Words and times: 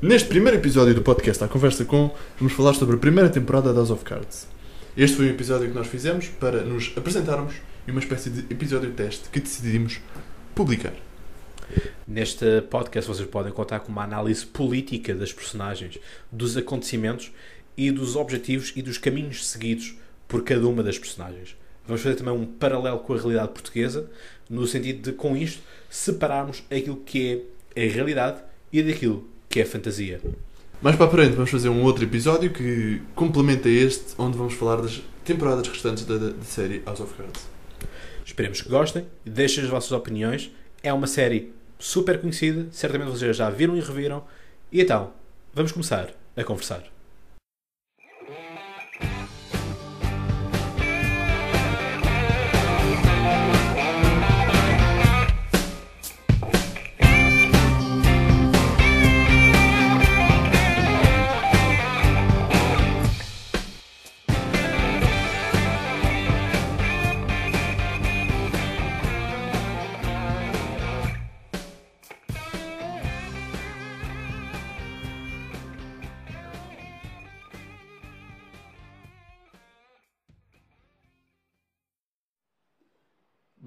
Neste 0.00 0.28
primeiro 0.28 0.56
episódio 0.56 0.94
do 0.94 1.02
podcast 1.02 1.42
A 1.42 1.48
Conversa 1.48 1.84
Com, 1.84 2.14
vamos 2.38 2.52
falar 2.52 2.72
sobre 2.74 2.94
a 2.94 2.98
primeira 3.00 3.28
temporada 3.28 3.72
da 3.72 3.80
House 3.80 3.90
of 3.90 4.04
Cards. 4.04 4.46
Este 4.96 5.16
foi 5.16 5.26
o 5.26 5.30
episódio 5.30 5.66
que 5.66 5.74
nós 5.74 5.88
fizemos 5.88 6.28
para 6.28 6.62
nos 6.62 6.92
apresentarmos 6.96 7.56
e 7.84 7.90
uma 7.90 7.98
espécie 7.98 8.30
de 8.30 8.40
episódio 8.48 8.92
teste 8.92 9.28
que 9.28 9.40
decidimos 9.40 10.00
publicar. 10.54 10.92
Neste 12.06 12.62
podcast 12.70 13.10
vocês 13.10 13.28
podem 13.28 13.52
contar 13.52 13.80
com 13.80 13.90
uma 13.90 14.04
análise 14.04 14.46
política 14.46 15.16
das 15.16 15.32
personagens, 15.32 15.98
dos 16.30 16.56
acontecimentos 16.56 17.32
e 17.76 17.90
dos 17.90 18.14
objetivos 18.14 18.72
e 18.76 18.82
dos 18.82 18.98
caminhos 18.98 19.48
seguidos 19.48 19.96
por 20.28 20.44
cada 20.44 20.68
uma 20.68 20.84
das 20.84 20.96
personagens. 20.96 21.56
Vamos 21.84 22.02
fazer 22.02 22.14
também 22.14 22.32
um 22.32 22.46
paralelo 22.46 23.00
com 23.00 23.14
a 23.14 23.18
realidade 23.18 23.48
portuguesa, 23.48 24.08
no 24.48 24.64
sentido 24.64 25.10
de, 25.10 25.12
com 25.16 25.36
isto, 25.36 25.60
separarmos 25.90 26.62
aquilo 26.70 26.98
que 26.98 27.44
é 27.74 27.84
a 27.84 27.92
realidade 27.92 28.40
e 28.72 28.80
daquilo 28.80 29.28
que 29.58 29.62
é 29.62 29.64
fantasia. 29.64 30.20
Mais 30.80 30.94
para 30.94 31.06
a 31.06 31.10
frente 31.10 31.34
vamos 31.34 31.50
fazer 31.50 31.68
um 31.68 31.82
outro 31.82 32.04
episódio 32.04 32.52
que 32.52 33.02
complementa 33.16 33.68
este, 33.68 34.14
onde 34.16 34.38
vamos 34.38 34.54
falar 34.54 34.76
das 34.76 35.02
temporadas 35.24 35.66
restantes 35.66 36.04
da, 36.04 36.16
da 36.16 36.44
série 36.44 36.80
House 36.86 37.00
of 37.00 37.12
Cards. 37.14 37.44
Esperemos 38.24 38.62
que 38.62 38.68
gostem, 38.68 39.04
deixem 39.24 39.64
as 39.64 39.68
vossas 39.68 39.90
opiniões. 39.90 40.52
É 40.80 40.92
uma 40.92 41.08
série 41.08 41.52
super 41.76 42.20
conhecida, 42.20 42.68
certamente 42.70 43.10
vocês 43.10 43.36
já 43.36 43.50
viram 43.50 43.76
e 43.76 43.80
reviram. 43.80 44.22
E 44.70 44.80
então, 44.80 45.10
vamos 45.52 45.72
começar 45.72 46.10
a 46.36 46.44
conversar. 46.44 46.84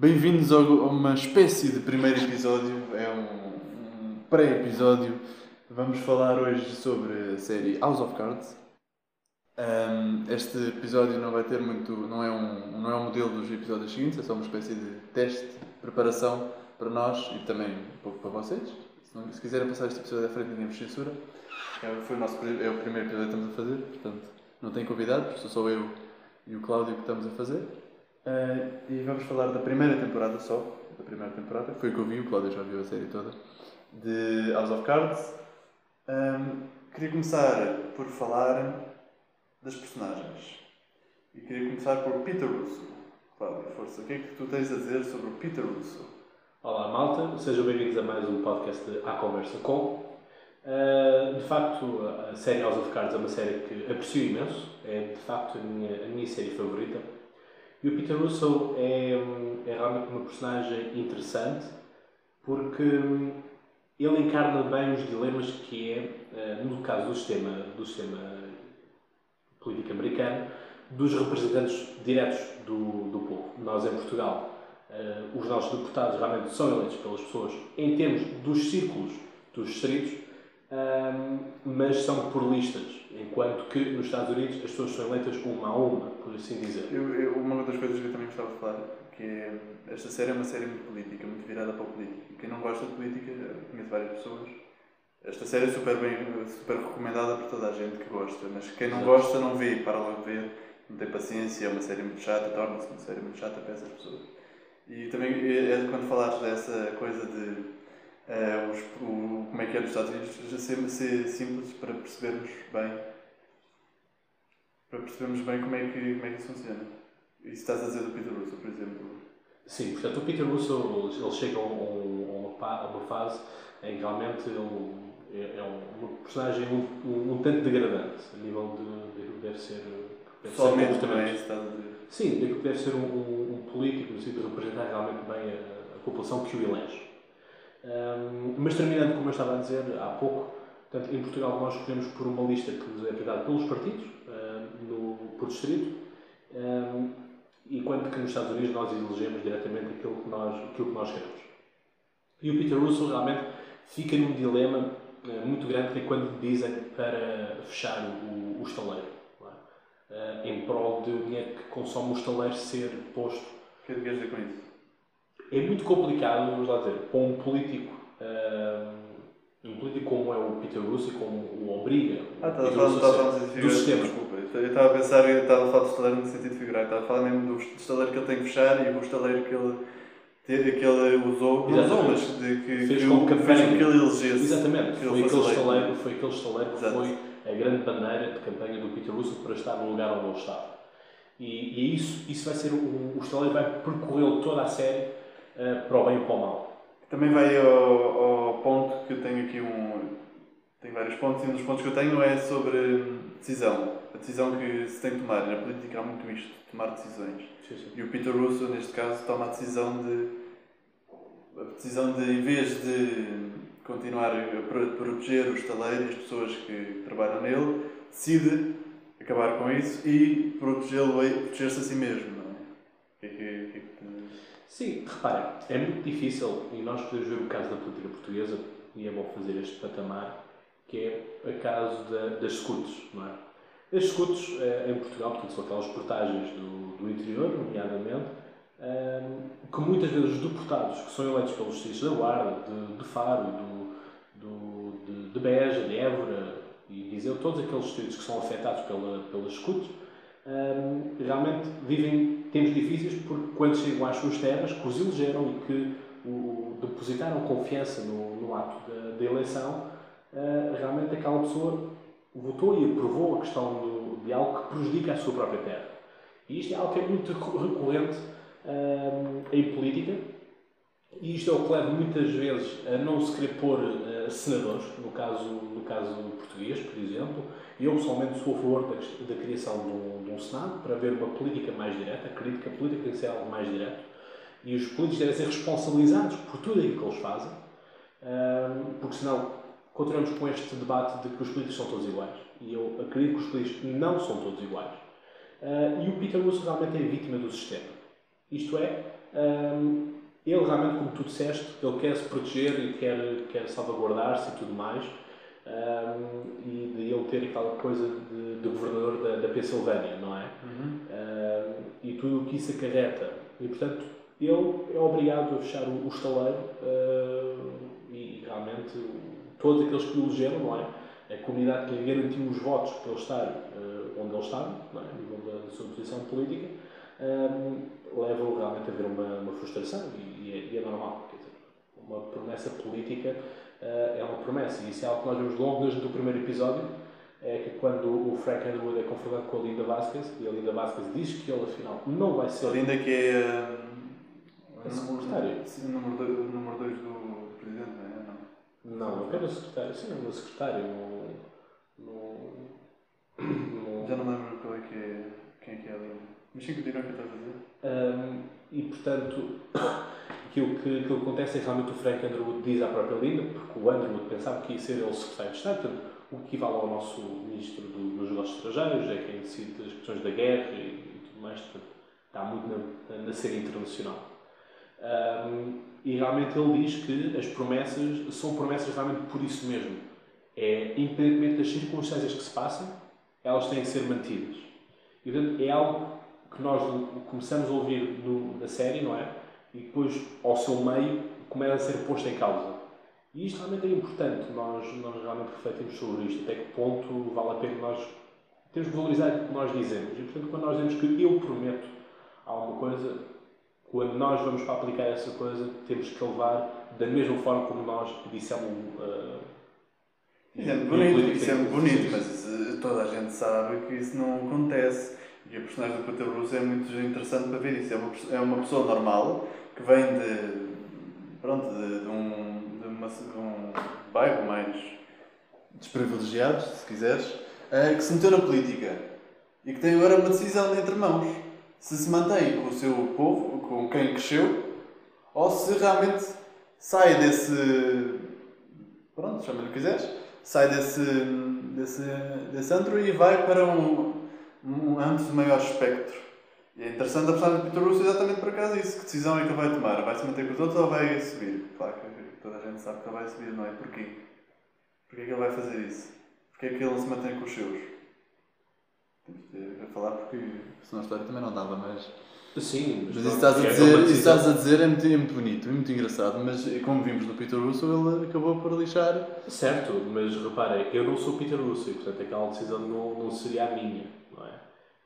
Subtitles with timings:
[0.02, 5.14] Bem-vindos a uma espécie de primeiro episódio, é um, um pré-episódio.
[5.70, 8.56] Vamos falar hoje sobre a série House of Cards.
[9.56, 13.48] Um, este episódio não vai ter muito, não é, um, não é um modelo dos
[13.48, 15.46] episódios seguintes, é só uma espécie de teste,
[15.80, 18.68] preparação para nós e também um pouco para vocês.
[19.04, 21.12] Se, não, se quiserem passar este episódio à frente, ninguém vos censura.
[21.80, 24.84] É, foi o nosso, é o primeiro episódio que estamos a fazer, portanto não tem
[24.84, 25.88] convidados, sou só eu
[26.44, 27.81] e o Cláudio que estamos a fazer.
[28.24, 32.04] Uh, e vamos falar da primeira temporada só, da primeira temporada, foi o que eu
[32.04, 33.32] vi, o Cláudio já viu a série toda,
[33.92, 35.34] de House of Cards.
[36.08, 38.94] Um, queria começar por falar
[39.60, 40.60] das personagens.
[41.34, 42.86] E queria começar por Peter Russo.
[43.36, 46.08] Cláudio, força, o que é que tu tens a dizer sobre o Peter Russo?
[46.62, 50.00] Olá malta, sejam bem-vindos a mais um podcast de A Conversa Com.
[50.64, 55.08] Uh, de facto, a série House of Cards é uma série que aprecio imenso, é
[55.08, 57.00] de facto a minha, a minha série favorita.
[57.82, 59.12] E o Peter Russell é,
[59.66, 61.66] é realmente uma personagem interessante
[62.44, 68.38] porque ele encarna bem os dilemas que é, no caso do sistema, do sistema
[69.60, 70.46] político americano,
[70.90, 73.54] dos representantes diretos do, do povo.
[73.58, 74.50] Nós, em Portugal,
[75.34, 79.12] os nossos deputados realmente são eleitos pelas pessoas em termos dos círculos
[79.54, 80.18] dos distritos,
[81.64, 85.76] mas são por listas enquanto que nos Estados Unidos as pessoas são eleitas uma a
[85.76, 86.88] uma, por assim dizer.
[86.92, 88.80] Eu, eu, uma das coisas que eu também gostava de falar,
[89.16, 89.54] que é,
[89.88, 92.34] esta série é uma série muito política, muito virada para a política.
[92.38, 93.32] Quem não gosta de política,
[93.70, 94.48] conheço várias pessoas,
[95.24, 96.16] esta série é super bem,
[96.48, 99.12] super recomendada por toda a gente que gosta, mas quem não Exato.
[99.12, 100.50] gosta não vê, para logo ver,
[100.90, 103.88] não tem paciência, é uma série muito chata, torna-se uma série muito chata para essas
[103.88, 104.20] pessoas.
[104.88, 107.81] E também é quando falaste dessa coisa de
[108.32, 112.50] uh, os, o, como é que é nos Estados Unidos, ser, ser simples para percebermos
[112.72, 113.12] bem
[114.92, 116.84] para percebermos bem como é que, como é que isso funciona.
[117.42, 119.22] E se estás a dizer do Peter Russo, por exemplo.
[119.66, 123.40] Sim, portanto, o Peter Russo ele chega a, um, a uma fase
[123.82, 128.76] em que realmente ele é, é um, personagem um, um, um, tanto degradante a nível
[129.16, 129.82] de, de deve ser.
[130.42, 131.92] Deve Somente também, estás a dizer.
[132.10, 135.96] Sim, de que deve ser um, um, político, no sentido de representar realmente bem a,
[135.96, 137.11] a população que o elege.
[137.84, 140.54] Um, mas terminando, como eu estava a dizer há pouco,
[140.90, 144.12] portanto, em Portugal nós escolhemos por uma lista que nos é apresentada pelos partidos,
[144.82, 145.96] no, por distrito,
[146.54, 147.10] um,
[147.70, 151.40] enquanto que nos Estados Unidos nós elegemos diretamente aquilo que nós, aquilo que nós queremos.
[152.42, 153.46] E o Peter Russell realmente
[153.86, 154.78] fica num dilema
[155.24, 159.06] uh, muito grande é quando dizem para fechar o, o estaleiro,
[159.40, 160.44] é?
[160.44, 163.62] uh, em prol do dinheiro que consome o estaleiro ser posto.
[163.82, 164.71] O que é que queres dizer com isso?
[165.52, 167.92] É muito complicado, vamos lá dizer, para um político.
[168.18, 169.02] Uh,
[169.64, 173.70] um político como é o Peter Russo como o obriga ah, estava a falar do
[173.70, 174.02] sistema.
[174.02, 177.04] Desculpa, eu estava a pensar, eu estava a falar do estaleiro no sentido figurado, estava
[177.04, 180.72] a falar mesmo do estaleiro que ele tem que fechar e o estaleiro que ele,
[180.72, 183.74] que ele usou, não usou, mas de que, fez que, com que, fez com que
[183.74, 184.44] ele elegesse.
[184.44, 188.94] Exatamente, foi, aquele estaleiro, foi aquele estaleiro que foi a grande bandeira de campanha do
[188.94, 190.72] Peter Russo para estar no lugar onde ele estava.
[191.38, 195.21] E, e isso, isso vai ser, o, o estaleiro vai percorrer toda a série
[195.54, 196.84] para o bem e para o mal.
[197.10, 200.16] Também vai ao, ao ponto que eu tenho aqui um.
[200.80, 203.04] Tem vários pontos e um dos pontos que eu tenho é sobre
[203.38, 203.98] decisão.
[204.14, 205.46] A decisão que se tem que tomar.
[205.46, 207.42] Na política há muito isto, tomar decisões.
[207.68, 207.92] Sim, sim.
[207.94, 210.42] E o Peter Russo, neste caso, toma a decisão de.
[211.58, 213.52] A decisão de, em vez de
[213.84, 218.74] continuar a pro- proteger o estaleiro e as pessoas que trabalham nele, decide
[219.20, 222.50] acabar com isso e protegê-lo, proteger-se a si mesmo, não
[223.22, 223.61] é?
[224.72, 228.58] Sim, reparem, é muito difícil, e nós podemos ver o caso da política portuguesa,
[228.96, 230.46] e é bom fazer este patamar,
[230.88, 233.32] que é o caso da- das scouts, não é?
[233.94, 238.24] As scouts eh, em Portugal, portanto, são aquelas portagens do, do interior, nomeadamente,
[238.80, 239.40] ehm,
[239.70, 243.44] que muitas vezes os deputados que são eleitos pelos distritos da Guarda, de, de Faro,
[243.52, 243.94] do,
[244.36, 246.54] do, de, de Beja, de Évora
[246.88, 249.86] e Viseu, todos aqueles distritos que são afetados pela, pelas scouts,
[250.44, 255.66] Hum, realmente vivem tempos difíceis porque quando chegam às suas terras, que os elegeram e
[255.66, 255.94] que
[256.28, 259.86] o, depositaram confiança no, no ato da, eleição,
[260.34, 261.90] ah, realmente aquela pessoa
[262.34, 265.84] votou e aprovou a questão do- de algo que prejudica a sua própria terra.
[266.48, 268.16] E isto é algo que é muito recorrente
[268.66, 270.12] hum, em política,
[271.20, 274.84] e isto é o que leva muitas vezes a não se querer pôr ah, senadores,
[274.98, 277.44] no caso, no caso português, por exemplo,
[277.84, 281.12] eu pessoalmente sou a favor da, da criação de um, de um Senado para haver
[281.12, 282.26] uma política mais direta.
[282.28, 284.02] Acredito que a política tem que ser algo mais direto
[284.64, 287.50] e os políticos devem ser responsabilizados por tudo aquilo que eles fazem,
[289.00, 289.50] porque senão
[289.92, 292.36] continuamos com este debate de que os políticos são todos iguais.
[292.60, 294.92] E eu acredito que os políticos não são todos iguais.
[295.62, 297.90] Ah, e o Peter Russo realmente é vítima do sistema.
[298.50, 299.04] Isto é,
[300.46, 304.72] ele realmente, como tu disseste, ele quer se proteger e quer, quer salvaguardar-se e tudo
[304.72, 305.04] mais.
[305.64, 310.50] Um, e de ele ter aquela coisa de, de governador da, da Pensilvânia, não é?
[310.66, 313.32] Um, e tudo o que isso acarreta.
[313.60, 314.02] E, portanto,
[314.40, 317.72] ele é obrigado a fechar o, o estaleiro uh,
[318.10, 318.92] e, realmente
[319.60, 320.86] todos aqueles que o elegeram, não é?
[321.32, 325.00] A comunidade que lhe garantiu os votos para ele estar uh, onde ele estava, não
[325.00, 325.04] é?
[325.04, 326.66] A nível da, da sua posição política,
[327.20, 331.28] um, leva-o realmente a haver uma, uma frustração e, e, é, e é normal.
[331.30, 331.52] Quer dizer,
[332.04, 333.36] uma promessa política
[333.82, 334.82] é uma promessa.
[334.84, 336.84] E isso é algo que nós vemos logo desde o primeiro episódio,
[337.42, 340.72] é que quando o Frank Underwood é confrontado com a Linda Vasquez, e a Linda
[340.72, 342.66] Vasquez diz que ele afinal não vai ser...
[342.66, 343.78] A Linda que é...
[344.84, 345.64] A secretária.
[345.64, 348.96] Sim, o número 2 número dois do presidente, não é?
[348.96, 348.96] Não.
[348.96, 349.94] Não, apenas secretária.
[349.94, 350.84] Sim, uma secretária.
[350.84, 351.28] No,
[351.98, 352.34] no,
[353.38, 354.08] no...
[354.08, 355.26] Já não me lembro qual é que é,
[355.60, 356.32] quem é que é a Linda.
[356.54, 357.54] Mas sim, continua o que estás a dizer.
[357.84, 358.42] Um,
[358.72, 359.60] e portanto,
[360.52, 363.78] que, aquilo que acontece é que realmente o Frank Underwood diz à própria Linda, porque
[363.78, 365.90] o Underwood pensava que ia ser ele o secretário de Estado,
[366.30, 370.22] o que equivale ao nosso ministro do, dos negócios estrangeiros, é quem decide as questões
[370.22, 371.84] da guerra e, e tudo mais, portanto,
[372.26, 374.32] está muito na, na internacional.
[375.02, 379.96] Um, e realmente ele diz que as promessas são promessas realmente por isso mesmo.
[380.56, 382.88] É, independentemente das circunstâncias que se passam,
[383.44, 384.56] elas têm que ser mantidas.
[385.24, 386.18] E, portanto, é algo
[386.54, 386.82] que nós
[387.30, 389.41] começamos a ouvir no, na série, não é?
[389.74, 392.74] E depois, ao seu meio, começa a ser posto em causa.
[393.34, 397.50] E isto realmente é importante, nós, nós realmente refletimos sobre isto, até que ponto vale
[397.50, 398.06] a pena nós
[398.72, 400.18] temos que valorizar o que nós dizemos.
[400.18, 401.88] E, portanto, quando nós dizemos que eu prometo
[402.46, 403.18] alguma coisa,
[403.90, 408.10] quando nós vamos para aplicar essa coisa, temos que levar da mesma forma como nós
[408.32, 408.70] dissemos.
[408.98, 409.40] Uh,
[410.56, 415.16] é bonito, isso é bonito, mas toda a gente sabe que isso não acontece.
[415.50, 417.92] E a personagem do Peter Russo é muito interessante para ver isso.
[417.92, 420.68] É uma, é uma pessoa normal que vem de,
[421.40, 423.72] pronto, de, de, um, de, uma, de um
[424.12, 424.76] bairro mais
[425.74, 428.96] desprivilegiado, se quiseres, uh, que se meteu na política
[429.64, 431.26] e que tem agora uma decisão entre mãos.
[431.78, 434.72] Se se mantém com o seu povo, com quem cresceu,
[435.34, 436.24] ou se realmente
[436.78, 438.20] sai desse.
[439.14, 440.08] Pronto, chama-lhe o que quiseres,
[440.42, 442.02] sai desse, desse,
[442.52, 444.28] desse antro e vai para um,
[444.64, 446.31] um antro de maior espectro.
[446.82, 448.98] É interessante a personagem de Peter Russo exatamente por acaso isso.
[448.98, 450.02] Que decisão é que ele vai tomar?
[450.02, 451.64] Vai se manter com os outros ou vai subir?
[451.78, 453.70] Claro que toda a gente sabe que ele vai subir, não é?
[453.70, 454.06] Porquê?
[455.08, 456.12] Porquê é que ele vai fazer isso?
[456.50, 457.78] Porquê é que ele não se mantém com os seus?
[459.24, 460.38] Temos de falar porque
[460.82, 462.10] senão a história também não dava, mas.
[462.60, 465.34] Sim, mas, mas isso, estás a dizer, isso estás a dizer é muito, é muito
[465.34, 469.26] bonito, é muito engraçado, mas como vimos do Peter Russo, ele acabou por lixar.
[469.48, 473.68] Certo, mas reparem, eu não sou Peter Russo e portanto aquela decisão não, não seria
[473.68, 474.21] a minha, é?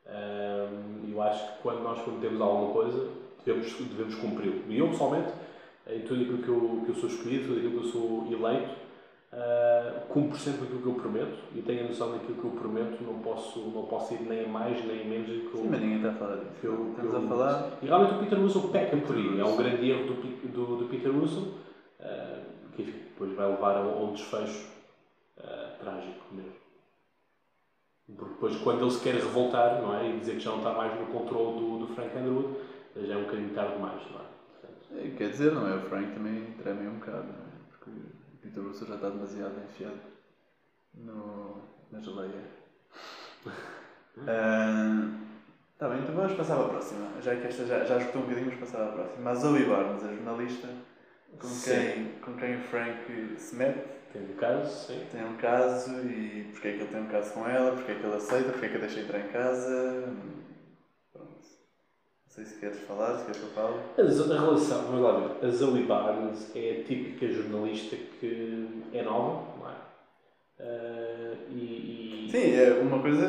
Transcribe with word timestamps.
Um, 0.09 1.11
eu 1.11 1.21
acho 1.21 1.53
que 1.53 1.61
quando 1.61 1.83
nós 1.83 2.01
prometemos 2.01 2.39
alguma 2.39 2.73
coisa, 2.73 3.09
devemos, 3.45 3.73
devemos 3.73 4.15
cumpri-lo. 4.15 4.63
E 4.69 4.77
eu, 4.77 4.89
pessoalmente, 4.89 5.31
em 5.89 6.01
tudo 6.01 6.21
aquilo 6.21 6.37
que 6.37 6.49
eu, 6.49 6.81
que 6.85 6.89
eu 6.89 6.95
sou 6.95 7.09
escolhido, 7.09 7.47
tudo 7.47 7.57
aquilo 7.57 7.79
que 7.79 7.87
eu 7.87 7.91
sou 7.91 8.27
eleito, 8.31 8.71
uh, 9.33 10.07
cumpro 10.09 10.37
sempre 10.37 10.63
aquilo 10.63 10.81
que 10.81 10.87
eu 10.87 10.93
prometo 10.93 11.37
e 11.55 11.61
tenho 11.61 11.85
a 11.85 11.87
noção 11.87 12.11
daquilo 12.11 12.37
que 12.37 12.45
eu 12.45 12.51
prometo, 12.51 13.03
não 13.03 13.19
posso, 13.19 13.59
não 13.59 13.85
posso 13.85 14.13
ir 14.13 14.21
nem 14.21 14.47
mais 14.47 14.83
nem 14.85 15.07
menos 15.07 15.27
do 15.27 15.49
que 15.49 15.55
eu. 15.55 15.61
Sim, 15.61 15.69
mas 15.69 15.81
ninguém 15.81 15.97
está 15.97 16.09
a 16.09 16.13
falar 16.13 16.35
disso. 16.35 16.51
Que 16.61 16.67
eu, 16.67 16.89
Estamos 16.89 17.11
que 17.11 17.15
eu, 17.15 17.25
a 17.25 17.27
falar. 17.27 17.77
E 17.81 17.85
realmente 17.85 18.13
o 18.13 18.19
Peter 18.19 18.39
Russo 18.39 18.67
peca 18.69 18.97
por 18.97 19.15
aí. 19.15 19.39
É 19.39 19.45
um 19.45 19.57
grande 19.57 19.89
erro 19.89 20.05
do, 20.07 20.47
do, 20.47 20.77
do 20.77 20.85
Peter 20.85 21.11
Russo, 21.11 21.55
uh, 21.99 22.41
que 22.75 22.83
enfim, 22.83 22.99
depois 23.09 23.33
vai 23.33 23.47
levar 23.47 23.77
a, 23.77 23.79
a 23.79 24.03
um 24.03 24.13
desfecho 24.13 24.67
uh, 25.39 25.79
trágico 25.79 26.25
mesmo. 26.31 26.66
Porque 28.15 28.33
depois, 28.33 28.55
quando 28.57 28.81
ele 28.83 28.91
se 28.91 29.01
quer 29.01 29.15
revoltar 29.15 29.81
não 29.81 29.93
é? 29.93 30.09
e 30.09 30.19
dizer 30.19 30.33
que 30.33 30.39
já 30.39 30.51
não 30.51 30.59
está 30.59 30.73
mais 30.73 30.97
no 30.97 31.07
controle 31.07 31.59
do, 31.59 31.85
do 31.85 31.93
Frank 31.93 32.17
Underwood, 32.17 32.57
já 32.95 33.13
é 33.13 33.17
um 33.17 33.23
bocadinho 33.23 33.53
tarde 33.53 33.75
demais. 33.75 34.01
Não 34.11 34.19
é? 34.19 34.23
Portanto, 34.51 34.85
é, 34.95 35.09
quer 35.17 35.29
dizer, 35.29 35.51
não 35.51 35.67
é? 35.67 35.75
O 35.75 35.81
Frank 35.81 36.13
também 36.13 36.53
treme 36.53 36.87
um 36.87 36.99
bocado, 36.99 37.27
não 37.27 37.33
é? 37.33 37.67
Porque 37.69 37.91
Vitor 38.43 38.63
Russo 38.63 38.85
já 38.85 38.95
está 38.95 39.09
demasiado 39.09 39.55
enfiado 39.63 39.99
no, 40.93 41.61
na 41.91 41.99
geleia. 41.99 42.43
Está 45.73 45.89
bem, 45.89 45.99
então 45.99 46.15
vamos 46.15 46.33
passar 46.33 46.55
para 46.55 46.65
a 46.65 46.69
próxima. 46.69 47.21
Já 47.21 47.35
que 47.35 47.47
esta 47.47 47.65
já, 47.65 47.83
já 47.83 47.97
escutou 47.97 48.21
um 48.21 48.25
bocadinho, 48.25 48.49
vamos 48.51 48.59
passar 48.61 48.85
para 48.85 48.89
a 48.89 49.05
próxima. 49.05 49.29
A 49.29 49.35
Zoe 49.35 49.65
Barnes, 49.65 50.03
a 50.03 50.13
jornalista 50.13 50.67
com 51.39 51.47
Sim. 51.47 51.71
quem, 51.71 52.11
com 52.21 52.33
quem 52.35 52.55
o 52.55 52.61
Frank 52.61 53.35
se 53.37 53.55
mete, 53.55 53.96
Tem 54.13 54.21
um 54.23 54.35
caso, 54.35 54.87
sim. 54.87 55.05
tem 55.11 55.25
um 55.25 55.37
caso 55.37 55.91
e 56.07 56.49
porque 56.51 56.67
é 56.69 56.71
que 56.73 56.77
ele 56.79 56.87
tem 56.91 57.01
um 57.01 57.07
caso 57.07 57.33
com 57.33 57.47
ela, 57.47 57.71
porque 57.71 57.91
é 57.91 57.95
que 57.95 58.05
ele 58.05 58.15
aceita, 58.15 58.51
porque 58.51 58.65
é 58.65 58.69
que 58.69 58.75
a 58.77 58.79
deixa 58.79 58.99
entrar 59.01 59.19
em 59.19 59.27
casa. 59.29 60.13
Pronto. 61.13 61.29
Não 62.25 62.29
sei 62.33 62.45
se 62.45 62.59
queres 62.59 62.79
falar, 62.81 63.17
se 63.17 63.25
queres 63.25 63.39
que 63.41 63.45
eu 63.47 63.51
fale. 63.51 63.75
A, 63.97 64.01
a 64.35 64.39
relação, 64.39 64.81
vamos 64.83 65.01
lá 65.01 65.19
ver, 65.19 65.45
a 65.45 65.49
Zoe 65.51 65.83
Barnes 65.83 66.55
é 66.55 66.79
a 66.81 66.83
típica 66.83 67.27
jornalista 67.27 67.95
que 68.19 68.83
é 68.93 69.01
nova, 69.03 69.57
não 69.59 69.69
é? 69.69 69.75
Ah, 70.59 71.35
e, 71.49 72.25
e- 72.27 72.31
Sim, 72.31 72.55
é 72.55 72.79
uma 72.81 72.99
coisa, 73.01 73.27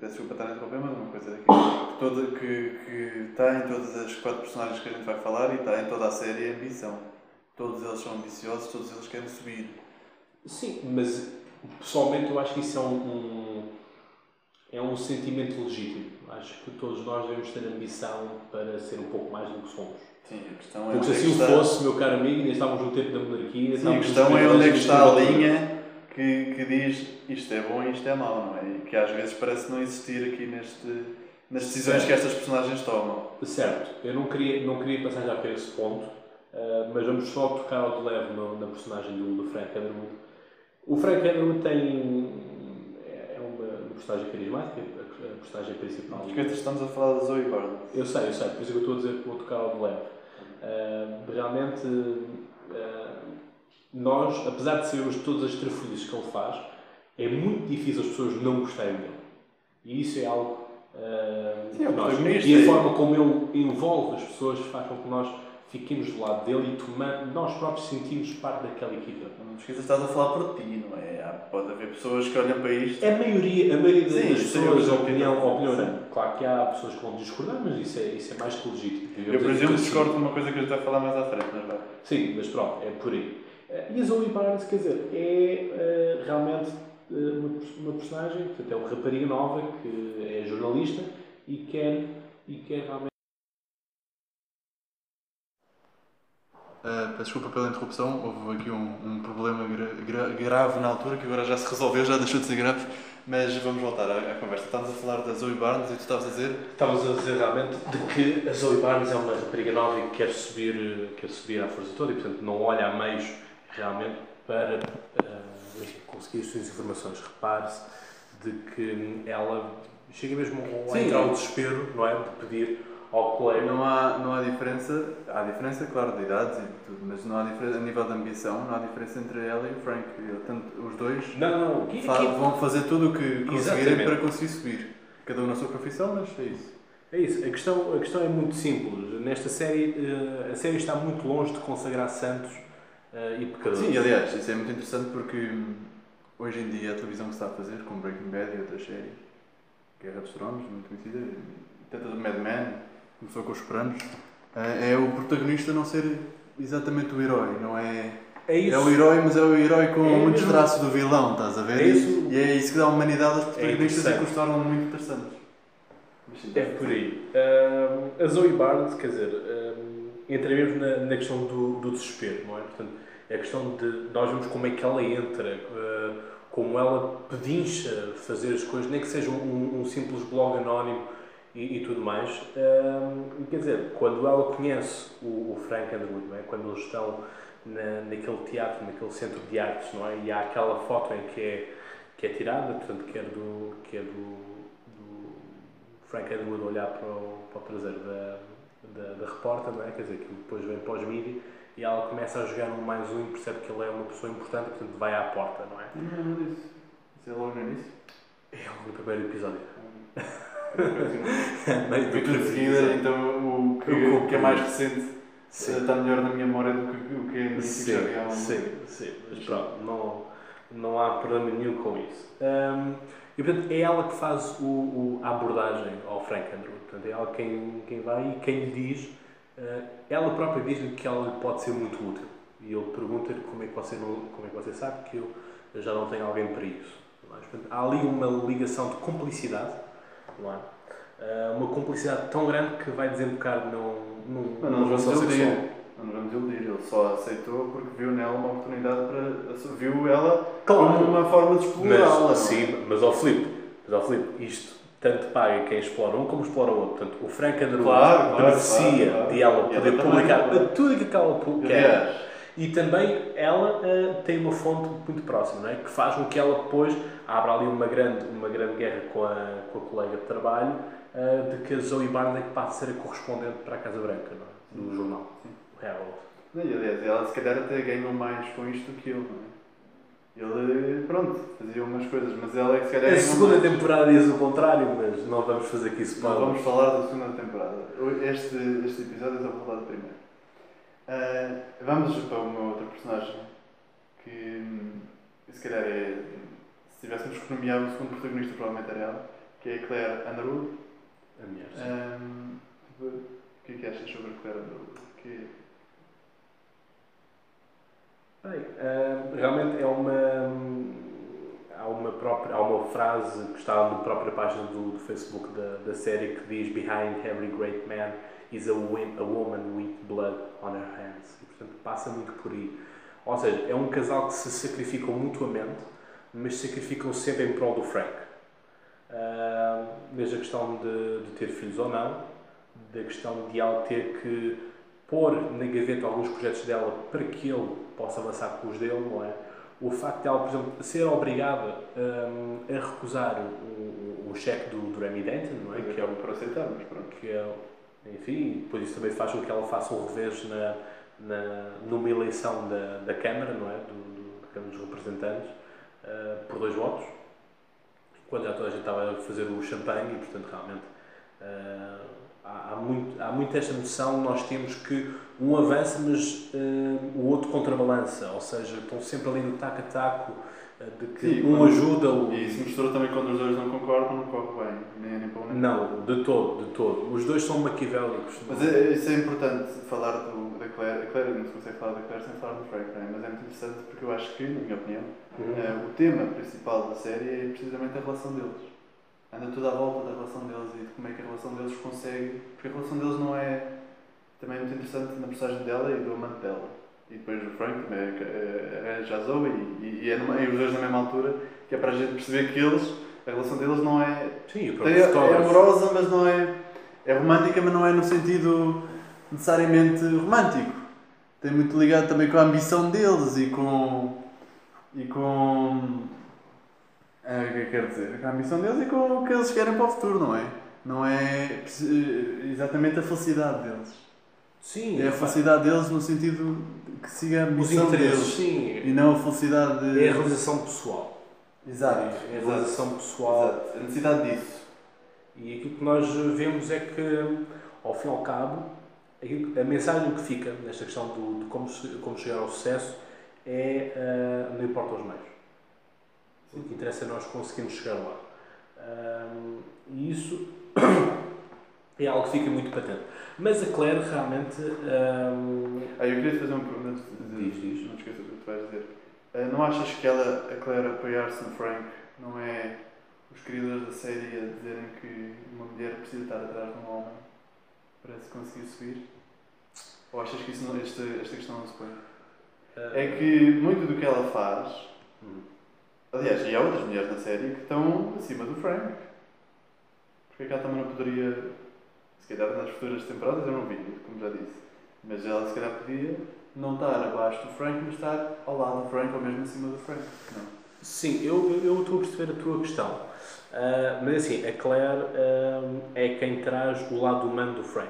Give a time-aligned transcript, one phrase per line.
[0.00, 3.96] peço desculpa estar a interromper, mas uma coisa que, toda, que, que está em todas
[3.96, 6.52] as quatro personagens que a gente vai falar e está em toda a série é
[6.54, 6.98] ambição.
[7.56, 9.68] Todos eles são ambiciosos, todos eles querem subir.
[10.48, 11.28] Sim, mas
[11.78, 13.62] pessoalmente eu acho que isso é um, um-
[14.72, 16.06] é um sentimento legítimo.
[16.30, 19.96] Acho que todos nós devemos ter ambição para ser um pouco mais do que somos.
[20.28, 22.82] Sim, a questão é Porque se é assim o fosse, meu caro amigo, ainda estávamos
[22.84, 23.78] no tempo da monarquia.
[23.78, 25.82] sim, a questão é onde é que está a linha
[26.14, 28.76] que, que diz isto é bom e isto é mau, não é?
[28.76, 30.86] E que às vezes parece não existir aqui neste,
[31.50, 32.06] nas decisões Certo.
[32.06, 33.28] que estas personagens tomam.
[33.42, 36.06] Certo, eu não queria, não queria passar já para esse ponto,
[36.52, 40.08] ah, mas vamos só tocar ao de leve no- na personagem do, do Frank Underwood.
[40.88, 42.30] O Frank Underwood tem.
[43.06, 46.20] é uma, uma personagem carismática, a, personagem principal.
[46.20, 47.78] Porque estamos a falar da Zoe Barnes.
[47.94, 49.56] Eu sei, eu sei, por isso é que eu estou a dizer que vou tocar
[49.56, 50.02] ao de leve.
[50.62, 51.82] Ah, realmente,
[52.74, 53.14] ah,
[53.92, 56.56] nós, apesar de sermos todas as trafolhices que ele faz,
[57.18, 59.10] é muito difícil as pessoas não gostarem dele.
[59.84, 60.66] E isso é algo.
[60.96, 65.08] ah, Sim, é nós- e a forma como ele envolve as pessoas faz com que
[65.08, 65.28] nós
[65.70, 69.26] fiquemos do lado dele e tomamos, nós próprios sentimos parte daquela equipa.
[69.44, 71.18] Não esqueças, estás a falar por ti, não é?
[71.50, 73.04] Pode haver pessoas que olham para isto.
[73.04, 75.98] A maioria, a maioria das sim, pessoas, eu a opinião, a opinião não.
[76.12, 79.08] Claro que há pessoas que vão discordar, mas isso é, isso é mais que legítimo.
[79.26, 81.24] Eu, por em exemplo, discordo de uma coisa que a gente vai falar mais à
[81.26, 81.78] frente, mas vai.
[82.04, 83.44] Sim, mas pronto, é por aí.
[83.70, 86.70] Eh, E a Zoe Barnes, quer dizer, é eh, realmente
[87.10, 91.02] eh, uma, uma personagem, portanto, é uma rapariga nova que é jornalista
[91.46, 92.04] e quer,
[92.48, 93.07] e quer realmente.
[96.84, 101.16] Uh, peço desculpa pela interrupção, houve aqui um, um problema gra- gra- grave na altura
[101.16, 102.86] que agora já se resolveu, já deixou de ser grave,
[103.26, 104.64] mas vamos voltar à, à conversa.
[104.66, 106.56] Estávamos a falar da Zoe Barnes e tu estavas a dizer.
[106.72, 110.28] Estavas a dizer realmente de que a Zoe Barnes é uma rapariga nova e quer
[110.32, 113.28] subir, quer subir à força toda e, portanto, não olha a meios
[113.70, 114.16] realmente
[114.46, 114.78] para
[115.82, 117.20] enfim, conseguir as suas informações.
[117.20, 117.80] Repare-se
[118.44, 119.74] de que ela
[120.12, 120.62] chega mesmo
[120.94, 122.14] a entrar ao desespero, não é?
[122.14, 123.66] De pedir ao colega.
[123.66, 127.42] Não há, não há diferença, há diferença, claro, de idades e tudo, mas não há
[127.44, 130.04] diferença, a nível de ambição, não há diferença entre ela e o Frank.
[130.46, 134.16] Tanto, os dois Não, não, aqui, fa- aqui- vão fazer tudo o que conseguirem para
[134.16, 134.94] conseguir subir.
[135.24, 136.78] Cada um na sua profissão, mas é isso.
[137.10, 139.20] É isso, a questão, a questão é muito simples.
[139.22, 142.50] Nesta série, eh, a série está muito longe de consagrar santos
[143.14, 143.78] eh, e pecadores.
[143.78, 145.74] Sim, aliás, isso é muito interessante porque hum,
[146.38, 148.84] hoje em dia a televisão que se está a fazer, como Breaking Bad e outras
[148.84, 149.12] séries,
[150.02, 151.26] Guerra dos Tronos, muito conhecida,
[151.90, 152.66] tenta do Mad Men,
[153.20, 154.02] começou com os Sopranos,
[154.56, 156.18] eh, é o protagonista não ser
[156.58, 158.12] exatamente o herói, não é.
[158.46, 158.74] É isso.
[158.74, 160.52] É o herói, mas é o herói com É muitos mesmo.
[160.56, 161.80] traços do vilão, estás a ver?
[161.80, 162.28] É isso.
[162.30, 164.18] E é isso que dá humanidade aos protagonistas e interessante.
[164.18, 165.38] que os tornam muito interessantes.
[166.54, 167.30] É por aí.
[168.20, 172.58] A Zoe Barnes, quer dizer, ahm, entra mesmo na, na questão do, do desespero, não
[172.58, 172.60] é?
[172.62, 172.90] Portanto,
[173.28, 176.14] é a questão de nós vemos como é que ela entra, ah,
[176.50, 181.02] como ela pedincha fazer as coisas, nem que seja um, um simples blog anónimo
[181.58, 182.30] e, e tudo mais.
[182.56, 186.42] Ahm, e quer dizer, quando ela conhece o, o Frank Underwood, não é?
[186.42, 187.24] Quando eles estão
[187.66, 190.16] na, naquele teatro, naquele centro de artes, não é?
[190.18, 191.74] E há aquela foto em que é,
[192.16, 194.36] que é tirada, portanto, que é do, que é do,
[194.96, 195.32] do
[196.06, 198.38] Frank Underwood olhar para o, para o traseiro da,
[198.94, 199.90] da, da repórter, não é?
[199.90, 201.42] Quer dizer, que depois vem para os mídia
[201.76, 204.30] e ela começa a jogar um mais um e percebe que ele é uma pessoa
[204.30, 205.86] importante e, portanto, vai à porta, não é?
[205.96, 206.68] Não, não disse.
[207.20, 207.92] Isso é logo no início.
[208.52, 209.60] É logo no primeiro episódio.
[210.76, 215.06] E tudo de seguida, então o que, o que é mais recente
[215.50, 215.78] Sim.
[215.80, 218.64] está melhor na minha memória do que o que é início Sim, já um- sim,
[218.86, 219.12] sim.
[219.30, 220.22] Mas pronto, não,
[220.72, 222.28] não há problema nenhum com isso.
[222.40, 222.94] Hum,
[223.36, 226.80] e portanto é ela que faz o, o- a abordagem ao Frank Underwood.
[226.90, 229.08] Portanto, é ela quem, quem vai e quem lhe diz.
[229.56, 232.26] eh, ela própria diz-lhe que ela lhe pode ser muito útil.
[232.60, 235.30] E ele pergunta-lhe como é que você, não, como é que você sabe que eu,
[235.74, 236.96] eu já não tenho alguém para isso.
[237.30, 239.72] Mas, portanto, há ali uma ligação de cumplicidade,
[240.42, 240.54] não?
[241.20, 243.94] Eh, uma cumplicidade tão grande que vai desembocar num,
[244.28, 245.56] num, Mas não nos relação vamos sexual.
[245.98, 246.68] Não nos vamos iludir.
[246.68, 249.74] Ele só aceitou porque viu nela uma oportunidade para.
[249.76, 250.92] viu ela Claro.
[250.92, 252.08] como uma forma de explorá-la.
[252.20, 252.28] não é?
[252.28, 253.48] Mas, sim, mas ao Filipe,
[253.84, 256.96] mas ao Filipe, isto tanto paga quem explora um como explora o outro.
[256.98, 259.32] Portanto, o Frank Underwood Claro, beneficia claro, claro.
[259.32, 261.84] de ela poder publicar tudo aquilo que ela pu- quer.
[261.84, 262.16] Aliás,
[262.58, 265.76] E também ela uh, tem uma fonte muito próxima, não é?
[265.76, 266.92] que faz com que ela depois
[267.26, 270.74] abra ali uma grande, uma grande guerra com a, com a colega de trabalho
[271.14, 274.30] uh, de que a Zoe Barnett passa a ser a correspondente para a Casa Branca,
[274.32, 274.88] não é?
[274.90, 275.50] do jornal, Sim.
[275.80, 276.18] o Herald.
[276.58, 279.58] Aliás, ela se calhar até ganhou mais com isto do que ele, não é?
[280.40, 283.12] Ele, pronto, fazia umas coisas, mas ela é que se calhar.
[283.12, 283.62] A segunda mais.
[283.62, 287.36] temporada diz o contrário, mas não vamos fazer aqui isso Não vamos falar da segunda
[287.36, 287.74] temporada.
[288.22, 290.17] Este, este episódio é só falar do primeiro.
[291.08, 293.40] Uh, vamos para uma outra personagem
[294.22, 294.92] que,
[295.50, 296.22] se calhar, é.
[296.90, 299.30] Se tivéssemos que nomear o segundo protagonista, provavelmente era ela,
[299.62, 300.78] que é a Claire Underwood.
[301.42, 302.20] A mulher.
[302.20, 302.58] Um,
[303.00, 303.22] o
[303.64, 305.00] que é que achas sobre a Claire Underwood?
[305.22, 305.48] Que,
[308.44, 310.12] Bem, uh, realmente é uma.
[311.78, 315.76] Há uma, própria, há uma frase que está na própria página do, do Facebook da,
[315.86, 318.12] da série que diz Behind every great man
[318.52, 318.74] is a, a
[319.24, 321.36] woman with blood on her hands.
[321.42, 322.78] E, portanto, passa muito por aí.
[323.24, 325.84] Ou seja, é um casal que se sacrificam mutuamente,
[326.32, 328.12] mas sacrificam sempre em prol do Frank.
[329.10, 332.22] Uh, desde a questão de, de ter filhos ou não,
[332.92, 334.58] da questão de ela ter que
[335.06, 339.24] pôr na gaveta alguns projetos dela para que ele possa avançar com os dele, não
[339.24, 339.32] é?
[339.80, 344.70] O facto de ela, por exemplo, ser obrigada um, a recusar o, o, o cheque
[344.70, 345.80] do, do Remy Denton, não é?
[345.80, 347.08] Que é o para aceitar, mas pronto.
[347.20, 347.46] Que é,
[348.14, 350.76] enfim, depois isso também faz com que ela faça um revés na,
[351.20, 353.76] na, numa eleição da, da Câmara, não é?
[353.76, 355.50] Do, da Câmara dos Representantes,
[356.04, 357.06] uh, por dois votos,
[358.28, 360.84] quando já toda a gente estava a fazer o champanhe e, portanto, realmente.
[361.40, 367.26] Uh, há, muito, há muito esta noção, nós temos que um avança, mas uh, o
[367.26, 370.32] outro contrabalança, ou seja, estão sempre ali no taco a taco,
[370.84, 372.32] de que Sim, um ajuda o.
[372.32, 375.42] E isso mistura também quando os dois não concordam, não corre bem, nem, nem para
[375.42, 377.12] um nem Não, de todo, de todo.
[377.12, 378.38] Os dois são maquiavélicos.
[378.48, 381.02] Mas é, isso é importante falar do, da Claire.
[381.02, 383.08] A Claire não se consegue falar da Claire sem falar do Frank, é?
[383.12, 385.02] mas é muito interessante porque eu acho que, na minha opinião,
[385.38, 385.46] uhum.
[385.46, 388.78] uh, o tema principal da série é precisamente a relação deles
[389.32, 391.76] anda tudo à volta da relação deles e de como é que a relação deles
[391.76, 392.40] consegue.
[392.54, 393.72] Porque a relação deles não é.
[394.40, 396.68] Também é muito interessante na personagem dela e do amante dela.
[397.10, 399.48] E depois o Frank também é, é, é a Zoe
[399.80, 401.34] e, e, é, e os dois na mesma altura,
[401.68, 402.94] que é para a gente perceber que eles,
[403.26, 404.26] a relação deles não é.
[404.52, 406.54] Sim, é, é amorosa, mas não é.
[407.06, 408.82] É romântica, mas não é no sentido
[409.32, 410.72] necessariamente romântico.
[411.40, 414.18] Tem muito ligado também com a ambição deles e com.
[414.94, 416.02] e com
[417.24, 418.20] é, o que eu quero dizer?
[418.20, 420.44] Com a ambição deles e com o que eles querem para o futuro, não é?
[420.84, 421.62] Não é
[422.44, 424.07] exatamente a felicidade deles.
[424.60, 425.00] Sim.
[425.00, 426.64] É a felicidade deles no sentido
[427.02, 428.18] que siga a ambição deles.
[428.18, 428.82] Sim.
[428.84, 430.04] E não a felicidade de...
[430.04, 431.22] É a realização pessoal.
[431.66, 432.00] Exato.
[432.32, 433.48] É a realização pessoal.
[433.48, 433.76] Exato.
[433.76, 434.58] A necessidade disso.
[435.36, 437.46] E aquilo que nós vemos é que,
[437.84, 438.78] ao fim e ao cabo,
[439.22, 441.68] a mensagem que fica nesta questão do, de como,
[442.02, 442.96] como chegar ao sucesso
[443.46, 445.28] é uh, não importa os meios.
[446.52, 448.16] O que interessa é nós conseguirmos chegar lá.
[449.34, 449.60] Um,
[449.92, 450.48] e isso
[451.98, 453.02] é algo que fica muito patente.
[453.38, 454.60] Mas a Claire realmente.
[454.60, 455.80] Um...
[455.98, 457.02] Ah, eu queria fazer uma pergunta.
[457.36, 457.86] Diz, diz.
[457.88, 458.86] Não esqueças o que tu vais dizer.
[459.34, 461.84] Uh, não achas que ela, a Claire, apoiar-se no Frank
[462.18, 462.76] não é
[463.30, 467.14] os criadores da série a dizerem que uma mulher precisa estar atrás de um homem
[468.02, 469.06] para se conseguir subir?
[470.12, 471.88] Ou achas que isso não, esta, esta questão não se põe?
[471.88, 472.94] Uh...
[472.94, 474.88] É que muito do que ela faz.
[475.22, 475.58] Hum
[476.10, 478.94] Aliás, e há outras mulheres na série que estão acima do Frank.
[480.28, 481.50] Porque é que ela também não poderia,
[482.28, 484.52] se calhar nas futuras temporadas eu não vi, como já disse,
[485.02, 486.14] mas ela se calhar podia
[486.54, 489.78] não estar abaixo do Frank, mas estar ao lado do Frank ou mesmo acima do
[489.78, 490.02] Frank.
[490.36, 490.44] Não.
[490.82, 492.90] Sim, eu, eu estou a perceber a tua questão.
[493.50, 497.88] Uh, mas assim, a Claire uh, é quem traz o lado humano do Frank.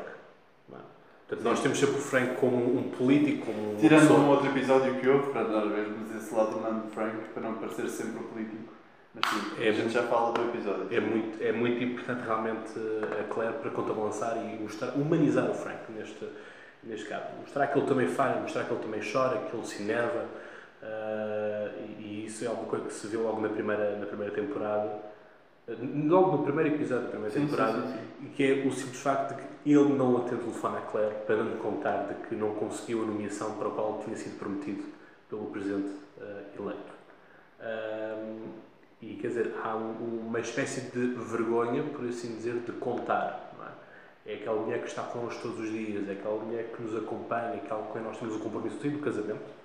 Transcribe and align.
Portanto, 1.28 1.44
nós 1.44 1.60
temos 1.60 1.78
sempre 1.78 1.96
o 1.96 2.00
Frank 2.00 2.36
como 2.36 2.56
um 2.56 2.84
político, 2.84 3.46
como 3.46 3.72
um 3.72 3.76
Tirando 3.76 4.00
pessoa. 4.00 4.18
um 4.18 4.28
outro 4.30 4.46
episódio 4.46 4.94
que 4.94 5.06
houve, 5.06 5.30
para 5.30 5.44
nós 5.44 5.70
vermos 5.70 6.16
esse 6.16 6.34
lado 6.34 6.56
humano 6.56 6.84
do 6.84 6.90
Frank, 6.90 7.16
para 7.34 7.42
não 7.42 7.54
parecer 7.56 7.86
sempre 7.86 8.20
o 8.20 8.24
político. 8.28 8.72
Mas 9.14 9.30
sim, 9.30 9.62
é 9.62 9.68
a 9.68 9.72
gente 9.72 9.82
muito, 9.82 9.92
já 9.92 10.02
fala 10.04 10.32
do 10.32 10.42
episódio. 10.42 10.88
É 10.90 11.00
muito, 11.00 11.42
é 11.42 11.52
muito 11.52 11.82
importante 11.82 12.24
realmente 12.24 12.72
a 13.20 13.24
Claire 13.32 13.54
para 13.54 13.70
contrabalançar 13.70 14.36
e 14.36 14.62
mostrar, 14.62 14.88
humanizar 14.90 15.50
o 15.50 15.54
Frank 15.54 15.90
neste, 15.90 16.28
neste 16.84 17.06
caso. 17.06 17.26
Mostrar 17.40 17.66
que 17.68 17.78
ele 17.78 17.86
também 17.86 18.06
falha, 18.06 18.40
mostrar 18.40 18.64
que 18.64 18.72
ele 18.72 18.82
também 18.82 19.00
chora, 19.00 19.38
que 19.38 19.56
ele 19.56 19.66
se 19.66 19.82
enerva. 19.82 20.24
Uh, 20.80 21.98
e, 21.98 22.04
e, 22.04 22.26
isso 22.26 22.44
é 22.44 22.46
alguma 22.46 22.68
coisa 22.68 22.84
que 22.86 22.92
se 22.92 23.08
viu 23.08 23.22
logo 23.24 23.40
na 23.40 23.48
primeira, 23.48 23.96
na 23.96 24.06
primeira 24.06 24.32
temporada 24.32 25.00
logo 26.06 26.38
no 26.38 26.42
primeiro 26.44 26.74
episódio 26.74 27.04
da 27.04 27.10
primeira 27.10 27.34
temporada, 27.34 27.82
sim, 27.82 27.92
sim, 27.92 27.98
sim. 28.20 28.28
que 28.34 28.42
é 28.44 28.66
o 28.66 28.72
simples 28.72 29.00
facto 29.00 29.34
de 29.34 29.42
que 29.42 29.70
ele 29.70 29.92
não 29.92 30.16
atende 30.16 30.42
o 30.42 30.44
telefone 30.44 30.76
à 30.78 30.80
Claire 30.80 31.14
para 31.26 31.36
não 31.36 31.50
lhe 31.50 31.58
contar 31.58 32.06
de 32.06 32.14
que 32.26 32.34
não 32.34 32.54
conseguiu 32.54 33.02
a 33.02 33.06
nomeação 33.06 33.54
para 33.58 33.68
a 33.68 33.70
qual 33.70 34.00
tinha 34.02 34.16
sido 34.16 34.38
prometido 34.38 34.84
pelo 35.28 35.46
presidente 35.46 35.90
uh, 36.18 36.62
eleito. 36.62 36.98
Um, 37.60 38.67
e 39.00 39.14
quer 39.14 39.28
dizer, 39.28 39.54
há 39.62 39.76
um, 39.76 40.26
uma 40.26 40.40
espécie 40.40 40.90
de 40.90 41.14
vergonha, 41.14 41.82
por 41.84 42.04
assim 42.06 42.34
dizer, 42.36 42.54
de 42.60 42.72
contar. 42.72 43.54
É? 44.26 44.32
é? 44.32 44.34
aquela 44.36 44.60
mulher 44.60 44.80
que 44.80 44.88
está 44.88 45.02
connosco 45.02 45.42
todos 45.42 45.60
os 45.60 45.70
dias, 45.70 46.08
é 46.08 46.12
aquela 46.12 46.36
mulher 46.36 46.72
que 46.74 46.82
nos 46.82 46.96
acompanha, 46.96 47.54
é 47.54 47.56
aquela 47.56 47.82
com 47.82 47.92
quem 47.92 48.02
nós 48.02 48.18
temos 48.18 48.36
o 48.36 48.40
compromisso 48.40 48.76
do 48.76 48.98
casamento. 48.98 49.58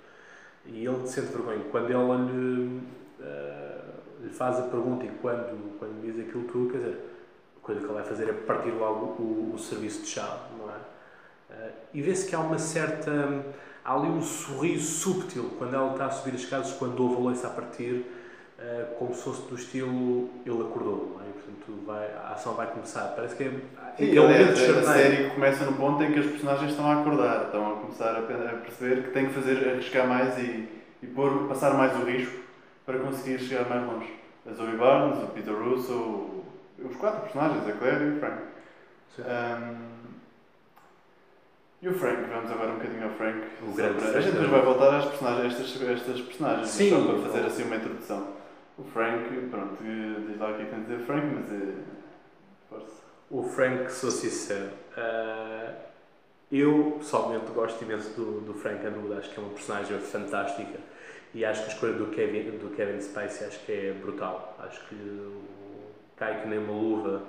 E 0.66 0.86
ele 0.86 1.06
sente 1.06 1.32
vergonha. 1.32 1.64
Quando 1.70 1.90
ela 1.90 2.16
lhe. 2.16 2.80
Uh, 3.20 3.74
lhe 4.24 4.30
faz 4.30 4.58
a 4.58 4.62
pergunta 4.62 5.04
e 5.04 5.10
quando, 5.20 5.78
quando 5.78 6.00
diz 6.00 6.18
aquilo 6.18 6.44
tudo, 6.44 6.72
quer 6.72 6.78
dizer, 6.78 6.98
a 7.56 7.60
coisa 7.60 7.80
que 7.80 7.86
ele 7.86 7.94
vai 7.94 8.04
fazer 8.04 8.28
é 8.28 8.32
partir 8.32 8.70
logo 8.70 9.22
o, 9.22 9.52
o 9.54 9.58
serviço 9.58 10.02
de 10.02 10.08
chá, 10.08 10.48
não 10.58 10.70
é? 10.70 10.76
Uh, 11.50 11.72
e 11.92 12.02
vê-se 12.02 12.28
que 12.28 12.34
há 12.34 12.40
uma 12.40 12.58
certa 12.58 13.44
há 13.84 13.94
ali 13.94 14.08
um 14.08 14.22
sorriso 14.22 14.86
subtil 14.86 15.50
quando 15.58 15.74
ela 15.74 15.92
está 15.92 16.06
a 16.06 16.10
subir 16.10 16.34
as 16.34 16.40
escadas, 16.40 16.72
quando 16.72 16.98
ouve 17.02 17.16
a 17.16 17.18
loiça 17.18 17.46
a 17.46 17.50
partir, 17.50 18.06
uh, 18.64 18.94
como 18.98 19.14
se 19.14 19.22
fosse 19.22 19.42
do 19.48 19.54
estilo 19.54 20.30
ele 20.46 20.60
acordou, 20.62 21.12
não 21.14 21.20
é? 21.20 21.24
Portanto, 21.32 21.84
vai, 21.86 22.06
a 22.24 22.32
ação 22.34 22.54
vai 22.54 22.66
começar. 22.68 23.08
Parece 23.14 23.36
que 23.36 23.44
é, 23.44 23.50
Sim, 23.98 24.16
é 24.16 24.20
um 24.20 24.24
momento 24.24 24.54
de 24.54 24.64
a 24.64 24.82
série 24.82 25.30
começa 25.30 25.64
no 25.64 25.72
ponto 25.74 26.02
em 26.02 26.12
que 26.12 26.18
as 26.18 26.26
personagens 26.26 26.70
estão 26.70 26.86
a 26.90 27.00
acordar, 27.00 27.44
estão 27.46 27.72
a 27.72 27.76
começar 27.76 28.16
a 28.16 28.22
pe- 28.22 28.32
a 28.32 28.58
perceber 28.64 29.02
que 29.04 29.10
têm 29.10 29.26
que 29.26 29.34
fazer, 29.34 29.68
arriscar 29.68 30.06
mais 30.08 30.36
e, 30.38 30.68
e 31.02 31.06
pôr, 31.06 31.46
passar 31.48 31.74
mais 31.74 31.94
o 32.00 32.04
risco 32.04 32.34
para 32.86 32.98
conseguir 32.98 33.38
chegar 33.38 33.68
mais 33.68 33.86
longe. 33.86 34.12
A 34.48 34.52
Zoe 34.52 34.76
Barnes, 34.76 35.22
o 35.22 35.26
Peter 35.28 35.54
Russo, 35.54 36.42
os 36.78 36.96
quatro 36.96 37.20
personagens, 37.22 37.66
a 37.68 37.72
Claire 37.72 38.04
e 38.04 38.08
o 38.16 38.18
Frank. 38.20 38.42
Um, 39.18 39.94
e 41.82 41.88
o 41.88 41.94
Frank, 41.94 42.22
vamos 42.30 42.50
agora 42.50 42.70
um 42.70 42.74
bocadinho 42.76 43.04
ao 43.04 43.10
Frank. 43.10 43.38
O 43.62 43.72
grande 43.72 43.98
para- 44.00 44.18
a 44.18 44.20
gente 44.20 44.32
depois 44.32 44.50
vai 44.50 44.62
voltar 44.62 44.96
às 44.96 45.04
personagens, 45.04 45.52
estas, 45.60 45.82
estas 45.88 46.20
personagens, 46.20 46.68
Sim. 46.68 46.90
só 46.90 47.00
para 47.12 47.18
fazer 47.30 47.46
assim 47.46 47.62
uma 47.64 47.76
introdução. 47.76 48.26
O 48.76 48.82
Frank, 48.82 49.28
pronto, 49.50 49.82
diz 49.82 50.38
lá 50.38 50.50
o 50.50 50.56
que 50.56 50.62
é 50.62 50.64
que 50.64 50.70
tem 50.70 50.80
a 50.80 50.82
dizer 50.82 50.98
Frank, 51.06 51.26
mas 51.26 51.52
é. 51.52 51.74
Força. 52.68 53.02
O 53.30 53.42
Frank, 53.42 53.90
sou 53.92 54.10
sincero, 54.10 54.70
eh, 54.96 55.74
eu 56.50 56.96
pessoalmente 56.98 57.50
gosto 57.52 57.82
imenso 57.84 58.10
do, 58.14 58.40
do 58.40 58.54
Frank 58.54 58.84
Underwood, 58.86 59.18
acho 59.18 59.30
que 59.30 59.38
é 59.38 59.42
uma 59.42 59.52
personagem 59.52 59.98
fantástica 60.00 60.78
e 61.34 61.44
acho 61.44 61.62
que 61.64 61.70
a 61.70 61.74
escolha 61.74 61.92
do 61.94 62.06
Kevin, 62.06 62.58
do 62.58 62.74
Kevin 62.76 63.00
Spacey 63.00 63.46
acho 63.46 63.60
que 63.64 63.72
é 63.72 63.92
brutal. 63.92 64.56
Acho 64.60 64.80
que 64.88 64.94
o- 64.94 65.42
cai 66.16 66.42
que 66.42 66.48
nem 66.48 66.58
uma 66.58 66.72
luva, 66.72 67.22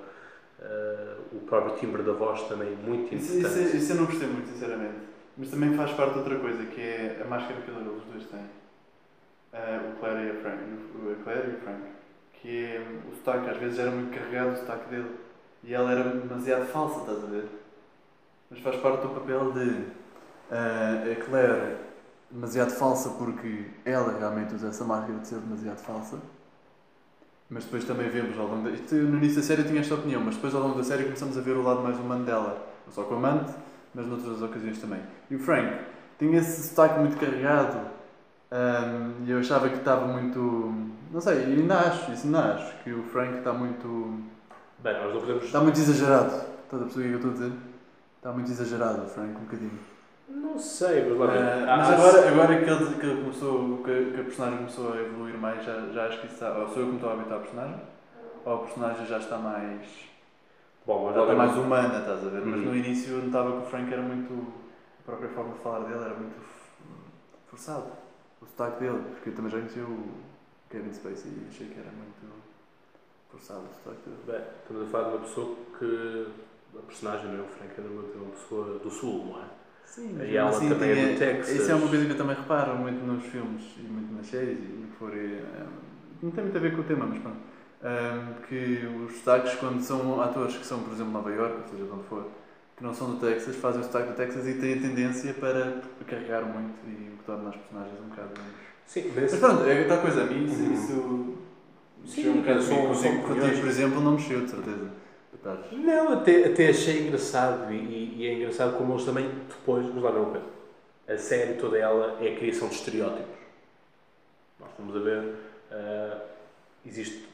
eh, 0.62 1.16
o 1.34 1.40
próprio 1.42 1.76
timbre 1.78 2.04
da 2.04 2.14
voz 2.14 2.42
também 2.48 2.70
é 2.74 2.76
muito 2.76 3.14
Isso, 3.16 3.38
interessante. 3.38 3.68
isso, 3.68 3.78
isso 3.78 3.92
eu 3.94 3.96
não 3.98 4.06
gostei 4.06 4.28
muito, 4.28 4.48
sinceramente. 4.50 4.96
Mas 5.38 5.50
também 5.50 5.74
faz 5.76 5.92
parte 5.92 6.14
de 6.14 6.20
outra 6.20 6.40
coisa, 6.40 6.66
que 6.66 6.82
é 6.82 7.22
a 7.24 7.28
máscara 7.28 7.62
que 7.62 7.70
eles 7.72 7.84
dois 8.12 8.26
têm. 8.26 8.46
Ah, 9.58 9.80
o 9.90 10.00
Claire 10.00 10.28
e 10.28 10.32
a 10.32 10.42
Frank. 10.42 10.64
o- 10.64 11.24
Claire 11.24 11.50
e 11.52 11.56
o 11.56 11.60
Frank. 11.60 11.82
Que 12.34 12.66
é 12.66 12.88
o 13.12 13.16
sotaque, 13.16 13.50
às 13.50 13.58
vezes 13.58 13.80
era 13.80 13.90
muito 13.92 14.14
carregado 14.14 14.52
o 14.52 14.56
sotaque 14.58 14.90
dele. 14.90 15.16
E 15.64 15.74
ela 15.74 15.92
era 15.92 16.04
demasiado 16.04 16.66
falsa, 16.68 17.00
estás 17.00 17.24
a 17.24 17.28
ver? 17.28 17.46
Mas 18.52 18.60
faz 18.60 18.76
parte 18.78 19.02
do 19.02 19.10
papel 19.10 19.52
de 19.54 19.86
ah, 20.52 21.04
a 21.12 21.26
Claire 21.26 21.78
demasiado 22.30 22.72
falsa 22.72 23.10
porque 23.12 23.66
ela 23.86 24.18
realmente 24.20 24.54
usa 24.56 24.68
essa 24.68 24.84
máscara 24.84 25.20
de 25.20 25.28
ser 25.28 25.40
demasiado 25.40 25.78
falsa. 25.80 26.20
Mas 27.50 27.64
depois 27.64 27.86
também 27.86 28.10
vemos 28.10 28.38
ao 28.40 28.48
longo 28.48 28.64
da... 28.64 28.72
Isto, 28.72 28.96
no 28.96 29.18
início 29.18 29.38
da 29.38 29.44
série 29.44 29.62
eu 29.62 29.68
tinha 29.68 29.80
esta 29.80 29.94
opinião, 29.96 30.22
mas 30.22 30.36
depois 30.36 30.54
ao 30.56 30.62
longo 30.62 30.76
da 30.78 30.84
série 30.84 31.04
começamos 31.04 31.38
a 31.38 31.42
ver 31.42 31.56
o 31.56 31.62
lado 31.64 31.82
mais 31.82 31.98
humano 31.98 32.26
dela. 32.26 32.68
Não 32.86 32.92
só 32.94 33.04
com 33.04 33.14
a 33.14 33.18
amante, 33.18 33.54
mas 33.94 34.06
noutras 34.08 34.42
ocasiões 34.42 34.80
também. 34.82 35.00
E 35.30 35.36
o 35.36 35.40
Frank 35.40 35.80
tinha 36.20 36.40
esse 36.40 36.68
sotaque 36.70 37.00
muito 37.00 37.18
carregado 37.18 37.80
e 39.26 39.32
eu 39.32 39.40
achava 39.40 39.70
que 39.70 39.78
estava 39.78 40.06
muito... 40.08 40.40
Não 41.12 41.22
sei, 41.22 41.38
e 41.40 41.60
ainda 41.62 41.76
acho, 41.80 42.12
isso 42.12 42.26
ainda 42.28 42.54
acho, 42.56 42.84
que 42.84 42.92
o 42.92 43.04
Frank 43.04 43.38
está 43.38 43.54
muito... 43.54 44.24
Bem, 44.80 44.94
nós 45.02 45.14
não 45.14 45.22
podemos. 45.22 45.44
Está 45.46 45.60
muito 45.62 45.80
exagerado. 45.80 46.36
Estás 46.66 46.82
a 46.82 46.86
perceber 46.86 47.16
o 47.16 47.20
que 47.20 47.26
eu 47.26 47.32
estou 47.32 47.32
a 47.32 47.34
dizer? 47.34 47.52
Está 48.18 48.32
muito 48.32 48.52
exagerado 48.52 49.02
o 49.04 49.08
Frank, 49.08 49.30
um 49.38 49.46
bocadinho. 49.46 49.80
Não 50.28 50.58
sei, 50.60 51.08
mas 51.10 51.18
lá. 51.20 51.26
Ah, 51.68 51.78
mas 51.78 51.90
Há- 51.90 51.94
agora, 51.94 52.30
agora 52.30 52.64
que, 52.64 52.70
ele, 52.70 52.96
que, 52.96 53.06
ele 53.06 53.22
começou, 53.22 53.78
que, 53.84 54.12
que 54.14 54.22
a 54.22 54.24
personagem 54.24 54.58
começou 54.58 54.94
a 54.94 54.98
evoluir 54.98 55.38
mais, 55.38 55.64
já, 55.64 55.80
já 55.94 56.08
acho 56.08 56.20
que 56.20 56.26
isso 56.26 56.36
está. 56.36 56.52
Ou 56.58 56.68
sou 56.68 56.78
eu 56.80 56.86
que 56.86 56.90
me 56.92 56.96
estou 56.96 57.10
a 57.10 57.14
habitar 57.14 57.38
a 57.38 57.42
personagem? 57.42 57.76
Ou 58.44 58.54
a 58.56 58.58
personagem 58.60 59.06
já 59.06 59.18
está 59.20 59.38
mais. 59.38 59.82
Bom, 60.86 61.06
mas 61.06 61.16
Já 61.16 61.22
está 61.22 61.34
mais 61.36 61.56
humana, 61.58 62.00
estás 62.00 62.26
a 62.26 62.30
ver? 62.30 62.42
Mas 62.46 62.60
Uhum. 62.60 62.66
no 62.66 62.76
início 62.76 63.14
eu 63.16 63.24
notava 63.26 63.52
que 63.52 63.58
o 63.68 63.70
Frank 63.70 63.92
era 63.94 64.02
muito. 64.02 64.54
A 65.00 65.04
própria 65.06 65.30
forma 65.30 65.54
de 65.54 65.60
falar 65.60 65.80
dele 65.80 66.04
era 66.04 66.14
muito 66.16 66.36
forçado. 67.48 67.86
O 68.46 68.48
sotaque 68.50 68.80
dele, 68.80 69.00
porque 69.12 69.30
eu 69.30 69.36
também 69.36 69.52
já 69.52 69.58
conheci 69.58 69.80
o 69.80 70.00
Kevin 70.70 70.94
Spacey 70.94 71.32
e 71.32 71.48
achei 71.50 71.68
que 71.68 71.80
era 71.80 71.90
muito 71.92 72.36
forçado 73.32 73.62
o 73.62 73.74
sotaque 73.84 74.10
dele. 74.10 74.22
Bem, 74.28 74.42
estamos 74.62 74.88
a 74.88 74.92
falar 74.92 75.10
de 75.10 75.16
uma 75.18 75.26
pessoa 75.26 75.56
que. 75.80 76.28
A 76.78 76.82
personagem, 76.88 77.32
não 77.32 77.40
é? 77.40 77.42
O 77.42 77.48
Frank 77.48 77.80
Underwood 77.80 78.10
é 78.14 78.18
uma 78.18 78.32
pessoa 78.32 78.80
do 78.80 78.90
Sul, 78.90 79.26
não 79.28 79.40
é? 79.42 79.46
Sim, 79.86 80.18
E 80.22 80.36
ela 80.36 80.52
também 80.52 80.92
é 80.92 81.14
do 81.14 81.20
Texas. 81.20 81.56
Isso 81.56 81.72
é 81.72 81.76
uma 81.76 81.88
coisa 81.88 82.06
que 82.06 82.12
eu 82.12 82.18
também 82.18 82.36
reparo 82.36 82.76
muito 82.76 83.06
nos 83.06 83.24
filmes 83.26 83.64
e 83.78 83.82
muito 83.84 84.14
nas 84.14 84.28
séries 84.28 84.60
e 84.60 84.62
no 84.62 84.88
que 84.88 84.98
for. 84.98 85.16
e, 85.16 85.36
eh, 85.36 85.66
não 86.22 86.32
tem 86.32 86.44
muito 86.44 86.58
a 86.58 86.60
ver 86.60 86.76
com 86.76 86.82
o 86.82 86.84
tema, 86.84 87.06
mas 87.06 87.20
pronto. 87.20 87.38
Ahm, 87.82 88.34
que 88.50 88.86
os 89.06 89.16
sotaques, 89.20 89.56
quando 89.56 89.82
são 89.82 90.20
atores 90.22 90.58
que 90.58 90.66
são, 90.66 90.84
por 90.84 90.92
exemplo, 90.92 91.14
Nova 91.14 91.32
York, 91.32 91.56
ou 91.62 91.68
seja, 91.70 91.84
de 91.86 91.92
onde 91.92 92.04
for, 92.10 92.26
que 92.76 92.84
não 92.84 92.94
são 92.94 93.12
do 93.12 93.20
Texas, 93.26 93.56
fazem 93.56 93.80
o 93.80 93.84
sotaque 93.86 94.10
do 94.10 94.16
Texas 94.16 94.46
e 94.48 94.56
têm 94.56 94.74
a 94.80 94.82
tendência 94.82 95.34
para 95.36 95.82
carregar 96.06 96.42
muito 96.44 96.76
e 96.88 97.15
torna 97.26 97.50
os 97.50 97.56
personagens 97.56 98.00
um 98.00 98.10
bocado 98.10 98.30
menos. 98.38 98.56
Sim, 98.86 99.12
Mas 99.16 99.36
pronto, 99.36 99.64
é 99.66 99.84
tal 99.86 99.98
coisa, 100.02 100.22
a 100.22 100.26
mim 100.26 100.46
isso. 100.46 100.64
Isso 100.74 101.36
Sim, 102.06 102.30
um 102.30 102.42
bocado 102.42 102.62
são 102.62 102.88
Contigo, 102.88 103.24
contigo, 103.28 103.60
por 103.60 103.68
exemplo, 103.68 104.00
não 104.02 104.12
mexeu, 104.12 104.42
de 104.46 104.52
certeza. 104.52 104.90
Não, 105.72 106.14
até, 106.14 106.46
até 106.46 106.70
achei 106.70 107.08
engraçado 107.08 107.72
e, 107.72 107.76
e- 107.78 108.16
e 108.18 108.28
é 108.28 108.34
engraçado 108.34 108.78
como 108.78 108.94
eles 108.94 109.06
também 109.06 109.30
depois, 109.48 109.86
vamos 109.86 110.02
lá 110.04 110.12
ver 110.12 110.20
uma 110.20 110.32
coisa. 110.32 110.46
A 111.08 111.18
série 111.18 111.54
toda 111.54 111.78
ela 111.78 112.18
é 112.22 112.34
a 112.34 112.36
criação 112.36 112.68
de 112.68 112.76
estereótipos. 112.76 113.36
Nós 114.60 114.70
vamos 114.80 114.96
a 114.96 115.00
ver, 115.00 115.36
ah, 115.72 116.18
existe 116.86 117.28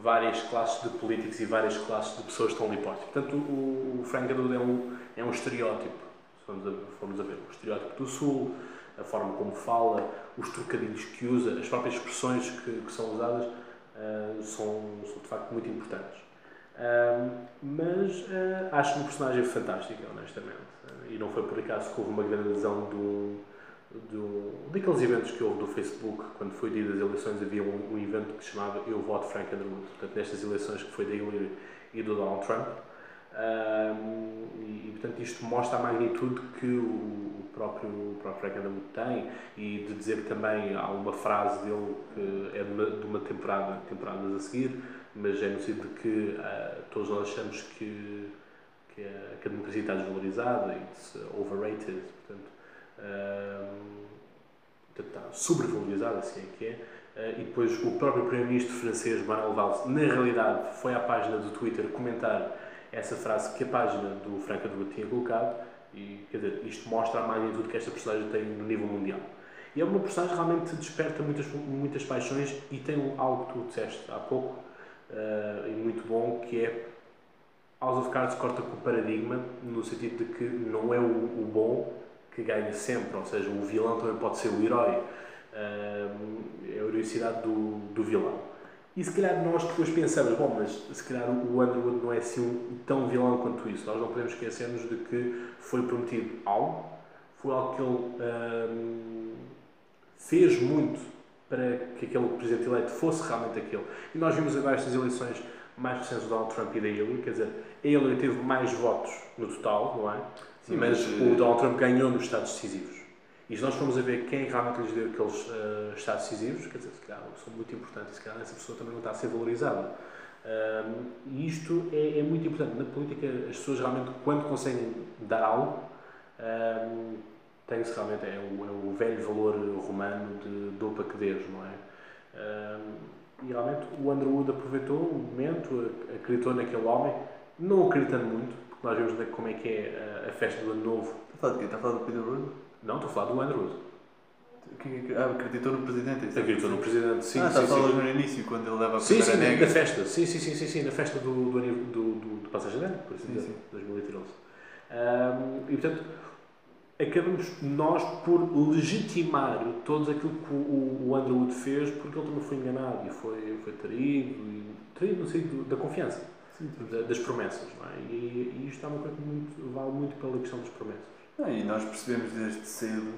várias 0.00 0.40
classes 0.44 0.82
de 0.82 0.98
políticos 0.98 1.40
e 1.40 1.44
várias 1.44 1.76
classes 1.78 2.16
de 2.16 2.22
pessoas 2.24 2.48
que 2.54 2.54
estão 2.62 2.70
ali 2.72 2.82
postas. 2.82 3.04
Portanto, 3.10 3.34
o, 3.36 4.00
o 4.00 4.04
Frank 4.04 4.24
Underwood 4.32 4.54
é 4.54 4.58
um, 4.58 4.96
é 5.16 5.24
um 5.24 5.30
estereótipo, 5.30 5.96
se 6.38 6.44
formos 6.46 6.66
a, 6.66 6.72
formos 7.00 7.20
a 7.20 7.22
ver. 7.22 7.36
O 7.48 7.50
estereótipo 7.50 8.02
do 8.02 8.08
Sul, 8.08 8.54
a 8.98 9.04
forma 9.04 9.34
como 9.34 9.52
fala, 9.52 10.08
os 10.36 10.48
trocadilhos 10.50 11.04
que 11.04 11.26
usa, 11.26 11.58
as 11.58 11.68
próprias 11.68 11.94
expressões 11.94 12.50
que, 12.50 12.82
que 12.82 12.92
são 12.92 13.14
usadas 13.14 13.46
ah, 13.96 14.34
são, 14.42 15.00
são 15.04 15.18
de 15.20 15.28
facto 15.28 15.52
muito 15.52 15.68
importantes. 15.68 16.20
Ahm, 16.78 17.46
mas 17.62 18.24
ah, 18.30 18.78
acho 18.78 18.96
uma 18.96 19.04
personagem 19.04 19.44
fantástica, 19.44 20.02
honestamente. 20.10 20.68
E 21.10 21.18
não 21.18 21.30
foi 21.30 21.42
por 21.42 21.58
acaso 21.58 21.94
que 21.94 22.00
houve 22.00 22.12
uma 22.12 22.22
grande 22.22 22.50
adesão 22.50 22.84
do, 22.84 23.40
do, 24.10 24.70
daqueles 24.70 25.02
eventos 25.02 25.30
que 25.30 25.42
houve 25.42 25.58
do 25.58 25.66
Facebook, 25.66 26.22
quando 26.36 26.52
foi 26.52 26.70
dia 26.70 26.84
das 26.84 27.00
eleições, 27.00 27.42
havia 27.42 27.62
um, 27.62 27.94
um 27.94 27.98
evento 27.98 28.36
que 28.36 28.44
se 28.44 28.50
chamava 28.50 28.82
Eu 28.86 29.00
Voto 29.00 29.26
Frank 29.28 29.54
Underwood. 29.54 29.86
Portanto, 29.86 30.16
nestas 30.16 30.42
eleições 30.42 30.82
que 30.82 30.92
foi 30.92 31.06
da 31.06 31.14
Hillary 31.14 31.50
e 31.94 32.02
do 32.02 32.14
Donald 32.14 32.46
Trump. 32.46 32.66
Ahm, 33.38 34.48
e, 34.58 34.90
portanto, 34.90 35.22
isto 35.22 35.44
mostra 35.44 35.78
a 35.78 35.82
magnitude 35.82 36.40
que 36.58 36.66
o, 36.66 37.44
próprio, 37.54 37.88
o 37.88 38.18
próprio 38.20 38.50
Underwood 38.50 38.80
tem 38.92 39.30
e 39.56 39.84
de 39.86 39.94
dizer 39.94 40.22
que 40.22 40.28
também 40.28 40.74
há 40.74 40.88
uma 40.88 41.12
frase 41.12 41.64
dele 41.64 41.94
que 42.14 42.50
é 42.58 42.64
de 42.64 42.72
uma, 42.72 42.90
de 42.90 43.06
uma 43.06 43.20
temporada, 43.20 43.80
temporadas 43.88 44.34
a 44.34 44.38
seguir, 44.40 44.82
mas 45.14 45.40
é 45.40 45.48
no 45.50 45.60
sentido 45.60 45.88
de 45.88 46.00
que 46.00 46.36
ah, 46.40 46.78
todos 46.90 47.10
nós 47.10 47.30
achamos 47.30 47.62
que, 47.62 48.28
que, 48.94 49.02
a, 49.02 49.36
que 49.40 49.48
a 49.48 49.50
democracia 49.50 49.82
está 49.82 49.94
desvalorizada 49.94 50.74
it's 50.74 51.16
overrated, 51.38 52.00
portanto, 52.26 52.50
ah, 52.98 53.70
portanto 54.94 55.16
está 55.16 55.32
sobrevalorizada, 55.32 56.18
assim 56.18 56.40
é 56.40 56.56
que 56.58 56.66
é. 56.66 56.78
Ah, 57.16 57.28
e 57.38 57.44
depois 57.44 57.84
o 57.84 57.92
próprio 57.92 58.24
Primeiro-Ministro 58.24 58.74
francês, 58.74 59.24
Manuel 59.24 59.52
Valls, 59.52 59.88
na 59.88 60.00
realidade 60.00 60.76
foi 60.80 60.92
à 60.92 60.98
página 60.98 61.38
do 61.38 61.50
Twitter 61.50 61.86
comentar 61.88 62.67
essa 62.92 63.16
frase 63.16 63.56
que 63.56 63.64
a 63.64 63.66
página 63.66 64.10
do 64.16 64.40
Frank 64.40 64.66
Underwood 64.66 64.94
tinha 64.94 65.06
colocado 65.06 65.56
e, 65.94 66.26
quer 66.30 66.38
dizer, 66.38 66.62
isto 66.64 66.88
mostra 66.88 67.20
a 67.20 67.26
magnitude 67.26 67.68
que 67.68 67.76
esta 67.76 67.90
personagem 67.90 68.28
tem 68.30 68.44
no 68.44 68.64
nível 68.64 68.86
mundial. 68.86 69.20
E 69.74 69.80
é 69.80 69.84
uma 69.84 70.00
personagem 70.00 70.36
que 70.36 70.42
realmente 70.42 70.74
desperta 70.76 71.22
muitas, 71.22 71.46
muitas 71.46 72.04
paixões 72.04 72.54
e 72.70 72.78
tem 72.78 73.14
algo 73.16 73.46
que 73.46 73.52
tu 73.52 73.66
disseste 73.68 74.10
há 74.10 74.18
pouco, 74.18 74.56
eh, 75.10 75.64
e 75.68 75.70
muito 75.70 76.06
bom, 76.06 76.40
que 76.40 76.64
é 76.64 76.86
House 77.80 78.06
of 78.06 78.10
Cards 78.10 78.34
corta 78.36 78.60
com 78.62 78.76
o 78.76 78.80
paradigma, 78.80 79.40
no 79.62 79.84
sentido 79.84 80.24
de 80.24 80.34
que 80.34 80.44
não 80.44 80.92
é 80.92 80.98
o, 80.98 81.04
o 81.04 81.50
bom 81.52 81.92
que 82.34 82.42
ganha 82.42 82.72
sempre, 82.72 83.16
ou 83.16 83.24
seja, 83.24 83.48
o 83.48 83.62
vilão 83.62 84.00
também 84.00 84.16
pode 84.16 84.38
ser 84.38 84.48
o 84.48 84.62
herói. 84.62 85.02
Eh, 85.52 86.08
é 86.76 86.80
a 86.80 86.84
heroicidade 86.84 87.42
do, 87.42 87.78
do 87.94 88.02
vilão. 88.02 88.47
E 88.98 89.04
se 89.04 89.12
calhar 89.12 89.44
nós 89.44 89.62
depois 89.62 89.88
pensamos, 89.90 90.36
bom, 90.36 90.56
mas 90.58 90.72
se 90.92 91.04
calhar 91.04 91.30
o 91.30 91.62
Underwood 91.62 92.04
não 92.04 92.12
é 92.12 92.18
assim 92.18 92.80
tão 92.84 93.06
vilão 93.06 93.38
quanto 93.38 93.68
isso. 93.68 93.86
Nós 93.86 93.96
não 93.96 94.08
podemos 94.08 94.32
esquecermos 94.32 94.88
de 94.90 94.96
que 94.96 95.40
foi 95.60 95.82
prometido 95.82 96.30
algo, 96.44 96.84
foi 97.36 97.54
algo 97.54 97.76
que 97.76 97.82
ele 97.82 98.72
hum, 98.72 99.34
fez 100.16 100.60
muito 100.60 100.98
para 101.48 101.78
que 101.96 102.06
aquele 102.06 102.26
presidente 102.30 102.66
eleito 102.66 102.90
fosse 102.90 103.22
realmente 103.28 103.60
aquele. 103.60 103.84
E 104.12 104.18
nós 104.18 104.34
vimos 104.34 104.56
agora 104.56 104.74
estas 104.74 104.92
eleições 104.92 105.40
mais 105.76 105.98
recentes 105.98 106.24
do 106.24 106.30
Donald 106.30 106.52
Trump 106.52 106.74
e 106.74 106.80
da 106.80 106.88
Hillary, 106.88 107.22
quer 107.22 107.30
dizer, 107.30 107.48
a 107.84 107.86
Hillary 107.86 108.16
teve 108.16 108.42
mais 108.42 108.72
votos 108.72 109.12
no 109.38 109.46
total, 109.46 109.96
não 109.96 110.12
é? 110.12 110.16
Sim, 110.62 110.76
mas 110.76 111.06
mas, 111.06 111.20
o 111.20 111.34
eh, 111.34 111.34
Donald 111.36 111.60
Trump 111.60 111.78
ganhou 111.78 112.10
nos 112.10 112.24
Estados 112.24 112.52
decisivos. 112.52 112.97
E 113.48 113.56
se 113.56 113.62
nós 113.62 113.74
formos 113.74 113.96
a 113.96 114.02
ver 114.02 114.26
quem 114.26 114.44
realmente 114.44 114.82
lhes 114.82 114.92
deu 114.92 115.06
aqueles 115.06 115.50
eh, 115.50 115.92
Estados 115.96 116.28
decisivos, 116.28 116.66
quer 116.66 116.78
dizer, 116.78 116.90
se 116.90 117.00
calhar 117.06 117.22
são 117.42 117.52
muito 117.54 117.74
importantes, 117.74 118.16
se 118.16 118.22
calhar 118.22 118.40
essa 118.40 118.54
pessoa 118.54 118.76
também 118.76 118.92
não 118.92 119.00
está 119.00 119.10
a 119.10 119.14
ser 119.14 119.28
valorizada. 119.28 119.94
Ahm, 120.44 121.06
e 121.26 121.46
isto 121.46 121.88
é, 121.92 122.18
é 122.18 122.22
muito 122.22 122.46
importante. 122.46 122.76
Na 122.76 122.84
política, 122.84 123.26
as 123.50 123.56
pessoas 123.56 123.80
realmente, 123.80 124.10
quando 124.22 124.48
conseguem 124.48 124.94
dar 125.20 125.42
algo, 125.42 125.82
ahm, 126.38 127.16
tem-se 127.66 127.94
realmente, 127.94 128.24
é 128.24 128.38
o, 128.38 128.64
é 128.64 128.70
o 128.70 128.94
velho 128.96 129.26
valor 129.26 129.54
romano 129.86 130.38
de 130.42 130.70
dou 130.78 130.92
para 130.92 131.04
que 131.04 131.16
Deus, 131.16 131.42
não 131.50 131.64
é? 131.64 131.88
Um, 132.38 133.46
e 133.46 133.52
realmente 133.52 133.86
o 134.02 134.10
Underwood 134.10 134.50
aproveitou 134.50 134.96
o 134.96 135.18
momento, 135.30 135.90
acreditou 136.14 136.54
naquele 136.54 136.84
homem, 136.84 137.14
não 137.58 137.88
acreditando 137.88 138.24
muito, 138.24 138.54
porque 138.68 138.86
nós 138.86 138.96
vemos 138.96 139.30
como 139.30 139.48
é 139.48 139.52
que 139.52 139.68
é 139.68 140.24
a, 140.26 140.30
a 140.30 140.32
festa 140.32 140.64
do 140.64 140.72
Ano 140.72 140.84
Novo. 140.84 141.14
Está 141.34 141.34
a 141.34 141.38
falar 141.38 141.52
de 141.52 141.58
quem? 141.58 141.66
Está 141.66 141.76
a 141.76 141.80
falar 141.80 141.98
do 141.98 142.04
Peter 142.06 142.20
Wood? 142.20 142.48
Não, 142.88 142.94
estou 142.96 143.10
a 143.10 143.12
falar 143.12 143.44
do. 143.46 143.70
Quem 144.80 144.92
é 144.94 145.16
Ah, 145.18 145.26
acreditou 145.26 145.72
no 145.72 145.82
presidente. 145.82 146.24
é 146.24 146.28
isso? 146.28 146.38
Acreditou 146.38 146.70
no 146.70 146.78
presidente, 146.78 147.24
sim. 147.26 147.40
ah, 147.40 147.50
sim, 147.50 147.66
sim. 147.66 147.92
no 147.94 148.08
início, 148.08 148.44
quando 148.44 148.66
ele 148.66 148.78
leva 148.78 148.96
a 148.96 149.00
Sim, 149.00 149.20
sim, 149.20 149.36
na, 149.36 149.66
festa. 149.66 150.06
Sim, 150.06 150.24
sim, 150.24 150.38
sim, 150.38 150.54
sim, 150.54 150.66
sim, 150.66 150.82
na 150.84 150.90
festa 150.90 151.18
do, 151.18 151.50
do, 151.50 151.60
do, 151.60 152.14
do, 152.14 152.48
Passagem 152.48 152.78
de 152.78 152.84
Ano, 152.86 152.98
por 153.06 153.14
assim 153.14 153.26
Sim, 153.26 153.34
dizer, 153.34 153.46
sim. 153.48 153.54
2013. 153.72 154.24
Ahm, 154.90 155.64
e 155.68 155.76
portanto, 155.76 156.02
acabamos 156.98 157.62
nós 157.62 158.02
por 158.24 158.40
legitimar 158.70 159.62
todo 159.84 160.10
aquilo 160.10 160.32
que 160.32 160.54
o, 160.54 161.10
o 161.10 161.14
Underwood 161.14 161.52
fez, 161.52 161.90
porque 161.90 162.18
ele 162.18 162.26
também 162.26 162.42
foi 162.42 162.56
enganado 162.56 163.06
e 163.06 163.10
foi, 163.10 163.58
foi 163.64 163.72
traído, 163.74 164.30
e, 164.30 164.64
traído 164.94 165.24
no 165.24 165.28
sentido 165.28 165.64
da 165.68 165.76
confiança, 165.76 166.22
Sim, 166.56 166.70
sim. 166.78 166.84
da- 166.90 167.02
das 167.02 167.18
promessas, 167.18 167.68
não 167.78 167.86
é? 167.86 167.98
E, 168.10 168.14
e 168.64 168.68
isto 168.70 168.82
é 168.82 168.88
uma 168.88 168.98
coisa 169.00 169.14
que 169.14 169.22
muito, 169.22 169.74
vale 169.74 169.90
muito 169.90 170.16
pela 170.18 170.38
questão 170.38 170.60
das 170.60 170.70
promessas. 170.70 171.17
Ah, 171.40 171.50
e 171.50 171.62
nós 171.64 171.84
percebemos 171.84 172.32
desde 172.32 172.66
cedo 172.66 173.12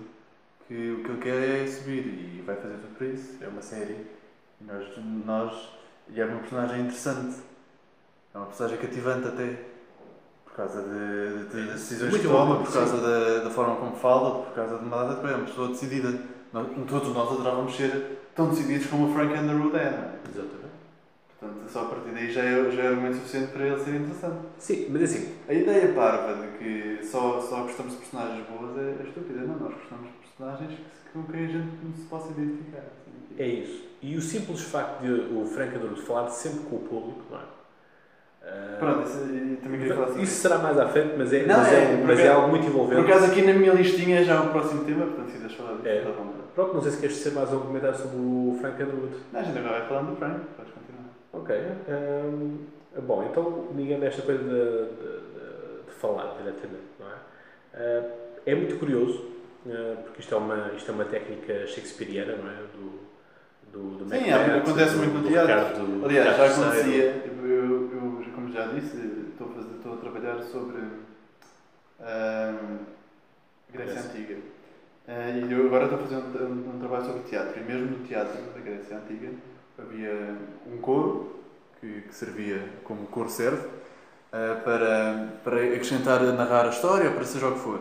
que 0.69 0.91
o 0.93 1.03
que 1.03 1.11
ele 1.11 1.21
quer 1.23 1.63
é 1.65 1.67
subir 1.67 2.07
e 2.07 2.43
vai 2.45 2.55
fazer 2.57 2.75
tudo 2.75 2.97
para 2.97 3.07
isso. 3.07 3.39
É 3.43 3.49
uma 3.49 3.63
série. 3.63 4.07
E 4.61 4.65
nós, 4.65 4.87
nós. 5.25 5.69
E 6.09 6.21
é 6.21 6.25
uma 6.25 6.41
personagem 6.41 6.81
interessante. 6.83 7.37
É 8.35 8.39
uma 8.39 8.47
personagem 8.47 8.79
cativante 8.79 9.29
até. 9.29 9.65
Por 10.45 10.53
causa 10.55 10.83
de, 10.83 11.45
de- 11.49 11.67
das 11.67 11.81
decisões 11.81 12.11
Muito 12.11 12.23
que 12.23 12.29
toma, 12.29 12.57
bom, 12.57 12.65
por 12.65 12.73
causa 12.73 12.97
da, 13.01 13.45
da 13.45 13.51
forma 13.51 13.77
como 13.77 13.97
fala, 13.97 14.43
por 14.45 14.55
causa 14.55 14.79
de 14.79 14.85
uma 14.85 15.05
data 15.05 15.27
de. 15.27 15.33
É 15.33 15.37
uma 15.37 15.47
pessoa 15.47 15.69
decidida. 15.69 16.19
Nós, 16.53 16.67
todos 16.89 17.15
nós 17.15 17.33
adorávamos 17.33 17.75
ser 17.77 18.19
tão 18.35 18.51
decididos 18.51 18.87
como 18.89 19.09
o 19.11 19.15
Frank 19.15 19.33
Underwood 19.33 19.77
é, 19.77 19.91
não 19.91 19.99
é? 19.99 20.19
Exatamente. 20.29 20.70
Portanto, 21.41 21.71
só 21.71 21.81
a 21.81 21.85
partir 21.87 22.11
daí 22.11 22.31
já 22.31 22.43
é, 22.43 22.71
já 22.71 22.83
é 22.83 22.89
argumento 22.89 23.17
suficiente 23.17 23.53
para 23.53 23.67
ele 23.67 23.79
ser 23.83 23.95
interessante. 23.95 24.37
Sim, 24.59 24.87
mas 24.91 25.03
assim, 25.03 25.35
A 25.49 25.55
ideia 25.55 25.93
parva 25.95 26.35
de 26.35 26.59
que 26.59 27.01
só, 27.03 27.41
só 27.41 27.63
gostamos 27.63 27.93
de 27.93 27.99
personagens 27.99 28.47
boas 28.47 28.77
é, 28.77 29.03
é 29.03 29.07
estúpida. 29.09 29.41
Não, 29.41 29.59
nós 29.59 29.73
gostamos 29.73 30.07
de 30.09 30.19
personagens 30.19 30.79
que, 30.79 31.19
com 31.19 31.33
quem 31.33 31.45
a 31.45 31.49
gente 31.49 31.69
não 31.83 31.95
se 31.95 32.03
possa 32.03 32.31
identificar. 32.33 32.83
é 33.39 33.47
isso. 33.47 33.89
E 34.03 34.17
o 34.17 34.21
simples 34.21 34.61
facto 34.63 35.03
de 35.03 35.11
o 35.35 35.47
Frank 35.47 35.75
Underwood 35.77 36.03
falar 36.03 36.29
sempre 36.29 36.61
com 36.61 36.77
o 36.77 36.81
público, 36.81 37.23
não 37.31 37.39
é? 37.39 37.43
Ah, 38.43 38.77
Pronto, 38.79 39.03
isso, 39.07 39.19
também 39.63 39.79
queria 39.81 39.95
falar 39.95 40.07
sobre 40.09 40.23
Isso 40.23 40.41
será 40.41 40.59
mais 40.59 40.79
à 40.79 40.89
frente, 40.89 41.15
mas 41.19 41.33
é, 41.33 41.45
Não, 41.45 41.59
mas 41.59 41.73
é, 41.73 41.83
é, 41.93 41.97
por 41.97 42.07
mas 42.07 42.21
é 42.21 42.29
algo 42.29 42.49
muito 42.49 42.65
Por 42.65 42.71
envolvente. 42.71 43.01
acaso 43.03 43.27
aqui 43.27 43.43
na 43.43 43.53
minha 43.53 43.73
listinha 43.75 44.25
já 44.25 44.35
é 44.37 44.41
o 44.41 44.49
próximo 44.49 44.85
tema, 44.85 45.05
portanto 45.07 45.27
se 45.27 45.33
quiseres 45.35 45.55
falar 45.57 45.73
disso, 45.77 45.89
É. 45.89 46.13
Pronto, 46.55 46.75
não 46.75 46.83
sei 46.83 46.91
se 46.93 47.01
queres 47.01 47.17
ser 47.17 47.33
mais 47.33 47.53
um 47.53 47.61
comentário 47.61 47.97
sobre 47.99 48.17
o 48.17 48.57
Frank 48.61 48.83
Underwood. 48.83 49.15
Não, 49.33 49.41
a 49.41 49.43
gente 49.43 49.59
agora 49.59 49.79
vai 49.81 49.89
falando 49.89 50.11
do 50.11 50.17
Frank. 50.17 50.41
Ok. 51.33 51.55
hum, 51.89 52.59
bom, 53.03 53.25
então, 53.25 53.69
ligando 53.77 54.05
esta 54.05 54.23
coisa 54.23 54.43
de, 54.43 54.49
de- 54.49 55.85
de- 55.87 55.93
falar 56.01 56.37
diretamente, 56.39 56.89
não 56.99 57.07
é? 57.09 57.15
Ah, 57.75 58.11
é 58.47 58.55
muito 58.55 58.79
curioso, 58.79 59.25
ah, 59.67 59.97
porque 60.05 60.21
isto 60.21 60.35
é, 60.35 60.39
uma, 60.39 60.73
isto 60.77 60.91
é 60.91 60.95
uma 60.95 61.05
técnica 61.05 61.67
shakespeariana, 61.67 62.37
não 62.37 62.51
é? 62.51 62.57
Do, 62.75 63.01
do, 63.73 63.99
do 63.99 64.05
Sim, 64.11 64.31
Macbeth, 64.31 64.59
acontece 64.59 64.95
do- 64.95 64.99
muito 64.99 65.15
no 65.19 65.29
teatro. 65.29 65.53
Ricardo- 65.87 66.05
Aliás, 66.05 66.37
já 66.37 66.47
acontecia, 66.47 67.05
eu, 67.27 67.47
eu, 67.47 67.93
eu, 67.93 68.25
como 68.35 68.51
já 68.53 68.67
disse, 68.69 68.97
estou 69.31 69.49
a, 69.49 69.51
fazer, 69.55 69.75
estou 69.77 69.93
a 69.95 69.97
trabalhar 69.99 70.43
sobre 70.43 70.79
ahm, 72.01 72.79
Grécia. 73.73 74.01
Antiga. 74.01 74.37
Ah, 75.07 75.31
e 75.31 75.53
eu 75.53 75.67
agora 75.67 75.85
estou 75.85 75.99
a 75.99 76.03
fazer 76.03 76.17
um, 76.17 76.45
um- 76.47 76.77
um 76.77 76.79
trabalho 76.81 77.05
sobre 77.05 77.23
teatro. 77.23 77.61
E 77.61 77.65
mesmo 77.65 77.99
no 77.99 78.07
teatro 78.07 78.41
da 78.55 78.61
Grécia 78.61 78.97
Antiga 78.97 79.29
havia 79.83 80.37
um 80.67 80.79
coro 80.79 81.41
que, 81.81 82.03
que 82.03 82.15
servia 82.15 82.63
como 82.85 83.07
coro 83.07 83.29
serve 83.29 83.67
ah, 84.33 84.61
para, 84.65 85.29
para 85.43 85.57
acrescentar, 85.57 86.21
narrar 86.21 86.67
a 86.67 86.71
história, 86.71 87.11
para 87.11 87.25
seja 87.25 87.49
o 87.49 87.53
que 87.53 87.59
for. 87.59 87.81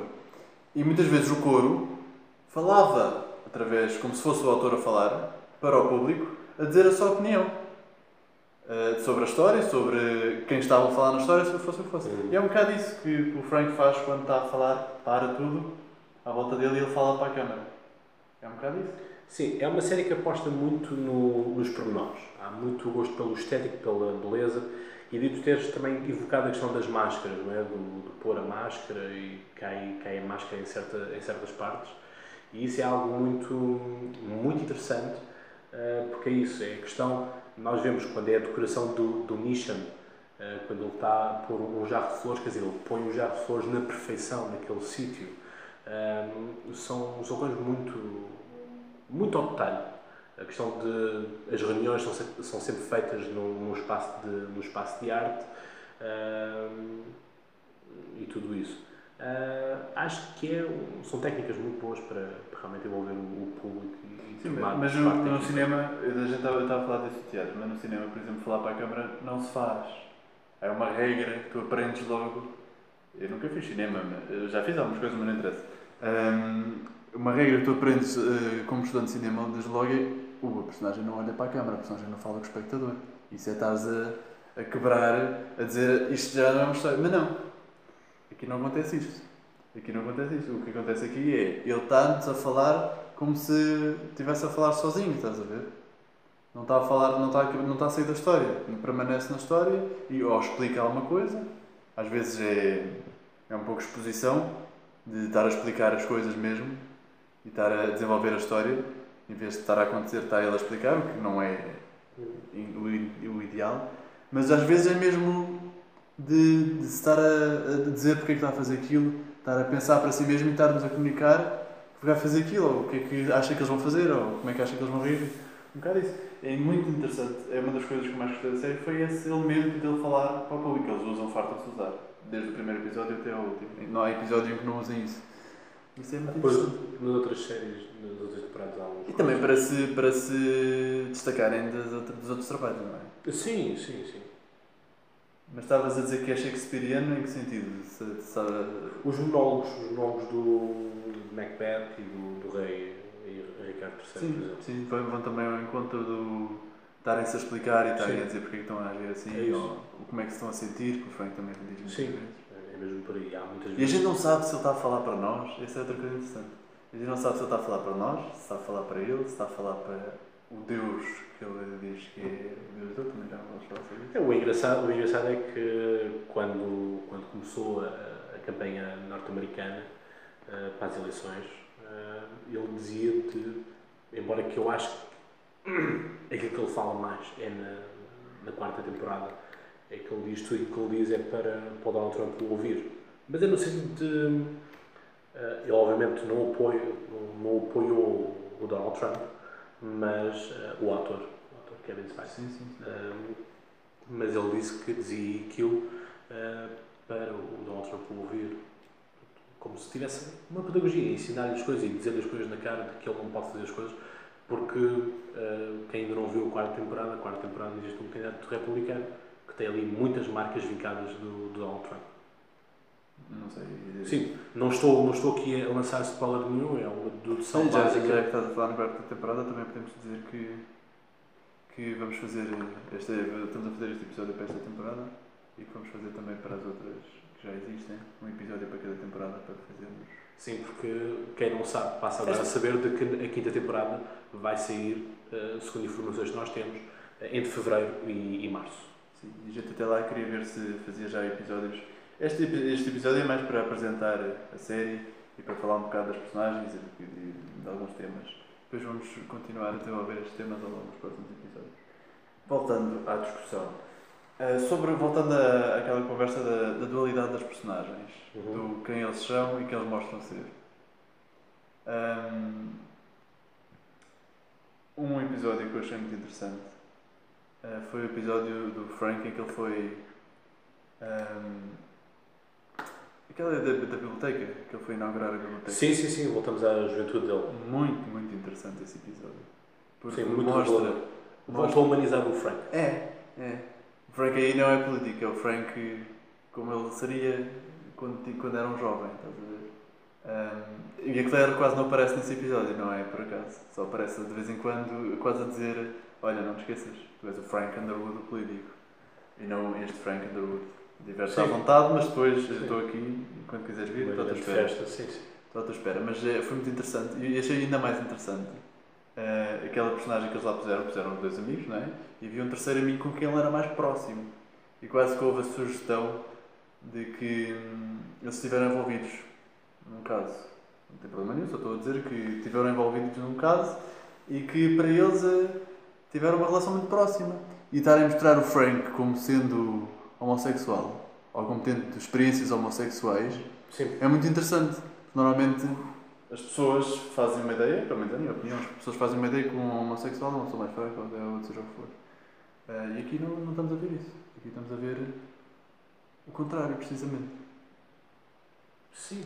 E 0.76 0.84
muitas 0.84 1.06
vezes 1.06 1.30
o 1.30 1.38
coro 1.38 2.00
falava, 2.48 3.26
através, 3.46 3.98
como 3.98 4.16
se 4.16 4.22
fosse 4.22 4.44
o 4.44 4.50
autor 4.50 4.76
a 4.76 4.78
falar, 4.78 5.36
para 5.62 5.78
o 5.78 5.88
público, 5.88 6.36
a 6.58 6.66
dizer 6.66 6.88
a 6.88 6.92
sua 6.92 7.12
opinião 7.12 7.46
uh, 8.66 9.00
sobre 9.04 9.26
a 9.26 9.28
história, 9.28 9.62
sobre 9.64 10.46
quem 10.48 10.60
estava 10.60 10.88
a 10.88 10.92
falar 10.92 11.12
na 11.14 11.20
história, 11.20 11.46
se 11.46 11.58
fosse 11.60 11.82
o 11.82 11.84
que 11.84 11.90
fosse. 11.90 12.10
Uhum. 12.10 12.30
E 12.32 12.36
é 12.36 12.40
um 12.40 12.48
bocado 12.48 12.72
isso 12.72 12.96
que 13.02 13.36
o 13.38 13.44
Frank 13.44 13.74
faz 13.74 13.98
quando 14.00 14.22
está 14.22 14.38
a 14.38 14.46
falar, 14.46 15.02
para 15.06 15.30
tudo 15.30 15.74
à 16.26 16.32
volta 16.32 16.56
dele 16.56 16.76
e 16.76 16.78
ele 16.84 16.94
fala 16.94 17.18
para 17.18 17.28
a 17.28 17.36
câmara. 17.36 17.62
É 18.42 18.48
um 18.48 18.52
bocado 18.52 18.80
isso. 18.80 19.09
Sim, 19.30 19.58
é 19.62 19.68
uma 19.68 19.82
série 19.82 20.04
que 20.06 20.14
aposta 20.14 20.50
muito 20.50 20.94
no- 20.96 21.56
nos 21.56 21.70
pormenores. 21.70 22.20
Há 22.42 22.50
muito 22.50 22.90
gosto 22.90 23.14
pelo 23.16 23.34
estético, 23.34 23.78
pela 23.78 24.14
beleza. 24.18 24.64
E 25.12 25.18
de 25.20 25.30
tu 25.30 25.42
teres 25.42 25.72
também 25.72 25.96
evocado 26.10 26.48
a 26.48 26.52
questão 26.52 26.72
das 26.74 26.88
máscaras, 26.88 27.38
não 27.46 27.54
é? 27.54 27.64
Do, 27.64 28.04
de 28.04 28.10
pôr 28.22 28.38
a 28.38 28.42
máscara 28.42 29.00
e 29.12 29.40
cai, 29.56 29.98
cai 30.04 30.20
a 30.20 30.22
máscara 30.22 30.62
em, 30.62 30.66
certa, 30.66 30.98
em 31.18 31.22
certas 31.22 31.50
partes. 31.52 31.90
E 32.54 32.66
isso 32.66 32.82
é 32.82 32.84
algo 32.84 33.08
muito, 33.20 33.54
muito 33.54 34.64
interessante, 34.64 35.20
eh, 35.74 36.06
porque 36.12 36.30
é 36.30 36.32
isso, 36.34 36.64
é 36.64 36.74
a 36.74 36.78
questão. 36.78 37.30
Nós 37.58 37.82
vemos 37.82 38.06
quando 38.06 38.30
é 38.30 38.36
a 38.38 38.40
decoração 38.40 38.94
do, 38.94 39.24
do 39.26 39.38
Mission, 39.38 39.76
eh, 40.40 40.60
quando 40.68 40.84
ele 40.84 40.94
está 40.96 41.32
a 41.32 41.34
pôr 41.48 41.60
um 41.62 41.86
jarro 41.88 42.16
de 42.16 42.22
flores, 42.22 42.42
quer 42.44 42.50
dizer, 42.50 42.62
ele 42.62 42.80
põe 42.86 43.08
o 43.08 43.14
jarro 43.14 43.40
de 43.40 43.46
flores 43.46 43.68
na 43.72 43.82
perfeição, 43.82 44.50
naquele 44.52 44.82
sítio. 44.82 45.28
Um, 45.88 46.74
são, 46.74 47.24
são 47.24 47.38
coisas 47.38 47.60
muito, 47.60 48.28
muito 49.10 49.38
ao 49.38 49.50
detalhe. 49.52 49.80
A 50.38 50.46
questão 50.46 50.80
de 50.80 51.54
as 51.54 51.62
reuniões 51.62 52.02
são 52.02 52.14
sempre, 52.14 52.44
são 52.44 52.60
sempre 52.62 52.84
feitas 52.84 53.28
num, 53.34 53.54
num 53.54 53.74
espaço, 53.74 54.10
de, 54.24 54.30
num 54.30 54.62
espaço 54.62 55.04
de 55.04 55.12
arte 55.12 55.46
um, 56.02 57.04
e 58.20 58.26
tudo 58.26 58.56
isso. 58.56 58.88
Uh, 59.20 59.78
acho 59.98 60.36
que 60.36 60.56
é, 60.56 60.64
um- 60.64 61.04
são 61.04 61.20
técnicas 61.20 61.58
muito 61.58 61.82
boas 61.82 62.00
para, 62.00 62.26
para 62.50 62.60
realmente 62.62 62.88
envolver 62.88 63.12
o, 63.12 63.16
o 63.16 63.54
público 63.62 63.98
e, 64.06 64.38
e 64.38 64.40
Sim, 64.42 64.50
mas 64.52 64.94
no, 64.96 65.10
no 65.26 65.42
cinema, 65.44 65.92
a 66.02 66.06
gente 66.26 66.36
estava, 66.36 66.62
estava 66.62 66.84
a 66.84 66.88
falar 66.88 67.08
desse 67.10 67.20
teatro, 67.30 67.54
mas 67.60 67.68
no 67.70 67.78
cinema, 67.78 68.06
por 68.08 68.22
exemplo, 68.22 68.42
falar 68.46 68.60
para 68.60 68.72
a 68.72 68.76
câmara 68.76 69.10
não 69.26 69.42
se 69.44 69.52
faz. 69.52 69.88
É 70.62 70.70
uma 70.70 70.90
regra 70.92 71.40
que 71.40 71.50
tu 71.50 71.60
aprendes 71.60 72.08
logo. 72.08 72.48
Eu 73.20 73.30
nunca 73.30 73.50
fiz 73.50 73.66
cinema, 73.66 74.02
mas 74.04 74.30
eu 74.30 74.48
já 74.48 74.64
fiz 74.64 74.78
algumas 74.78 75.00
coisas, 75.00 75.18
mas 75.18 75.28
não 75.28 75.36
interessa. 75.40 75.66
Hum, 76.02 76.76
uma 77.14 77.34
regra 77.34 77.60
que 77.60 77.66
tu 77.66 77.72
aprendes 77.72 78.18
eh, 78.18 78.64
como 78.68 78.84
estudante 78.84 79.14
de 79.14 79.20
cinema, 79.20 79.50
desde 79.50 79.70
logo, 79.70 79.92
é 79.92 80.12
o 80.42 80.64
personagem 80.64 81.04
não 81.04 81.18
olha 81.18 81.34
para 81.34 81.46
a 81.46 81.50
câmara, 81.50 81.74
a 81.74 81.78
personagem 81.78 82.10
não 82.10 82.18
fala 82.18 82.36
com 82.36 82.42
o 82.42 82.46
espectador. 82.46 82.94
Isso 83.32 83.50
é 83.50 83.54
estás 83.54 83.88
a, 83.88 84.14
a 84.58 84.64
quebrar, 84.64 85.42
a 85.58 85.64
dizer 85.64 86.12
isto 86.12 86.36
já 86.36 86.54
não 86.54 86.62
é 86.62 86.64
uma 86.66 86.74
história. 86.74 86.98
Mas 86.98 87.12
não, 87.12 87.38
aqui 88.32 88.48
não 88.48 88.58
acontece 88.58 88.98
isto. 88.98 89.22
Aqui 89.76 89.92
não 89.92 90.02
acontece 90.02 90.36
isto. 90.36 90.52
O 90.52 90.62
que 90.62 90.70
acontece 90.70 91.06
aqui 91.06 91.36
é 91.36 91.70
ele 91.70 91.84
está-nos 91.84 92.28
a 92.28 92.34
falar 92.34 93.14
como 93.16 93.36
se 93.36 93.98
estivesse 94.10 94.46
a 94.46 94.50
falar 94.50 94.72
sozinho, 94.74 95.14
estás 95.14 95.40
a 95.40 95.44
ver? 95.44 95.68
Não 96.56 96.64
está 96.64 96.78
a 96.78 96.82
falar, 96.82 97.20
não 97.20 97.28
está 97.28 97.42
a, 97.42 97.54
não 97.54 97.74
está 97.74 97.88
a 97.88 97.90
sair 97.90 98.06
da 98.06 98.14
história. 98.14 98.48
Permanece 98.82 99.30
na 99.32 99.38
história 99.38 99.86
e 100.10 100.24
ou 100.24 100.40
explica 100.40 100.82
alguma 100.82 101.02
coisa. 101.02 101.44
Às 101.98 102.08
vezes 102.08 102.40
é, 102.40 102.88
é 103.50 103.56
um 103.56 103.64
pouco 103.66 103.82
exposição 103.82 104.50
de 105.06 105.28
estar 105.28 105.46
a 105.46 105.50
explicar 105.50 105.94
as 105.94 106.06
coisas 106.06 106.36
mesmo 106.36 106.89
e 107.46 107.50
estar 107.50 107.72
a 107.72 107.88
desenvolver 107.88 108.34
a 108.34 108.38
história 108.38 108.78
em 109.30 109.34
vez 109.34 109.54
de 109.54 109.60
estar 109.60 109.78
a 109.78 109.84
acontecer, 109.84 110.24
está 110.24 110.42
ele 110.42 110.54
a 110.54 110.56
explicar, 110.56 110.98
o 110.98 111.02
que 111.02 111.20
não 111.20 111.42
é 111.42 111.60
o, 112.18 113.30
o 113.30 113.44
ideal. 113.44 113.92
Mas 114.32 114.52
às 114.52 114.64
vezes 114.64 114.92
é 114.92 114.96
mesmo 114.96 115.72
de, 116.18 116.76
de 116.76 116.86
estar 116.86 117.18
a, 117.18 117.88
a 117.88 117.92
dizer 117.92 118.18
porque 118.18 118.34
é 118.34 118.36
que 118.36 118.44
está 118.44 118.50
a 118.50 118.52
fazer 118.52 118.76
aquilo, 118.76 119.14
estar 119.38 119.60
a 119.60 119.64
pensar 119.66 120.00
para 120.00 120.12
si 120.12 120.24
mesmo 120.24 120.50
e 120.50 120.52
estar-nos 120.52 120.84
a 120.84 120.90
comunicar 120.90 121.68
porque 122.00 122.14
vai 122.14 122.16
fazer 122.16 122.44
aquilo, 122.44 122.66
ou 122.66 122.82
o 122.82 122.90
que 122.90 122.96
é 122.96 123.00
que 123.00 123.32
acha 123.32 123.54
que 123.54 123.60
eles 123.60 123.68
vão 123.68 123.78
fazer, 123.78 124.10
ou 124.10 124.38
como 124.38 124.50
é 124.50 124.54
que 124.54 124.62
acha 124.62 124.74
que 124.74 124.82
eles 124.82 124.94
vão 124.94 125.04
reagir. 125.04 125.30
Um 125.76 125.80
bocado 125.80 126.00
isso. 126.00 126.16
É 126.42 126.56
muito 126.56 126.90
interessante. 126.90 127.36
É 127.52 127.60
uma 127.60 127.74
das 127.74 127.84
coisas 127.84 128.08
que 128.08 128.14
mais 128.14 128.32
gostei 128.32 128.52
da 128.52 128.58
série 128.58 128.78
foi 128.78 129.02
esse 129.02 129.28
elemento 129.28 129.80
dele 129.80 130.02
falar 130.02 130.46
para 130.48 130.58
o 130.58 130.64
público. 130.64 130.90
Eles 130.90 131.04
usam, 131.04 131.30
fartam-se 131.30 131.70
usar. 131.70 131.94
Desde 132.32 132.52
o 132.52 132.54
primeiro 132.54 132.86
episódio 132.86 133.18
até 133.18 133.34
ao 133.34 133.42
último. 133.42 133.70
Não 133.92 134.04
há 134.04 134.12
episódio 134.12 134.54
em 134.54 134.58
que 134.58 134.66
não 134.66 134.80
usem 134.80 135.04
isso. 135.04 135.22
Isso 136.00 136.16
é 136.16 136.20
muito 136.20 136.36
Depois, 136.36 136.58
nas 137.02 137.16
outras 137.16 137.40
séries, 137.40 137.88
nas 138.02 138.22
outras 138.22 138.44
temporadas, 138.44 138.80
há 138.80 138.88
uns. 138.88 139.10
E 139.10 139.14
também 139.14 139.40
para 139.40 139.56
se, 139.58 139.88
para 139.88 140.12
se 140.12 141.06
destacarem 141.10 141.70
das 141.72 141.86
dos 141.90 142.30
outros 142.30 142.48
trabalhos, 142.48 142.78
não 142.82 142.96
é? 142.96 143.32
Sim, 143.32 143.76
sim, 143.78 144.04
sim. 144.06 144.22
Mas 145.54 145.64
estavas 145.64 145.98
a 145.98 146.02
dizer 146.02 146.24
que 146.24 146.32
é 146.32 146.36
shakespeariano 146.38 147.18
em 147.18 147.24
que 147.24 147.30
sentido? 147.30 147.84
Se, 147.84 148.06
se, 148.22 148.40
Os 149.04 149.18
monólogos, 149.18 149.70
os 149.84 149.92
monólogos 149.92 150.28
do 150.30 151.34
Macbeth 151.34 151.96
e 151.98 152.02
do, 152.04 152.40
do 152.42 152.58
rei 152.58 152.96
e 153.26 153.44
Ricardo 153.66 153.96
III, 153.98 154.12
por 154.12 154.20
sim, 154.20 154.28
exemplo. 154.38 154.58
sim, 154.62 154.86
vão 154.90 155.04
vão 155.10 155.22
também 155.22 155.46
ao 155.46 155.62
encontro 155.62 156.04
do 156.04 156.60
estarem-se 157.00 157.36
a 157.36 157.40
explicar 157.40 157.88
e 157.88 157.92
estarem 157.92 158.18
Sim. 158.18 158.22
a 158.22 158.26
dizer 158.26 158.42
porque 158.42 158.58
é 158.58 158.60
que 158.60 158.66
estão 158.66 158.80
a 158.80 158.90
agir 158.90 159.08
assim, 159.10 159.32
É 159.36 159.56
ou 159.56 159.78
como 160.08 160.22
é 160.22 160.26
que 160.26 160.30
se 160.32 160.36
estão 160.36 160.50
a 160.50 160.54
sentir, 160.54 161.02
que 161.02 161.08
o 161.08 161.12
Frank 161.12 161.36
também 161.36 161.56
diz 161.70 161.92
Sim. 161.92 162.06
vezes. 162.12 162.39
Mesmo 162.80 163.02
por 163.04 163.16
aí. 163.16 163.36
Há 163.36 163.46
muitas 163.46 163.78
E 163.78 163.84
a 163.84 163.88
gente 163.88 164.04
não 164.04 164.16
sabe 164.16 164.46
se 164.46 164.52
ele 164.52 164.58
está 164.58 164.72
a 164.72 164.76
falar 164.76 165.02
para 165.02 165.16
nós, 165.16 165.62
essa 165.62 165.80
é 165.80 165.82
outra 165.82 165.96
coisa 165.96 166.16
interessante. 166.16 166.60
A 166.92 166.98
gente 166.98 167.08
não 167.08 167.18
sabe 167.18 167.34
se 167.38 167.44
ele 167.44 167.46
está 167.46 167.56
a 167.58 167.64
falar 167.64 167.78
para 167.80 167.96
nós, 167.96 168.36
se 168.36 168.42
está 168.42 168.56
a 168.56 168.60
falar 168.60 168.82
para 168.84 169.00
ele, 169.00 169.24
se 169.24 169.30
está 169.30 169.44
a 169.44 169.48
falar 169.48 169.74
para 169.76 170.14
o 170.52 170.62
Deus 170.62 171.06
que 171.38 171.46
ele 171.46 171.78
diz 171.80 172.08
que 172.10 172.22
é 172.22 172.26
o 172.26 172.86
Deus 172.86 172.96
dele, 172.96 173.12
também 173.12 173.30
já 173.30 173.38
vamos 173.38 173.64
falar 173.66 173.82
sobre 173.88 174.04
isso. 174.04 174.18
É, 174.18 174.20
o, 174.20 174.34
engraçado, 174.34 174.88
o 174.88 174.92
engraçado 174.92 175.28
é 175.28 175.36
que 175.36 176.26
quando, 176.28 177.08
quando 177.08 177.32
começou 177.32 177.82
a, 177.82 178.36
a 178.36 178.40
campanha 178.46 178.96
norte-americana 179.08 179.84
uh, 180.48 180.72
para 180.78 180.88
as 180.88 180.98
eleições, 180.98 181.46
uh, 181.84 182.28
ele 182.52 182.68
dizia 182.74 183.22
que, 183.22 183.66
embora 184.14 184.44
que 184.44 184.58
eu 184.58 184.70
acho 184.70 184.90
que 185.64 185.72
aquilo 186.36 186.50
que 186.50 186.62
ele 186.62 186.74
fala 186.74 186.94
mais 186.96 187.28
é 187.40 187.50
na, 187.50 187.78
na 188.46 188.52
quarta 188.52 188.82
temporada, 188.82 189.32
é 189.90 189.98
que 189.98 190.14
ele 190.14 190.34
diz 190.34 190.48
tudo 190.48 190.64
o 190.64 190.66
que 190.68 190.80
ele 190.80 191.04
diz 191.04 191.12
é 191.12 191.18
para, 191.18 191.62
para 191.82 191.90
o 191.90 191.92
Donald 191.92 192.16
Trump 192.16 192.42
o 192.42 192.52
ouvir. 192.52 192.92
Mas 193.28 193.44
é 193.44 193.48
no 193.48 193.58
sentido 193.58 193.96
de. 193.96 194.60
Uh, 195.36 195.62
ele 195.64 195.72
obviamente 195.72 196.26
não, 196.26 196.52
apoia, 196.52 196.82
não, 197.12 197.52
não 197.52 197.58
apoiou 197.70 198.36
o 198.60 198.68
Donald 198.68 199.00
Trump, 199.00 199.18
mas 199.82 200.52
o 200.82 200.94
ator, 200.94 201.22
o 201.22 201.60
ator 201.64 201.78
Kevin 201.86 202.10
Spacey. 202.10 202.44
Sim, 202.44 202.50
sim, 202.50 202.66
sim. 202.78 203.36
mas 204.10 204.36
ele 204.36 204.58
disse 204.58 204.84
que 204.84 204.94
dizia 204.94 205.46
aquilo 205.46 205.84
para 207.08 207.34
o 207.34 207.64
Donald 207.66 207.88
Trump 207.88 208.12
o 208.12 208.22
ouvir 208.22 208.58
como 209.60 209.78
se 209.78 209.92
tivesse 209.92 210.32
uma 210.50 210.64
pedagogia, 210.64 211.12
ensinar-lhe 211.12 211.56
as 211.56 211.64
coisas 211.64 211.84
e 211.84 211.90
dizer-lhe 211.90 212.20
as 212.20 212.26
coisas 212.26 212.50
na 212.50 212.58
cara 212.58 212.84
de 212.84 212.98
que 212.98 213.10
ele 213.10 213.18
não 213.18 213.30
pode 213.30 213.52
fazer 213.52 213.64
as 213.66 213.72
coisas, 213.72 213.94
porque 214.48 214.80
uh, 214.80 215.86
quem 215.92 216.06
ainda 216.06 216.16
não 216.16 216.28
viu 216.28 216.48
a 216.48 216.52
quarta 216.52 216.74
temporada, 216.76 217.14
a 217.14 217.18
quarta 217.18 217.48
temporada 217.48 217.76
existe 217.84 218.02
um 218.02 218.08
candidato 218.08 218.48
republicano 218.48 219.06
que 219.50 219.58
tem 219.58 219.68
ali 219.68 219.82
muitas 219.82 220.28
marcas 220.28 220.64
vincadas 220.64 221.14
do, 221.16 221.50
do 221.50 221.60
Donald 221.60 221.84
Trump. 221.88 222.02
Não 223.30 223.50
sei. 223.50 223.64
Sim, 224.06 224.38
não 224.56 224.70
estou, 224.70 225.06
não 225.06 225.14
estou 225.14 225.38
aqui 225.38 225.62
a 225.62 225.70
lançar 225.70 226.02
spoiler 226.02 226.50
nenhum, 226.50 226.80
é 226.80 226.88
uma 226.88 227.10
dedução 227.10 227.70
já, 227.72 227.84
básica. 227.84 228.08
já 228.08 228.22
que 228.22 228.28
estás 228.28 228.46
a 228.46 228.50
falar 228.50 228.68
na 228.70 228.74
quarta 228.76 229.04
temporada, 229.04 229.44
também 229.44 229.66
podemos 229.66 229.92
dizer 230.04 230.24
que, 230.32 230.56
que 231.76 231.94
vamos 231.96 232.16
fazer 232.18 232.48
este, 232.98 233.12
estamos 233.12 233.68
a 233.68 233.72
fazer 233.72 233.92
este 233.92 234.04
episódio 234.06 234.34
para 234.34 234.44
esta 234.46 234.60
temporada 234.60 235.04
e 235.58 235.64
que 235.64 235.74
vamos 235.74 235.90
fazer 235.90 236.10
também 236.10 236.36
para 236.38 236.56
as 236.56 236.66
outras 236.66 237.04
que 237.40 237.48
já 237.48 237.54
existem, 237.54 237.98
um 238.22 238.28
episódio 238.30 238.68
para 238.68 238.78
cada 238.80 238.96
temporada 238.96 239.40
para 239.40 239.56
fazermos. 239.56 240.08
Sim, 240.38 240.64
porque 240.66 241.16
quem 241.36 241.54
não 241.54 241.66
sabe 241.66 242.00
passa 242.00 242.24
agora 242.24 242.42
a 242.42 242.46
saber 242.46 242.78
de 242.78 242.98
que 242.98 243.26
a 243.26 243.30
quinta 243.30 243.52
temporada 243.52 244.02
vai 244.34 244.58
sair, 244.58 245.14
uh, 245.32 245.62
segundo 245.62 245.86
informações 245.86 246.32
que 246.32 246.36
nós 246.36 246.50
temos, 246.50 246.78
uh, 246.78 247.26
entre 247.26 247.52
fevereiro 247.52 247.94
e, 248.08 248.46
e, 248.46 248.50
março. 248.50 248.89
Sim, 249.22 249.34
a 249.48 249.52
gente 249.52 249.70
até 249.70 249.86
lá 249.86 250.04
queria 250.04 250.26
ver 250.26 250.46
se 250.46 250.80
fazia 250.86 251.08
já 251.08 251.26
episódios. 251.26 251.82
Este, 252.20 252.44
este 252.44 252.90
episódio 252.90 253.22
é 253.22 253.26
mais 253.26 253.42
para 253.42 253.62
apresentar 253.62 254.18
a 254.54 254.58
série 254.58 255.02
e 255.38 255.42
para 255.42 255.56
falar 255.56 255.78
um 255.78 255.84
bocado 255.84 256.14
das 256.14 256.18
personagens 256.18 256.74
e 256.74 257.04
de, 257.04 257.32
de, 257.32 257.68
alguns 257.68 257.92
temas. 257.92 258.34
Depois 258.64 258.84
vamos 258.84 259.08
continuar 259.28 259.70
a 259.70 259.78
desenvolver 259.78 260.20
estes 260.20 260.34
temas 260.34 260.64
ao 260.64 260.70
longo 260.70 260.86
dos 260.86 260.96
próximos 260.96 261.32
episódios. 261.32 261.74
Voltando 262.48 263.10
à 263.10 263.18
discussão. 263.18 263.68
Uh, 264.40 264.60
sobre, 264.70 264.94
voltando 264.94 265.34
à, 265.34 265.80
àquela 265.80 266.02
conversa 266.08 266.42
da, 266.42 266.80
da 266.80 266.86
dualidade 266.86 267.34
das 267.34 267.44
personagens, 267.44 268.10
uhum. 268.34 268.76
do 268.78 268.84
quem 268.86 269.02
eles 269.02 269.18
são 269.18 269.62
e 269.62 269.66
quem 269.66 269.78
eles 269.78 269.90
mostram 269.90 270.22
ser. 270.22 270.46
Um, 271.86 272.70
um 274.98 275.22
episódio 275.22 275.70
que 275.70 275.76
eu 275.76 275.82
achei 275.82 275.98
muito 275.98 276.16
interessante 276.16 276.79
uh, 277.64 277.82
foi 277.92 278.02
o 278.02 278.06
episódio 278.06 278.72
do 278.72 278.86
Frank 278.98 279.28
em 279.28 279.32
que 279.32 279.42
ele 279.42 279.52
foi. 279.52 279.98
Um, 281.02 281.70
aquela 283.30 283.52
da, 283.52 283.60
da 283.60 283.74
biblioteca, 283.74 284.54
que 284.70 284.76
ele 284.76 284.84
foi 284.84 284.96
inaugurar 284.96 285.30
a 285.30 285.38
biblioteca. 285.38 285.72
Sim, 285.72 285.94
sim, 285.94 286.10
sim, 286.10 286.34
voltamos 286.34 286.64
à 286.64 286.88
juventude 286.88 287.28
dele. 287.28 287.48
Muito, 287.68 288.10
muito 288.10 288.36
interessante 288.36 288.84
esse 288.84 288.98
episódio. 288.98 289.40
Porque 290.00 290.24
sim, 290.24 290.30
muito 290.30 290.50
mostra, 290.50 290.94
Voltou 291.48 291.84
a 291.84 291.86
humanizar 291.88 292.28
o 292.28 292.34
Frank. 292.34 292.58
É, 292.72 293.14
é. 293.38 293.60
O 294.08 294.12
Frank 294.12 294.38
aí 294.38 294.56
não 294.56 294.70
é 294.70 294.84
político, 294.84 295.26
é 295.26 295.28
o 295.28 295.36
Frank 295.36 296.06
como 296.52 296.74
ele 296.74 296.92
seria 296.92 297.50
quando, 297.96 298.40
quando 298.40 298.58
era 298.58 298.68
um 298.68 298.78
jovem, 298.78 299.10
estás 299.12 299.34
a 299.34 299.46
ver? 299.50 299.70
Um, 300.26 301.12
e 301.12 301.20
a 301.20 301.30
Claire 301.30 301.56
quase 301.56 301.76
não 301.76 301.86
aparece 301.86 302.16
nesse 302.16 302.34
episódio, 302.34 302.78
não 302.78 302.94
é? 302.94 303.04
Por 303.04 303.22
acaso. 303.22 303.60
Só 303.74 303.84
aparece 303.84 304.22
de 304.22 304.34
vez 304.34 304.50
em 304.50 304.58
quando, 304.58 305.18
quase 305.20 305.44
a 305.44 305.46
dizer: 305.46 305.96
Olha, 306.22 306.42
não 306.42 306.56
te 306.56 306.62
esqueças, 306.62 306.98
tu 307.20 307.28
és 307.28 307.38
o 307.38 307.44
Frank 307.44 307.80
Underwood, 307.80 308.18
o 308.18 308.22
político. 308.22 308.70
E 309.40 309.44
não 309.44 309.82
este 309.82 309.98
Frank 309.98 310.26
Underwood. 310.28 310.64
Diverte 311.06 311.40
à 311.40 311.44
vontade, 311.46 311.94
mas 311.94 312.08
depois 312.10 312.46
sim. 312.46 312.62
estou 312.62 312.80
aqui, 312.80 313.26
quando 313.48 313.66
quiseres 313.66 313.90
vir, 313.90 314.10
estou 314.10 314.26
à 314.26 314.28
tua 314.28 314.38
espera. 314.38 314.68
Festa, 314.68 314.86
sim, 314.86 315.08
sim. 315.08 315.22
Estou 315.48 315.62
à 315.62 315.66
tua 315.66 315.74
espera. 315.74 316.00
Mas 316.02 316.26
é, 316.26 316.42
foi 316.42 316.56
muito 316.56 316.70
interessante 316.70 317.26
e 317.26 317.40
achei 317.40 317.64
ainda 317.64 317.78
mais 317.78 318.02
interessante 318.02 318.50
uh, 319.20 319.66
aquela 319.66 319.92
personagem 319.92 320.28
que 320.30 320.36
eles 320.36 320.44
lá 320.44 320.54
puseram, 320.54 320.84
puseram 320.84 321.16
dois 321.16 321.38
amigos, 321.38 321.68
não 321.68 321.78
é? 321.78 321.88
E 322.22 322.28
havia 322.28 322.44
um 322.44 322.50
terceiro 322.50 322.80
amigo 322.82 323.02
com 323.02 323.14
quem 323.14 323.30
ele 323.30 323.38
era 323.38 323.50
mais 323.50 323.72
próximo. 323.72 324.26
E 324.82 324.88
quase 324.88 325.18
que 325.18 325.24
houve 325.24 325.42
a 325.42 325.44
sugestão 325.44 326.22
de 326.82 327.06
que 327.06 327.54
hum, 327.54 327.98
eles 328.22 328.36
estiveram 328.36 328.72
envolvidos 328.72 329.12
num 329.90 330.02
caso. 330.02 330.36
Não 330.90 330.98
tem 330.98 331.10
problema 331.10 331.36
nenhum, 331.36 331.50
só 331.50 331.58
estou 331.58 331.76
a 331.76 331.78
dizer 331.78 332.04
que 332.04 332.16
estiveram 332.16 332.70
envolvidos 332.70 333.18
num 333.18 333.36
caso 333.36 333.78
e 334.28 334.42
que 334.42 334.76
para 334.76 334.88
eles 334.88 335.24
uh, 335.24 335.50
tiveram 336.12 336.38
uma 336.38 336.48
relação 336.48 336.74
muito 336.74 336.88
próxima. 336.88 337.36
E 337.72 337.78
estarem 337.78 338.06
a 338.06 338.10
mostrar 338.10 338.38
o 338.38 338.42
Frank 338.42 338.92
como 338.92 339.16
sendo 339.16 339.88
homossexual 340.20 341.10
ou 341.32 341.46
como 341.46 341.60
tendo 341.60 341.96
experiências 341.96 342.50
homossexuais 342.52 343.40
Sim. 343.70 343.98
é 344.02 344.08
muito 344.08 344.26
interessante. 344.26 344.82
Normalmente 345.14 345.68
as 346.32 346.42
pessoas 346.42 346.96
fazem 347.16 347.44
uma 347.44 347.54
ideia, 347.54 347.86
pelo 347.86 348.00
menos 348.00 348.14
a 348.14 348.18
minha 348.18 348.32
opinião, 348.32 348.60
as 348.60 348.66
pessoas 348.66 348.96
fazem 348.98 349.18
uma 349.18 349.28
ideia 349.28 349.50
com 349.50 349.58
um 349.58 349.82
homossexual, 349.82 350.32
uma 350.32 350.46
pessoa 350.46 350.64
mais 350.64 350.76
fraca, 350.76 351.00
ou 351.00 351.44
seja 351.44 351.60
o 351.60 351.64
que 351.64 351.76
for. 351.76 351.88
Uh, 352.70 352.98
e 352.98 353.00
aqui 353.00 353.20
não, 353.20 353.30
não 353.30 353.50
estamos 353.52 353.72
a 353.72 353.76
ver 353.76 353.92
isso. 353.94 354.12
Aqui 354.38 354.50
estamos 354.50 354.72
a 354.72 354.76
ver 354.76 354.98
o 356.28 356.32
contrário, 356.32 356.76
precisamente. 356.76 357.30
Sim. 358.94 359.24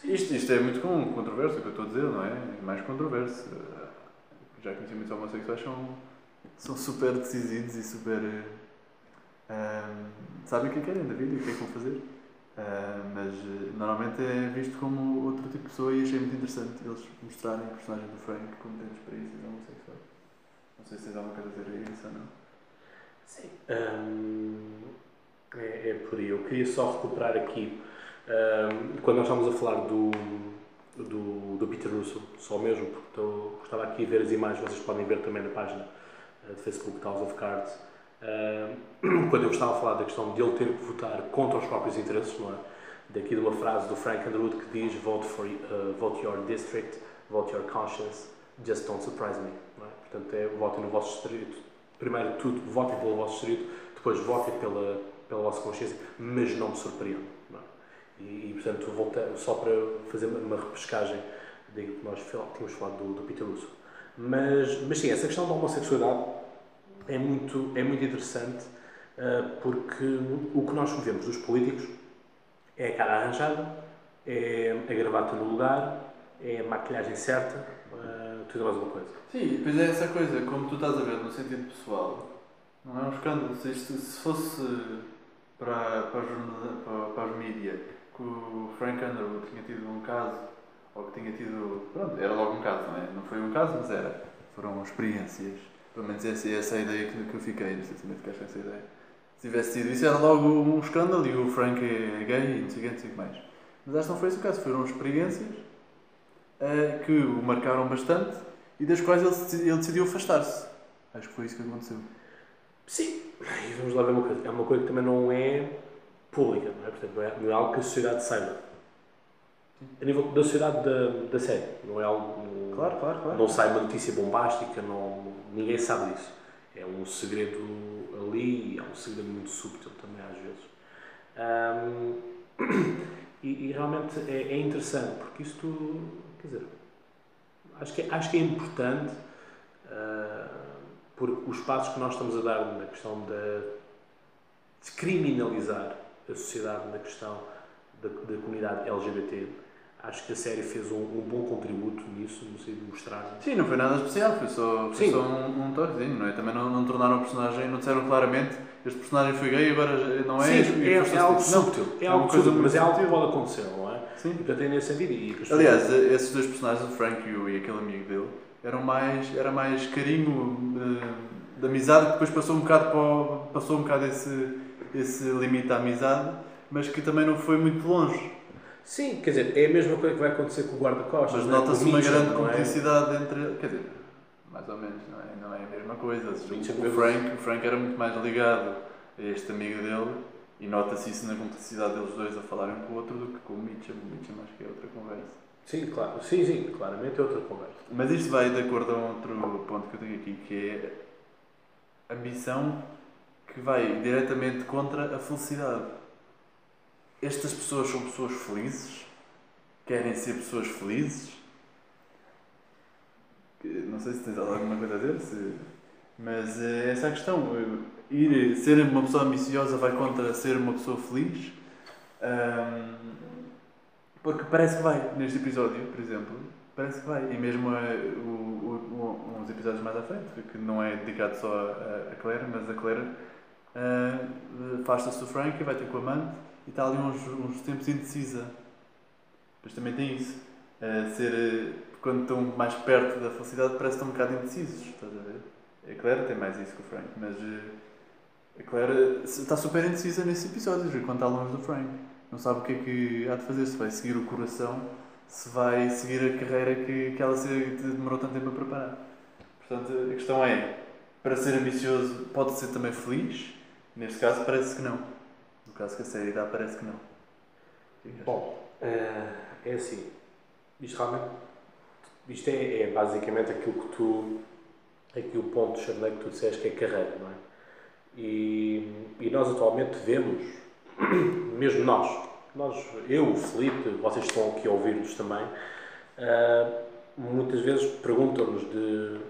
Sim. 0.00 0.12
Isto, 0.12 0.34
isto 0.34 0.52
é 0.52 0.60
muito 0.60 0.80
com, 0.80 1.12
controverso, 1.12 1.58
o 1.58 1.60
que 1.60 1.66
eu 1.66 1.70
estou 1.70 1.84
a 1.86 1.88
dizer, 1.88 2.02
não 2.02 2.24
é? 2.24 2.30
É 2.30 2.62
mais 2.62 2.84
controverso. 2.86 3.48
Uh, 3.48 3.88
já 4.62 4.72
conheci 4.74 4.94
muitos 4.94 5.10
homossexuais 5.10 5.60
são, 5.60 5.88
são 6.58 6.76
super 6.76 7.12
decisivos 7.12 7.74
e 7.74 7.82
super. 7.82 8.18
Uh, 9.50 10.06
sabem 10.46 10.70
o 10.70 10.72
que 10.72 10.80
é 10.80 10.82
querem 10.82 11.06
da 11.06 11.14
vida 11.14 11.34
e 11.34 11.36
o 11.36 11.42
que 11.42 11.50
é 11.50 11.52
que 11.52 11.58
vão 11.60 11.68
fazer. 11.68 12.02
Uh, 12.56 13.10
mas 13.14 13.34
uh, 13.34 13.76
normalmente 13.76 14.22
é 14.22 14.50
visto 14.54 14.78
como 14.78 15.24
outro 15.24 15.42
tipo 15.48 15.58
de 15.58 15.68
pessoa 15.68 15.92
e 15.92 16.02
achei 16.02 16.20
muito 16.20 16.36
interessante 16.36 16.72
eles 16.84 17.04
mostrarem 17.22 17.66
o 17.66 17.70
personagem 17.70 18.06
do 18.06 18.16
Frank 18.24 18.44
como 18.62 18.78
tendo 18.78 18.94
experiências 18.94 19.44
homossexuais. 19.44 20.00
Não 20.78 20.86
sei 20.86 20.98
se 20.98 21.04
tens 21.04 21.16
alguma 21.16 21.34
coisa 21.34 21.48
a 21.48 21.62
dizer 21.64 21.88
a 21.88 21.90
isso 21.90 22.06
ou 22.06 22.12
não. 22.12 22.44
Sim. 23.26 23.50
Um, 23.68 24.94
é, 25.56 25.90
é, 25.90 25.94
por 26.08 26.18
aí. 26.18 26.28
Eu 26.28 26.44
queria 26.44 26.66
só 26.66 26.92
recuperar 26.92 27.36
aqui, 27.36 27.80
um, 28.28 28.96
quando 29.02 29.18
nós 29.18 29.26
estávamos 29.26 29.54
a 29.54 29.58
falar 29.58 29.86
do, 29.86 30.10
do, 30.96 31.56
do 31.58 31.66
Peter 31.66 31.90
Russo, 31.90 32.22
só 32.38 32.58
mesmo, 32.58 32.86
porque 32.86 33.08
estou, 33.08 33.60
estava 33.64 33.84
aqui 33.84 34.04
a 34.04 34.08
ver 34.08 34.22
as 34.22 34.30
imagens, 34.30 34.60
vocês 34.60 34.84
podem 34.84 35.04
ver 35.06 35.22
também 35.22 35.42
na 35.42 35.50
página 35.50 35.86
de 36.48 36.60
Facebook 36.60 37.02
House 37.04 37.22
of 37.22 37.34
Cards 37.34 37.72
quando 39.30 39.44
eu 39.44 39.50
estava 39.50 39.76
a 39.76 39.80
falar 39.80 39.94
da 39.94 40.04
questão 40.04 40.32
de 40.32 40.42
ele 40.42 40.52
ter 40.56 40.68
que 40.68 40.84
votar 40.84 41.20
contra 41.30 41.58
os 41.58 41.66
próprios 41.66 41.98
interesses, 41.98 42.38
não 42.38 42.52
é? 42.52 42.56
Daqui 43.10 43.34
de 43.34 43.40
uma 43.40 43.52
frase 43.52 43.86
do 43.86 43.94
Frank 43.94 44.26
Underwood 44.26 44.56
que 44.56 44.66
diz: 44.72 44.94
Vote, 45.02 45.26
for, 45.26 45.46
uh, 45.46 45.92
vote 46.00 46.22
your 46.22 46.38
district, 46.46 46.98
vote 47.28 47.52
your 47.52 47.64
conscience, 47.64 48.28
just 48.64 48.86
don't 48.86 49.02
surprise 49.02 49.38
me. 49.38 49.50
Não 49.78 49.86
é? 49.86 49.90
Portanto, 50.10 50.34
é 50.34 50.46
votem 50.46 50.84
no 50.84 50.90
vosso 50.90 51.20
distrito. 51.20 51.58
Primeiro 51.98 52.32
tudo, 52.38 52.60
votem 52.72 52.98
pelo 52.98 53.16
vosso 53.16 53.46
distrito, 53.46 53.70
depois 53.94 54.18
votem 54.20 54.58
pela, 54.58 55.00
pela 55.28 55.42
vossa 55.42 55.60
consciência, 55.60 55.96
mas 56.18 56.56
não 56.56 56.70
me 56.70 56.76
surpreendam. 56.76 57.22
É? 57.52 58.22
E, 58.22 58.50
e, 58.50 58.52
portanto, 58.54 58.90
volta, 58.90 59.32
só 59.36 59.54
para 59.54 59.72
fazer 60.10 60.26
uma 60.26 60.56
repescagem 60.56 61.20
daquilo 61.68 61.96
que 61.96 62.04
nós 62.04 62.18
tínhamos 62.56 62.72
falado 62.72 62.98
do, 62.98 63.14
do 63.14 63.22
Peter 63.22 63.46
Russo. 63.46 63.68
Mas, 64.16 64.80
mas 64.82 64.98
sim, 64.98 65.10
essa 65.10 65.26
questão 65.26 65.46
da 65.46 65.54
homossexualidade 65.54 66.24
é 67.08 67.18
muito, 67.18 67.72
é 67.74 67.82
muito 67.82 68.04
interessante 68.04 68.64
uh, 69.18 69.60
porque 69.60 70.04
o 70.54 70.66
que 70.66 70.72
nós 70.72 70.90
vemos 71.04 71.26
dos 71.26 71.36
políticos 71.38 71.88
é 72.76 72.88
a 72.88 72.96
cara 72.96 73.22
arranjada, 73.22 73.84
é 74.26 74.76
a 74.88 74.94
gravata 74.94 75.36
no 75.36 75.50
lugar, 75.50 76.14
é 76.40 76.60
a 76.60 76.64
maquilhagem 76.64 77.16
certa, 77.16 77.66
uh, 77.92 78.44
tudo 78.50 78.64
mais 78.64 78.76
uma 78.76 78.90
coisa. 78.90 79.08
Sim, 79.32 79.60
pois 79.62 79.78
é 79.78 79.90
essa 79.90 80.08
coisa, 80.08 80.40
como 80.42 80.68
tu 80.68 80.76
estás 80.76 80.96
a 80.96 81.02
ver 81.02 81.16
no 81.16 81.32
sentido 81.32 81.68
pessoal, 81.68 82.30
não 82.84 83.00
é 83.00 83.08
um 83.08 83.12
escândalo. 83.12 83.56
Se, 83.56 83.70
isto, 83.70 83.92
se 83.94 84.20
fosse 84.20 84.62
para, 85.58 86.02
para, 86.02 86.22
para, 86.84 87.06
para 87.14 87.26
os 87.26 87.36
mídias 87.36 87.80
que 88.16 88.22
o 88.22 88.70
Frank 88.78 89.04
Underwood 89.04 89.46
tinha 89.50 89.62
tido 89.62 89.88
um 89.88 90.00
caso, 90.02 90.38
ou 90.94 91.04
que 91.04 91.20
tinha 91.20 91.32
tido. 91.32 91.88
Pronto, 91.92 92.16
era 92.20 92.32
logo 92.34 92.52
um 92.58 92.62
caso, 92.62 92.82
não 92.90 92.96
é? 92.96 93.10
Não 93.14 93.22
foi 93.22 93.40
um 93.40 93.52
caso, 93.52 93.74
mas 93.80 93.90
era. 93.90 94.24
Foram 94.54 94.82
experiências 94.82 95.58
pelo 95.94 96.06
menos 96.08 96.24
essa, 96.24 96.48
essa 96.48 96.74
é 96.76 96.78
a 96.78 96.82
ideia 96.82 97.10
que, 97.12 97.24
que 97.24 97.34
eu 97.34 97.40
fiquei, 97.40 97.76
não 97.76 97.84
sei 97.84 97.96
se 97.96 98.06
me 98.06 98.16
ficaste 98.16 98.38
com 98.38 98.44
essa 98.46 98.58
ideia. 98.58 98.84
Se 99.38 99.48
tivesse 99.48 99.72
sido 99.74 99.90
isso, 99.90 100.04
era 100.06 100.18
logo 100.18 100.48
um 100.48 100.80
escândalo 100.80 101.26
e 101.26 101.36
o 101.36 101.48
Frank 101.50 101.80
é 101.84 102.24
gay 102.24 102.58
e 102.58 102.62
não 102.62 102.70
sei 102.70 102.78
o 102.80 102.82
que, 102.88 102.92
não 102.92 102.98
sei 102.98 103.08
o 103.10 103.12
que 103.12 103.16
mais. 103.18 103.36
Mas 103.86 103.96
acho 103.96 104.06
que 104.08 104.12
não 104.12 104.18
foi 104.20 104.28
esse 104.28 104.38
o 104.38 104.42
caso, 104.42 104.60
foram 104.60 104.84
experiências. 104.84 105.48
eh, 106.60 107.00
que 107.04 107.12
o 107.12 107.42
marcaram 107.42 107.88
bastante 107.88 108.36
e 108.80 108.86
das 108.86 109.00
quais 109.00 109.22
ele, 109.22 109.62
ele 109.68 109.76
decidiu 109.78 110.04
afastar-se. 110.04 110.66
Acho 111.14 111.28
que 111.28 111.34
foi 111.34 111.46
isso 111.46 111.56
que 111.56 111.62
aconteceu. 111.62 111.96
Sim, 112.86 113.22
e 113.42 113.74
vamos 113.78 113.94
lá 113.94 114.02
ver 114.02 114.12
uma 114.12 114.22
coisa. 114.22 114.46
É 114.46 114.50
uma 114.50 114.64
coisa 114.64 114.82
que 114.82 114.88
também 114.88 115.04
não 115.04 115.32
é 115.32 115.70
pública, 116.30 116.70
não 116.80 116.86
é? 116.88 116.90
Portanto, 116.90 117.12
não 117.14 117.22
é, 117.22 117.50
é 117.50 117.52
algo 117.52 117.74
que 117.74 117.80
a 117.80 117.82
sociedade 117.82 118.24
saiba. 118.24 118.58
A 120.00 120.04
nível 120.04 120.22
da 120.32 120.42
sociedade 120.42 120.84
da, 120.84 121.08
da 121.32 121.38
série, 121.38 121.64
não 121.84 122.00
é 122.00 122.04
algo. 122.04 122.42
não- 122.42 122.54
Claro, 122.74 122.96
claro, 122.98 123.20
claro. 123.22 123.38
Não 123.38 123.48
sai 123.48 123.70
uma 123.70 123.82
notícia 123.82 124.12
bombástica, 124.14 124.82
não, 124.82 125.32
ninguém 125.52 125.78
sabe 125.78 126.12
disso. 126.12 126.32
É 126.74 126.84
um 126.84 127.06
segredo 127.06 127.58
ali, 128.20 128.76
é 128.78 128.82
um 128.82 128.94
segredo 128.96 129.28
muito 129.28 129.48
súbtil 129.48 129.92
também 130.00 130.20
às 130.26 130.36
vezes. 130.42 130.64
Ahm, 131.36 132.14
e, 133.44 133.66
e 133.68 133.72
realmente 133.72 134.18
é, 134.28 134.42
é 134.52 134.56
interessante, 134.58 135.18
porque 135.18 135.44
isto, 135.44 136.00
quer 136.40 136.48
dizer, 136.48 136.66
acho 137.80 137.92
que, 137.94 138.02
é- 138.02 138.08
acho 138.10 138.30
que 138.32 138.36
é 138.38 138.40
importante, 138.40 139.14
ah, 139.88 140.48
porque 141.16 141.48
os 141.48 141.60
passos 141.60 141.94
que 141.94 142.00
nós 142.00 142.14
estamos 142.14 142.36
a 142.36 142.40
dar 142.40 142.64
na 142.76 142.86
questão 142.86 143.20
da 143.26 143.60
descriminalizar 144.80 145.96
a 146.28 146.34
sociedade 146.34 146.88
na 146.88 146.98
questão 146.98 147.38
da, 148.02 148.08
da 148.08 148.40
comunidade 148.40 148.88
LGBT, 148.88 149.46
acho 150.08 150.26
que 150.26 150.32
a 150.32 150.36
série 150.36 150.62
fez 150.62 150.90
um, 150.92 150.96
um 150.96 151.24
bom 151.28 151.42
contributo 151.44 152.02
nisso, 152.16 152.44
sentido 152.58 152.84
de 152.84 152.90
mostrar. 152.90 153.38
Sim, 153.40 153.56
não 153.56 153.64
foi 153.64 153.76
nada 153.76 153.96
especial, 153.96 154.36
foi 154.36 154.48
só, 154.48 154.90
foi 154.92 155.06
Sim. 155.06 155.12
só 155.12 155.20
um, 155.20 155.66
um 155.66 155.72
toquezinho, 155.72 156.18
não 156.18 156.28
é? 156.28 156.32
Também 156.32 156.54
não, 156.54 156.70
não 156.70 156.84
tornaram 156.84 157.16
o 157.16 157.20
personagem, 157.20 157.68
não 157.68 157.78
disseram 157.78 158.06
claramente 158.06 158.56
este 158.86 158.98
personagem 158.98 159.32
foi 159.38 159.48
gay 159.48 159.70
agora 159.70 159.96
não 160.24 160.42
é. 160.42 160.62
Sim, 160.62 160.82
e 160.82 160.92
é, 160.92 161.00
foste 161.00 161.16
é 161.16 161.18
algo 161.18 161.36
assim. 161.38 161.54
Não, 161.54 161.64
súbtil, 161.64 161.86
é 162.00 162.04
é 162.04 162.08
algo 162.08 162.28
coisa 162.28 162.44
súbtil, 162.44 162.62
mas 162.62 162.74
é 162.74 162.78
algo 162.78 162.98
que 162.98 163.06
pode 163.06 163.24
acontecer, 163.30 163.64
não 163.76 163.90
é? 163.90 164.00
Sim. 164.16 164.30
E 164.30 164.34
portanto 164.34 164.60
é 164.60 164.68
nesse 164.68 164.86
sentido. 164.88 165.12
E 165.12 165.36
Aliás, 165.50 165.90
esses 165.90 166.32
dois 166.32 166.46
personagens, 166.46 166.90
o 166.90 166.92
Frank 166.92 167.26
e, 167.26 167.32
o, 167.32 167.48
e 167.48 167.56
aquele 167.56 167.78
amigo 167.78 168.04
dele, 168.04 168.28
eram 168.62 168.82
mais, 168.82 169.34
era 169.34 169.50
mais 169.50 169.86
carinho 169.86 170.58
de, 170.74 171.60
de 171.60 171.66
amizade, 171.66 172.06
que 172.06 172.12
depois 172.12 172.30
passou 172.30 172.56
um 172.56 172.60
bocado, 172.60 172.90
para 172.90 173.52
passou 173.54 173.78
um 173.78 173.82
bocado 173.82 174.04
esse, 174.04 174.58
esse 174.94 175.24
limite 175.30 175.68
da 175.68 175.76
amizade, 175.76 176.30
mas 176.70 176.86
que 176.86 177.00
também 177.00 177.26
não 177.26 177.36
foi 177.38 177.56
muito 177.56 177.86
longe. 177.88 178.32
Sim, 178.84 179.20
quer 179.22 179.30
dizer, 179.30 179.56
é 179.56 179.66
a 179.66 179.68
mesma 179.70 179.96
coisa 179.96 180.14
que 180.14 180.20
vai 180.20 180.30
acontecer 180.32 180.64
com 180.64 180.76
o 180.76 180.78
guarda-costas. 180.78 181.44
Mas 181.44 181.48
é? 181.48 181.58
nota-se 181.58 181.84
o 181.84 181.88
uma 181.88 182.00
grande 182.00 182.30
é? 182.30 182.36
cumplicidade 182.36 183.22
entre. 183.22 183.54
Quer 183.58 183.66
dizer, 183.66 183.90
mais 184.50 184.68
ou 184.68 184.76
menos, 184.76 185.02
não 185.10 185.20
é, 185.20 185.24
não 185.40 185.54
é 185.54 185.64
a 185.64 185.68
mesma 185.68 185.94
coisa. 185.94 186.30
O. 186.30 186.90
Frank, 186.90 187.34
o 187.34 187.36
Frank 187.38 187.66
era 187.66 187.76
muito 187.76 187.98
mais 187.98 188.22
ligado 188.22 188.76
a 189.18 189.22
este 189.22 189.50
amigo 189.50 189.82
dele 189.82 190.14
e 190.60 190.66
nota-se 190.66 191.10
isso 191.10 191.26
na 191.26 191.34
cumplicidade 191.34 191.94
deles 191.94 192.14
dois 192.14 192.36
a 192.36 192.42
falarem 192.42 192.76
com 192.86 192.92
o 192.92 192.96
outro 192.96 193.16
do 193.16 193.26
que 193.26 193.38
com 193.40 193.54
o 193.54 193.58
Mitchell. 193.58 193.94
O 193.94 194.14
Mitchell 194.14 194.36
acho 194.44 194.52
que 194.54 194.64
é 194.64 194.66
outra 194.66 194.88
conversa. 194.94 195.44
Sim, 195.66 195.86
claro. 195.86 196.22
Sim, 196.22 196.44
sim, 196.44 196.74
claramente 196.76 197.18
é 197.18 197.22
outra 197.22 197.40
conversa. 197.40 197.74
Mas 197.90 198.10
isto 198.10 198.30
vai 198.30 198.50
de 198.50 198.60
acordo 198.60 198.94
a 198.94 198.98
outro 198.98 199.34
ponto 199.66 199.88
que 199.88 199.94
eu 199.94 200.00
tenho 200.00 200.14
aqui, 200.16 200.34
que 200.46 200.68
é 200.68 200.92
a 202.10 202.14
ambição 202.14 202.82
que 203.46 203.60
vai 203.60 204.00
diretamente 204.02 204.64
contra 204.64 205.16
a 205.16 205.18
felicidade. 205.18 205.84
Estas 207.26 207.52
pessoas 207.54 207.88
são 207.88 208.00
pessoas 208.02 208.32
felizes? 208.32 209.06
Querem 209.86 210.14
ser 210.14 210.34
pessoas 210.34 210.66
felizes? 210.68 211.32
Não 213.64 213.98
sei 213.98 214.12
se 214.12 214.20
tens 214.20 214.36
alguma 214.38 214.76
coisa 214.76 214.94
a 214.96 214.98
dizer, 214.98 215.20
se- 215.20 215.54
mas 216.18 216.60
eh, 216.60 216.90
essa 216.92 217.06
é 217.06 217.10
a 217.10 217.12
questão. 217.12 217.42
Ir 218.10 218.54
ser 218.56 218.78
uma 218.82 219.02
pessoa 219.02 219.24
ambiciosa 219.24 219.76
vai 219.78 219.96
contra 219.96 220.34
ser 220.34 220.56
uma 220.56 220.74
pessoa 220.74 220.98
feliz? 220.98 221.50
Ahm, 222.20 222.94
porque 224.22 224.44
parece 224.50 224.76
que 224.76 224.82
vai, 224.82 225.14
neste 225.16 225.38
episódio, 225.38 225.86
por 225.86 226.00
exemplo, 226.00 226.36
parece 226.76 227.00
que 227.00 227.06
vai. 227.06 227.22
E 227.32 227.38
mesmo 227.38 227.74
eh, 227.74 228.12
o, 228.18 228.28
o- 228.28 229.38
uns 229.42 229.48
episódios 229.50 229.82
mais 229.82 229.96
à 229.96 230.02
frente, 230.02 230.42
que 230.52 230.58
não 230.58 230.82
é 230.82 230.96
dedicado 230.96 231.36
só 231.36 231.52
a, 231.70 232.12
a 232.12 232.14
Claire, 232.16 232.44
mas 232.52 232.68
a 232.68 232.74
Claire 232.74 233.02
ah, 233.74 234.18
afasta-se 234.82 235.20
do 235.20 235.26
Frank 235.26 235.58
e 235.60 235.64
vai 235.64 235.74
ter 235.74 235.86
com 235.88 235.98
a 235.98 236.00
amante 236.00 236.34
e 236.66 236.70
está 236.70 236.86
ali 236.86 236.98
uns, 236.98 237.26
uns 237.26 237.60
tempos 237.60 237.88
indecisa. 237.88 238.46
Depois 239.56 239.74
também 239.74 239.94
tem 239.94 240.16
isso. 240.16 240.38
Ser, 241.16 241.32
eh, 241.32 241.72
quando 242.02 242.22
estão 242.22 242.40
mais 242.42 242.74
perto 242.74 243.18
da 243.20 243.30
felicidade, 243.30 243.76
parece 243.78 243.96
que 243.96 244.04
estão 244.04 244.08
um 244.08 244.12
bocado 244.12 244.34
indecisos, 244.34 244.86
estás 244.86 245.12
a 245.12 245.22
ver? 245.22 245.40
A 245.90 246.00
Claire 246.00 246.26
tem 246.26 246.36
mais 246.36 246.58
isso 246.58 246.72
que 246.76 246.82
o 246.82 246.84
Frank, 246.84 247.08
mas 247.16 247.34
eh, 247.36 248.60
a 248.60 248.62
Claire 248.62 249.22
está 249.24 249.56
super 249.56 249.84
indecisa 249.84 250.24
nesses 250.24 250.50
episódios, 250.50 250.92
quando 251.04 251.14
está 251.14 251.26
longe 251.26 251.52
do 251.52 251.62
Frank. 251.62 251.88
Não 252.30 252.38
sabe 252.38 252.60
o 252.60 252.62
que 252.62 252.72
é 252.72 252.78
que 252.78 253.28
há 253.28 253.36
de 253.36 253.42
fazer, 253.42 253.66
se 253.66 253.76
vai 253.76 253.90
seguir 253.90 254.16
o 254.16 254.24
coração, 254.26 254.82
se 255.26 255.48
vai 255.48 255.88
seguir 255.88 256.34
a 256.34 256.38
carreira 256.38 256.74
que, 256.84 257.12
que 257.12 257.22
ela 257.22 257.36
se 257.36 257.48
demorou 257.48 258.18
tanto 258.18 258.34
tempo 258.34 258.48
a 258.48 258.52
preparar. 258.52 258.98
Portanto, 259.66 260.10
a 260.10 260.14
questão 260.14 260.44
é, 260.44 260.80
para 261.22 261.36
ser 261.36 261.54
ambicioso, 261.54 262.26
pode 262.34 262.58
ser 262.58 262.66
também 262.68 262.92
feliz? 262.92 263.54
Neste 263.96 264.18
caso, 264.18 264.44
parece 264.44 264.76
que 264.76 264.82
não. 264.82 264.98
No 265.74 265.78
caso 265.78 265.96
que 265.96 266.02
a 266.02 266.04
série 266.04 266.30
parece 266.32 266.78
que 266.78 266.84
não. 266.84 266.94
Bom, 268.24 268.64
eh, 268.80 269.32
é 269.66 269.72
assim. 269.72 270.08
Isto 270.80 270.98
realmente. 270.98 271.34
Isto 272.28 272.50
é, 272.50 272.82
é 272.82 272.86
basicamente 272.92 273.50
aquilo 273.50 273.72
que 273.82 273.96
tu. 273.96 274.40
Aqui 275.16 275.36
o 275.36 275.42
ponto, 275.44 275.80
Charley, 275.80 276.12
que 276.12 276.24
tu 276.24 276.30
disseste 276.30 276.60
que 276.60 276.68
é 276.68 276.70
carreira, 276.72 277.16
não 277.20 277.28
é? 277.28 277.34
E, 278.16 279.06
e 279.20 279.30
nós 279.30 279.48
atualmente 279.50 279.96
vemos, 279.98 280.44
mesmo 281.58 281.84
nós, 281.84 282.28
nós, 282.54 282.84
eu, 283.08 283.30
o 283.30 283.36
Felipe, 283.36 283.90
vocês 283.90 284.24
estão 284.24 284.50
aqui 284.50 284.68
a 284.68 284.70
ouvir-nos 284.70 285.14
também, 285.14 285.44
ah, 286.18 286.82
muitas 287.16 287.60
vezes 287.60 287.90
perguntam-nos 288.00 288.62
de 288.70 289.20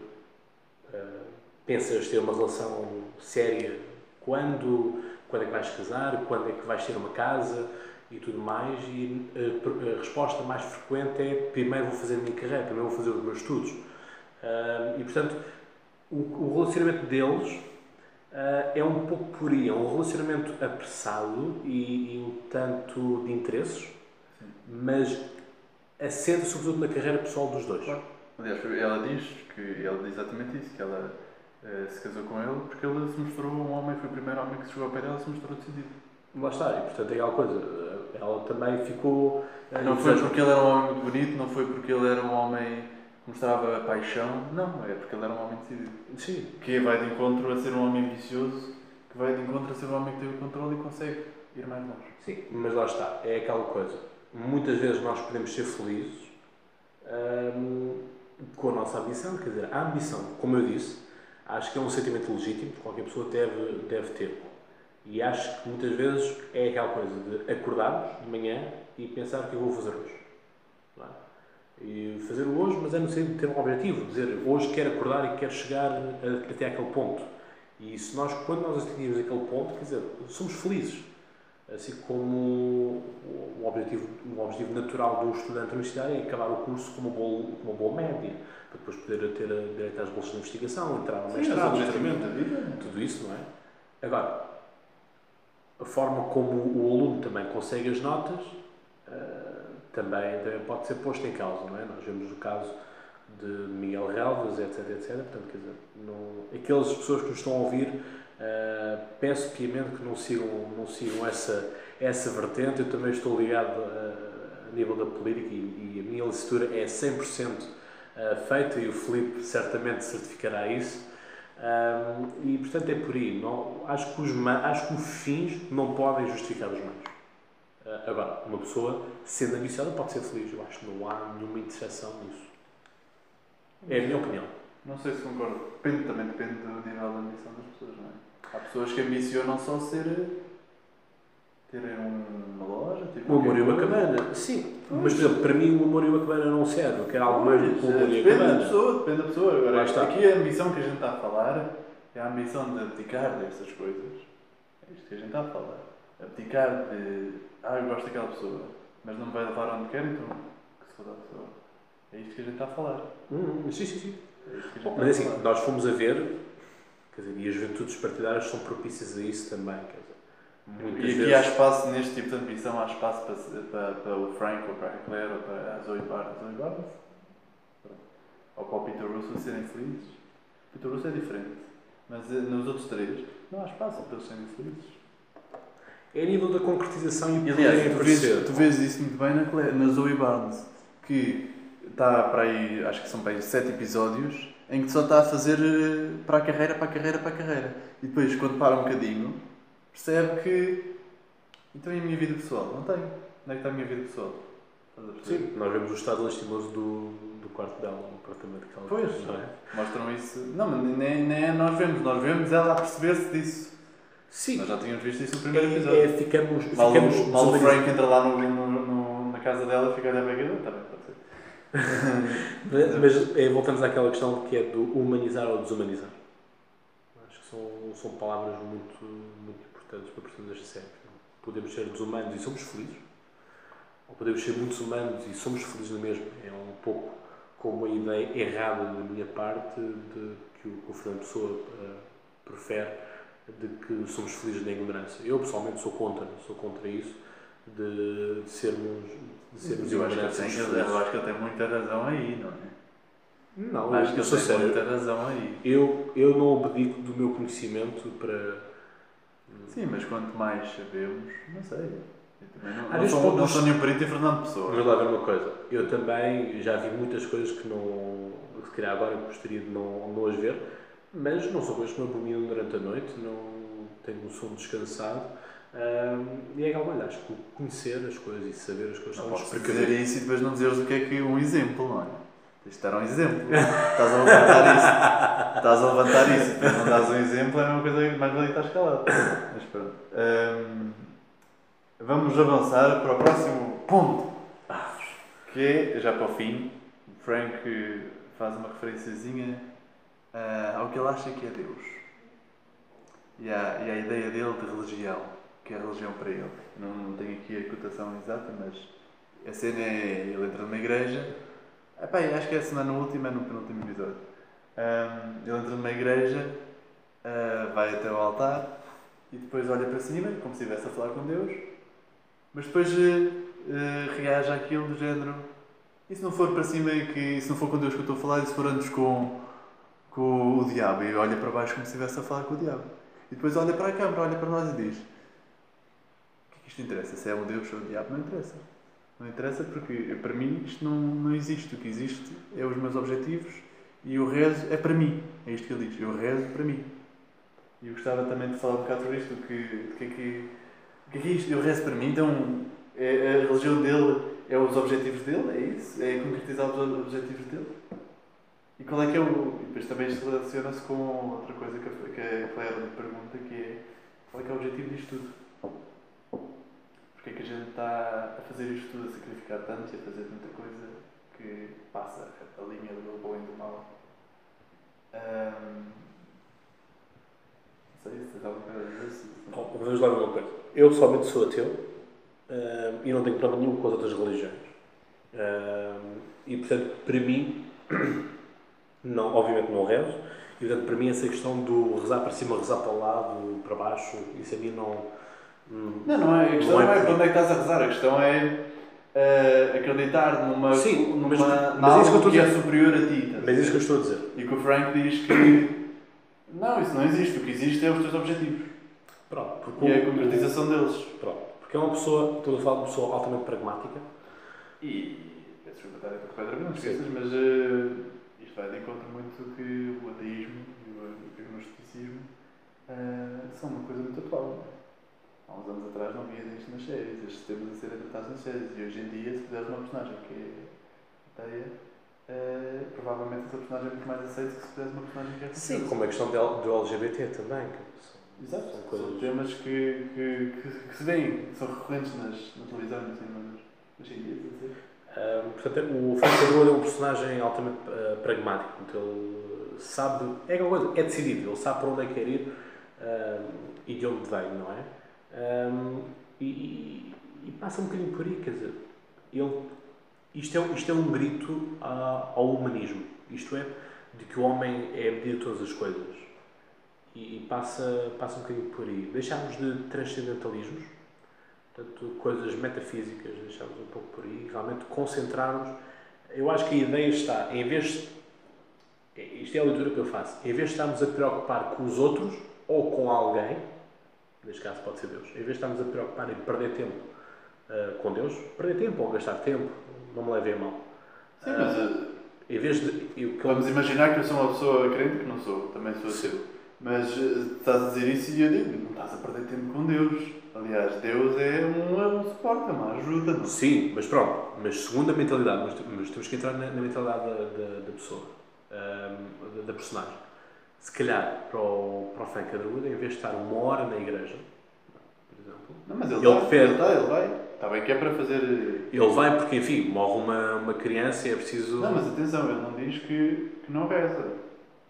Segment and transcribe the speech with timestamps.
[0.92, 1.22] ah,
[1.66, 3.78] pensas ter uma relação séria
[4.20, 5.03] quando,
[5.35, 7.68] quando é que vais casar, quando é que vais ter uma casa
[8.11, 12.32] e tudo mais e a, a resposta mais frequente é primeiro vou fazer a minha
[12.32, 13.74] carreira, primeiro vou fazer os meus estudos
[14.99, 15.35] e portanto
[16.11, 17.61] o, o relacionamento deles
[18.35, 23.32] ah, é um pouco por aí, é um relacionamento apressado e, e um tanto de
[23.32, 23.89] interesses,
[24.68, 25.16] mas
[26.01, 27.85] assenta sobretudo na carreira pessoal dos dois.
[27.85, 28.03] Claro.
[28.37, 29.24] Aliás, ela diz
[29.55, 31.14] que ela diz exatamente isso, que ela
[31.65, 34.57] eh, se casou com ele porque ele se mostrou um homem, foi o primeiro homem
[34.61, 35.89] que chegou ao pé dela se mostrou decidido.
[36.37, 39.45] Lá está, e portanto é aquela coisa, ela também ficou.
[39.73, 42.23] ah, Não foi porque ele era um homem muito bonito, não foi porque ele era
[42.23, 42.83] um homem
[43.25, 45.91] que mostrava paixão, não, é porque ele era um homem decidido.
[46.19, 48.75] Sim, Que vai de encontro a ser um homem ambicioso,
[49.11, 51.25] que vai de encontro a ser um homem que tem o controle e consegue
[51.57, 52.09] ir mais longe.
[52.25, 53.97] sim, mas lá está, é aquela coisa.
[54.33, 56.25] Muitas vezes nós podemos ser felizes
[57.57, 58.03] hum,
[58.57, 61.03] com a nossa ambição, quer dizer, a ambição, como eu disse,
[61.47, 64.42] acho que é um sentimento legítimo que qualquer pessoa deve, deve ter.
[65.07, 67.11] E acho que muitas vezes é aquela coisa
[67.45, 70.14] de acordarmos de manhã e pensar o que eu vou fazer hoje.
[70.99, 71.05] É?
[71.84, 75.34] E fazer hoje, mas é no sentido de ter um objetivo, dizer hoje quero acordar
[75.34, 77.22] e quero chegar a- até aquele ponto.
[77.80, 81.03] E se nós, quando nós atingimos aquele ponto, quer dizer, somos felizes.
[81.74, 83.03] Assim como
[83.59, 87.42] o objetivo, o objetivo natural do estudante universitário é acabar o curso com uma boa,
[87.42, 88.32] com uma boa média,
[88.75, 91.77] para depois poder ter direito às bolsas de investigação, entrar no mestrado,
[92.81, 93.39] tudo isso, não é?
[94.03, 94.45] Agora,
[95.81, 98.41] a forma como o aluno também consegue as notas
[99.09, 99.12] eh,
[99.93, 101.85] também, também pode ser posto em causa, não é?
[101.85, 102.70] Nós vemos o caso
[103.41, 105.09] de Miguel Relvas, etc, etc.
[105.16, 108.03] Portanto, quer dizer, não, aquelas pessoas que nos estão a ouvir,
[108.41, 110.47] eh, peço piamente que não sigam,
[110.77, 111.70] não sigam essa,
[112.01, 112.81] essa vertente.
[112.81, 114.35] Eu também estou ligado a, a
[114.70, 117.51] a nível da política e, e a minha licenciatura é 100%
[118.17, 121.12] uh, feita e o Felipe certamente certificará isso.
[121.57, 123.41] Um, e portanto é por aí.
[123.41, 126.95] Não, acho, que os, acho que os fins não podem justificar os meios.
[127.87, 130.53] Uh, agora, uma pessoa sendo ambiciosa pode ser feliz.
[130.53, 132.45] Eu acho que não há nenhuma interseção nisso.
[133.89, 134.45] É a minha opinião.
[134.85, 135.73] Não sei se concordo.
[135.83, 138.57] Depende, também depende do nível de ambição das pessoas, não é?
[138.57, 140.45] Há pessoas que ambicionam só ser.
[141.81, 143.33] Terem uma loja, tipo.
[143.33, 144.81] O amor e uma cabana, sim.
[144.89, 145.03] Pois.
[145.03, 147.01] Mas, por exemplo, para mim o amor e uma cabana não serve.
[147.01, 148.39] Eu quero algo mais do que o amor e a cabana.
[148.39, 149.59] Depende da pessoa, depende da pessoa.
[149.59, 151.70] Agora, aqui a ambição que a gente está a falar
[152.14, 154.12] é a ambição de abdicar dessas coisas.
[154.89, 155.79] É isto que a gente está a falar.
[156.22, 157.33] Abdicar de.
[157.62, 158.61] Ah, eu gosto daquela pessoa,
[159.05, 160.27] mas não me vai levar onde quer, então
[160.81, 161.47] que se foda a pessoa.
[162.12, 163.03] É isto que a gente está a falar.
[163.33, 164.14] Hum, sim, sim, sim.
[164.47, 166.37] É Bom, mas assim, nós fomos a ver,
[167.16, 169.75] quer dizer, e as juventudes partidárias são propícias a isso também.
[169.75, 170.14] Quer dizer,
[170.67, 171.35] Muitas e aqui vezes...
[171.35, 174.89] há espaço, neste tipo de ambição, há espaço para, para, para o Frank, ou para
[174.89, 176.87] a Claire, ou para a Zoe Barnes, Zoe Barnes?
[178.57, 180.09] ou para o Peter Russo serem felizes.
[180.71, 181.59] O Peter Russo é diferente,
[182.09, 184.85] mas eh, nos outros três não há espaço para eles serem felizes.
[186.15, 189.45] É a nível da concretização e, aliás, tu vês, tu vês isso muito bem na,
[189.47, 190.65] Claire, na Zoe Barnes,
[191.07, 191.53] que
[191.87, 195.25] está para aí, acho que são para aí sete episódios, em que só está a
[195.25, 197.77] fazer eh, para a carreira, para a carreira, para a carreira.
[198.03, 199.35] E depois, quando para um bocadinho,
[199.95, 200.97] percebe que.
[201.74, 202.72] Então e a minha vida pessoal?
[202.74, 203.07] Não tenho.
[203.47, 204.34] Onde é que está a minha vida pessoal?
[205.24, 207.11] Sim, nós vemos o estado lastimoso do,
[207.42, 209.49] do quarto dela, no apartamento que ela Pois, não é?
[209.74, 210.38] mostram isso.
[210.55, 213.74] Não, mas nem, nem é nós vemos, nós vemos ela a perceber-se disso.
[214.30, 214.59] Sim.
[214.59, 216.01] Nós já tínhamos visto isso no primeiro é, episódio.
[216.01, 216.72] É, ficamos.
[216.74, 220.09] Mal, ficamos mal o Frank entra lá no, no, no, na casa dela e fica
[220.09, 222.99] a olhar para aquilo, também pode ser.
[223.01, 226.11] mas é, voltamos àquela questão que é do humanizar ou desumanizar.
[227.28, 229.05] Acho que são, são palavras muito
[229.95, 230.86] importantes para perceber desta série.
[231.42, 232.97] Podemos ser desumanos e somos felizes,
[234.09, 236.24] ou podemos ser muitos humanos e somos felizes na mesma.
[236.45, 237.14] É um pouco
[237.59, 241.97] como a ideia errada da minha parte de que o, que o Fernando Pessoa uh,
[242.45, 242.90] prefere
[243.59, 245.22] de que somos felizes na ignorância.
[245.24, 247.14] Eu pessoalmente sou contra, sou contra isso
[247.66, 249.05] de, de sermos
[249.53, 252.51] de sermos eu acho, que tem, eu acho que ele tem muita razão aí, não
[252.51, 252.74] é?
[253.57, 254.66] Não, acho eu, que ele tem sério.
[254.66, 255.59] muita razão aí.
[255.64, 258.64] Eu, eu não obedico do meu conhecimento para.
[259.69, 261.91] Sim, mas quanto mais sabemos, não sei.
[262.62, 264.71] Não, não, sou, não sou nenhum perito em Fernando Pessoa.
[264.71, 265.53] Vamos lá ver uma coisa.
[265.71, 268.33] Eu também já vi muitas coisas que não.
[268.65, 270.61] Se calhar agora gostaria de não, não as ver,
[271.12, 275.23] mas não são coisas que me abominam durante a noite, não tenho um sono descansado.
[276.57, 279.59] E é igual, olha, acho que conhecer as coisas e saber as coisas não são
[279.61, 282.24] dizer isso e depois não dizeres o que é que um exemplo, não é?
[282.67, 283.55] De dar um exemplo.
[283.55, 285.57] Estás a levantar isso.
[285.57, 286.55] Estás a levantar isso.
[286.55, 289.05] Depois não dás um exemplo, é uma coisa mais valia estar escalado.
[289.53, 289.93] Mas pronto.
[290.12, 290.93] Um,
[292.01, 294.33] vamos avançar para o próximo ponto.
[295.53, 296.73] Que é, já para o fim,
[297.23, 299.61] Frank faz uma referenciazinha
[300.35, 301.85] uh, ao que ele acha que é Deus.
[303.39, 305.21] E à, e à ideia dele de religião,
[305.65, 306.51] que é a religião para ele.
[306.79, 308.75] Não, não tenho aqui a cotação exata, mas
[309.47, 311.37] a cena é ele entra numa igreja.
[312.05, 314.16] Epá, acho que é semana última, é no penúltimo episódio.
[314.76, 316.55] Um, ele entra numa igreja,
[317.24, 318.82] uh, vai até o altar
[319.32, 321.50] e depois olha para cima, como se estivesse a falar com Deus,
[322.52, 325.34] mas depois uh, uh, reage àquilo do género.
[326.11, 328.16] E se não for para cima, que, se não for com Deus que eu estou
[328.16, 329.40] a falar, e se for antes com,
[330.11, 332.84] com o diabo e olha para baixo como se estivesse a falar com o diabo.
[333.32, 335.00] E depois olha para a câmara, olha para nós e diz: O
[336.50, 337.16] que é que isto interessa?
[337.16, 338.12] Se é um Deus ou um diabo?
[338.12, 338.74] Não interessa.
[339.19, 341.75] Não interessa porque para mim isto não, não existe.
[341.75, 343.53] O que existe é os meus objetivos
[344.05, 345.23] e o rezo é para mim.
[345.47, 346.85] É isto que ele diz: Eu rezo para mim.
[347.83, 350.49] E eu gostava também de falar um bocado sobre isto: o que, que, é que,
[351.12, 351.51] que é que é isto?
[351.51, 355.51] Eu rezo para mim, então é, a religião dele é os objetivos dele?
[355.51, 356.03] É isso?
[356.03, 357.67] É concretizar os objetivos dele?
[358.81, 359.61] E qual é que é o.
[359.62, 363.39] E depois também isto relaciona-se com outra coisa que a, que a Claire me pergunta,
[363.39, 363.83] que é
[364.35, 365.43] qual é que é o objetivo disto tudo?
[367.25, 370.03] Porque é que a gente está a fazer isto tudo, a sacrificar tanto e a
[370.03, 370.89] fazer tanta coisa
[371.35, 373.87] que passa a linha do bom e do mal?
[375.14, 375.85] Um,
[378.05, 379.27] não sei se tens alguma coisa a dizer.
[379.51, 380.49] Bom, vamos lá uma coisa.
[380.77, 381.64] Eu pessoalmente sou ateu
[382.51, 384.53] um, e não tenho problema nenhum com as outras religiões.
[385.33, 387.64] Um, e portanto, para mim.
[389.03, 390.14] não, obviamente não rezo,
[390.61, 393.75] e portanto para mim essa questão do rezar para cima, rezar para o lado, para
[393.75, 395.24] baixo, isso a mim não.
[395.71, 396.45] Não, não é.
[396.45, 398.23] A questão não é, não é para onde é que estás a rezar, a questão
[398.23, 398.61] é
[399.15, 403.37] uh, acreditar numa, Sim, numa mas, mas isso que, que é superior a ti.
[403.45, 404.19] Mas isso que eu estou a dizer.
[404.37, 405.85] E que o Frank diz que
[406.55, 408.69] não, isso não existe, o que existe é os teus objetivos.
[409.29, 410.95] Pronto, porque e é a concretização deles.
[411.21, 414.01] Pronto, porque é uma pessoa, estou a falar de uma pessoa altamente pragmática
[414.81, 415.19] E,
[415.65, 418.05] peço desculpa estar com Pedro, não esqueças, mas uh,
[418.41, 422.21] isto vai de encontro muito que o ateísmo e o agnosticismo
[422.89, 424.65] uh, são uma coisa muito atual.
[425.55, 428.40] Há uns anos atrás não havia isto nas séries, estes temas a serem tratados nas
[428.40, 428.70] séries.
[428.76, 431.66] E hoje em dia, se fizeres uma personagem que é ateia,
[432.28, 435.48] uh, provavelmente essa personagem é muito mais aceita que se fizeres uma personagem que é.
[435.55, 437.68] Sim, como a questão do LGBT também.
[437.68, 442.57] que Exato, São são, coisas- temas que, que, que, que se veem, são recorrentes nas,
[442.57, 444.76] na televisão e hoje em dia, quer dizer.
[445.16, 448.72] Um, portanto, o Underwood é um personagem altamente uh, pragmático.
[448.72, 450.34] Portanto, ele sabe.
[450.48, 451.50] É coisa, é decidido.
[451.50, 452.52] Ele sabe para onde é que quer ir
[453.00, 453.50] um,
[453.86, 454.82] e de onde vem, não é?
[455.37, 456.03] Um,
[456.41, 457.12] e,
[457.45, 458.72] e- passa um bocadinho por aí, quer dizer,
[459.32, 459.62] ele,
[460.35, 463.03] isto, é, isto é um grito a- ao humanismo.
[463.30, 463.66] Isto é,
[464.14, 466.14] de que o homem é a de todas as coisas.
[467.14, 469.11] E, e passa, passa um bocadinho por aí.
[469.12, 470.82] Deixámos de transcendentalismos
[471.74, 475.68] portanto, coisas metafísicas, deixamos um pouco por aí, realmente concentrarmos.
[476.30, 478.09] Eu acho que a ideia está, em vez
[479.16, 481.99] isto é a leitura que eu faço, em vez de estarmos a preocupar com os
[481.99, 482.35] outros
[482.66, 483.57] ou com alguém,
[484.47, 487.14] neste caso pode ser Deus, em vez de estarmos a preocupar em perder tempo
[487.68, 489.70] ah, com Deus, perder tempo ou gastar tempo,
[490.14, 490.80] não me levem a mal.
[491.42, 492.07] Sim, mas uh,
[492.49, 493.09] Em vez de.
[493.16, 496.40] Eu, vamos imaginar que eu sou uma pessoa crente, que não sou, também sou ateu.
[496.80, 499.86] Mas uh, estás a dizer isso e eu digo, não estás a perder tempo com
[499.86, 500.22] Deus.
[500.55, 503.32] Aliás, Deus é um, é um suporte, é uma ajuda.
[503.32, 503.45] Não?
[503.45, 507.24] Sim, mas pronto, mas segundo a mentalidade, mas, mas temos que entrar na, na mentalidade
[507.24, 508.22] da, da, da pessoa,
[508.70, 510.24] ahm, da, da personagem.
[510.85, 513.97] Se calhar, para o, para o Frank Underwood, em vez de estar uma hora na
[513.97, 514.35] igreja,
[515.30, 517.41] por exemplo, Não, mas ele, Ele está, fez- ele está, ele vai.
[517.55, 518.37] Está bem que é para fazer.
[518.43, 521.80] uh, ele vai porque, enfim, morre uma, uma criança e é preciso.
[521.80, 524.26] Não, mas atenção, ele não diz que, que não reza.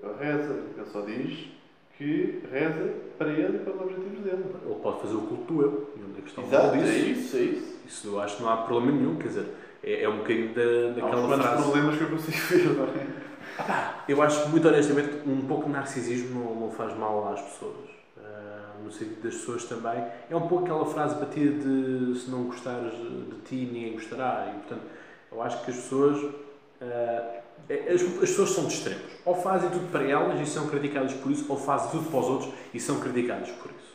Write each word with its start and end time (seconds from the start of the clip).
Ele 0.03 0.13
reza. 0.19 0.53
Ele 0.77 0.87
só 0.93 1.01
diz 1.03 1.49
que 1.97 2.43
reza 2.51 2.93
para 3.17 3.29
ele 3.29 3.59
e 3.59 3.61
para 3.61 3.73
os 3.75 3.81
objetivos 3.83 4.19
dele. 4.25 4.45
Ele 4.67 4.75
pode 4.83 5.01
fazer 5.01 5.15
o 5.15 5.21
culto 5.23 5.45
do 5.55 5.63
eu. 5.63 5.91
E 5.97 6.01
onde 6.03 6.19
é 6.19 6.23
que 6.23 6.29
está 6.29 6.43
o 6.43 6.45
Exato, 6.47 6.67
mal 6.67 6.75
é 6.75 6.79
disso? 6.89 7.07
isso, 7.21 7.37
é 7.37 7.41
isso. 7.41 7.75
Isso 7.87 8.09
eu 8.09 8.21
acho 8.21 8.37
que 8.39 8.43
não 8.43 8.51
há 8.51 8.57
problema 8.57 8.97
nenhum, 8.99 9.17
quer 9.17 9.29
dizer, 9.29 9.47
é, 9.83 10.03
é 10.03 10.09
um 10.09 10.17
bocadinho 10.19 10.53
da, 10.55 10.63
Há 10.63 10.67
uns 10.67 10.95
daquela 10.97 11.39
frase. 11.43 11.63
problemas 11.63 11.97
que 11.97 12.03
eu 12.03 12.09
consigo 12.11 12.37
ver, 12.49 12.77
não 12.77 12.85
é? 12.87 13.07
Eu 14.09 14.21
acho 14.23 14.49
muito 14.49 14.67
honestamente, 14.69 15.29
um 15.29 15.47
pouco 15.47 15.65
de 15.65 15.71
narcisismo 15.71 16.45
não, 16.45 16.55
não 16.55 16.71
faz 16.71 16.97
mal 16.97 17.33
às 17.33 17.41
pessoas. 17.41 17.89
Ah, 18.19 18.73
no 18.83 18.91
sentido 18.91 19.23
das 19.23 19.35
pessoas 19.35 19.65
também. 19.65 20.05
É 20.29 20.37
um 20.37 20.47
pouco 20.47 20.65
aquela 20.65 20.87
frase 20.87 21.15
batida 21.17 21.53
de 21.53 22.19
se 22.19 22.31
não 22.31 22.45
gostares 22.45 22.93
de 22.93 23.37
ti, 23.47 23.71
ninguém 23.73 23.93
gostará. 23.93 24.53
E, 24.53 24.59
portanto, 24.59 24.83
eu 25.33 25.43
acho 25.43 25.65
que 25.65 25.71
as 25.71 25.77
pessoas. 25.77 26.35
ah, 26.81 27.41
as, 27.71 28.03
as 28.03 28.19
pessoas 28.19 28.51
são 28.51 28.67
de 28.67 28.75
extremos. 28.75 29.13
Ou 29.25 29.35
fazem 29.37 29.71
tudo 29.71 29.91
para 29.91 30.05
elas 30.05 30.41
e 30.41 30.47
são 30.47 30.69
criticadas 30.69 31.15
por 31.15 31.31
isso, 31.31 31.47
ou 31.49 31.57
fazem 31.57 31.91
tudo 31.91 32.11
para 32.11 32.21
os 32.21 32.27
outros 32.27 32.53
e 32.75 32.81
são 32.81 33.01
criticadas 33.01 33.51
por 33.51 33.71
isso. 33.71 33.95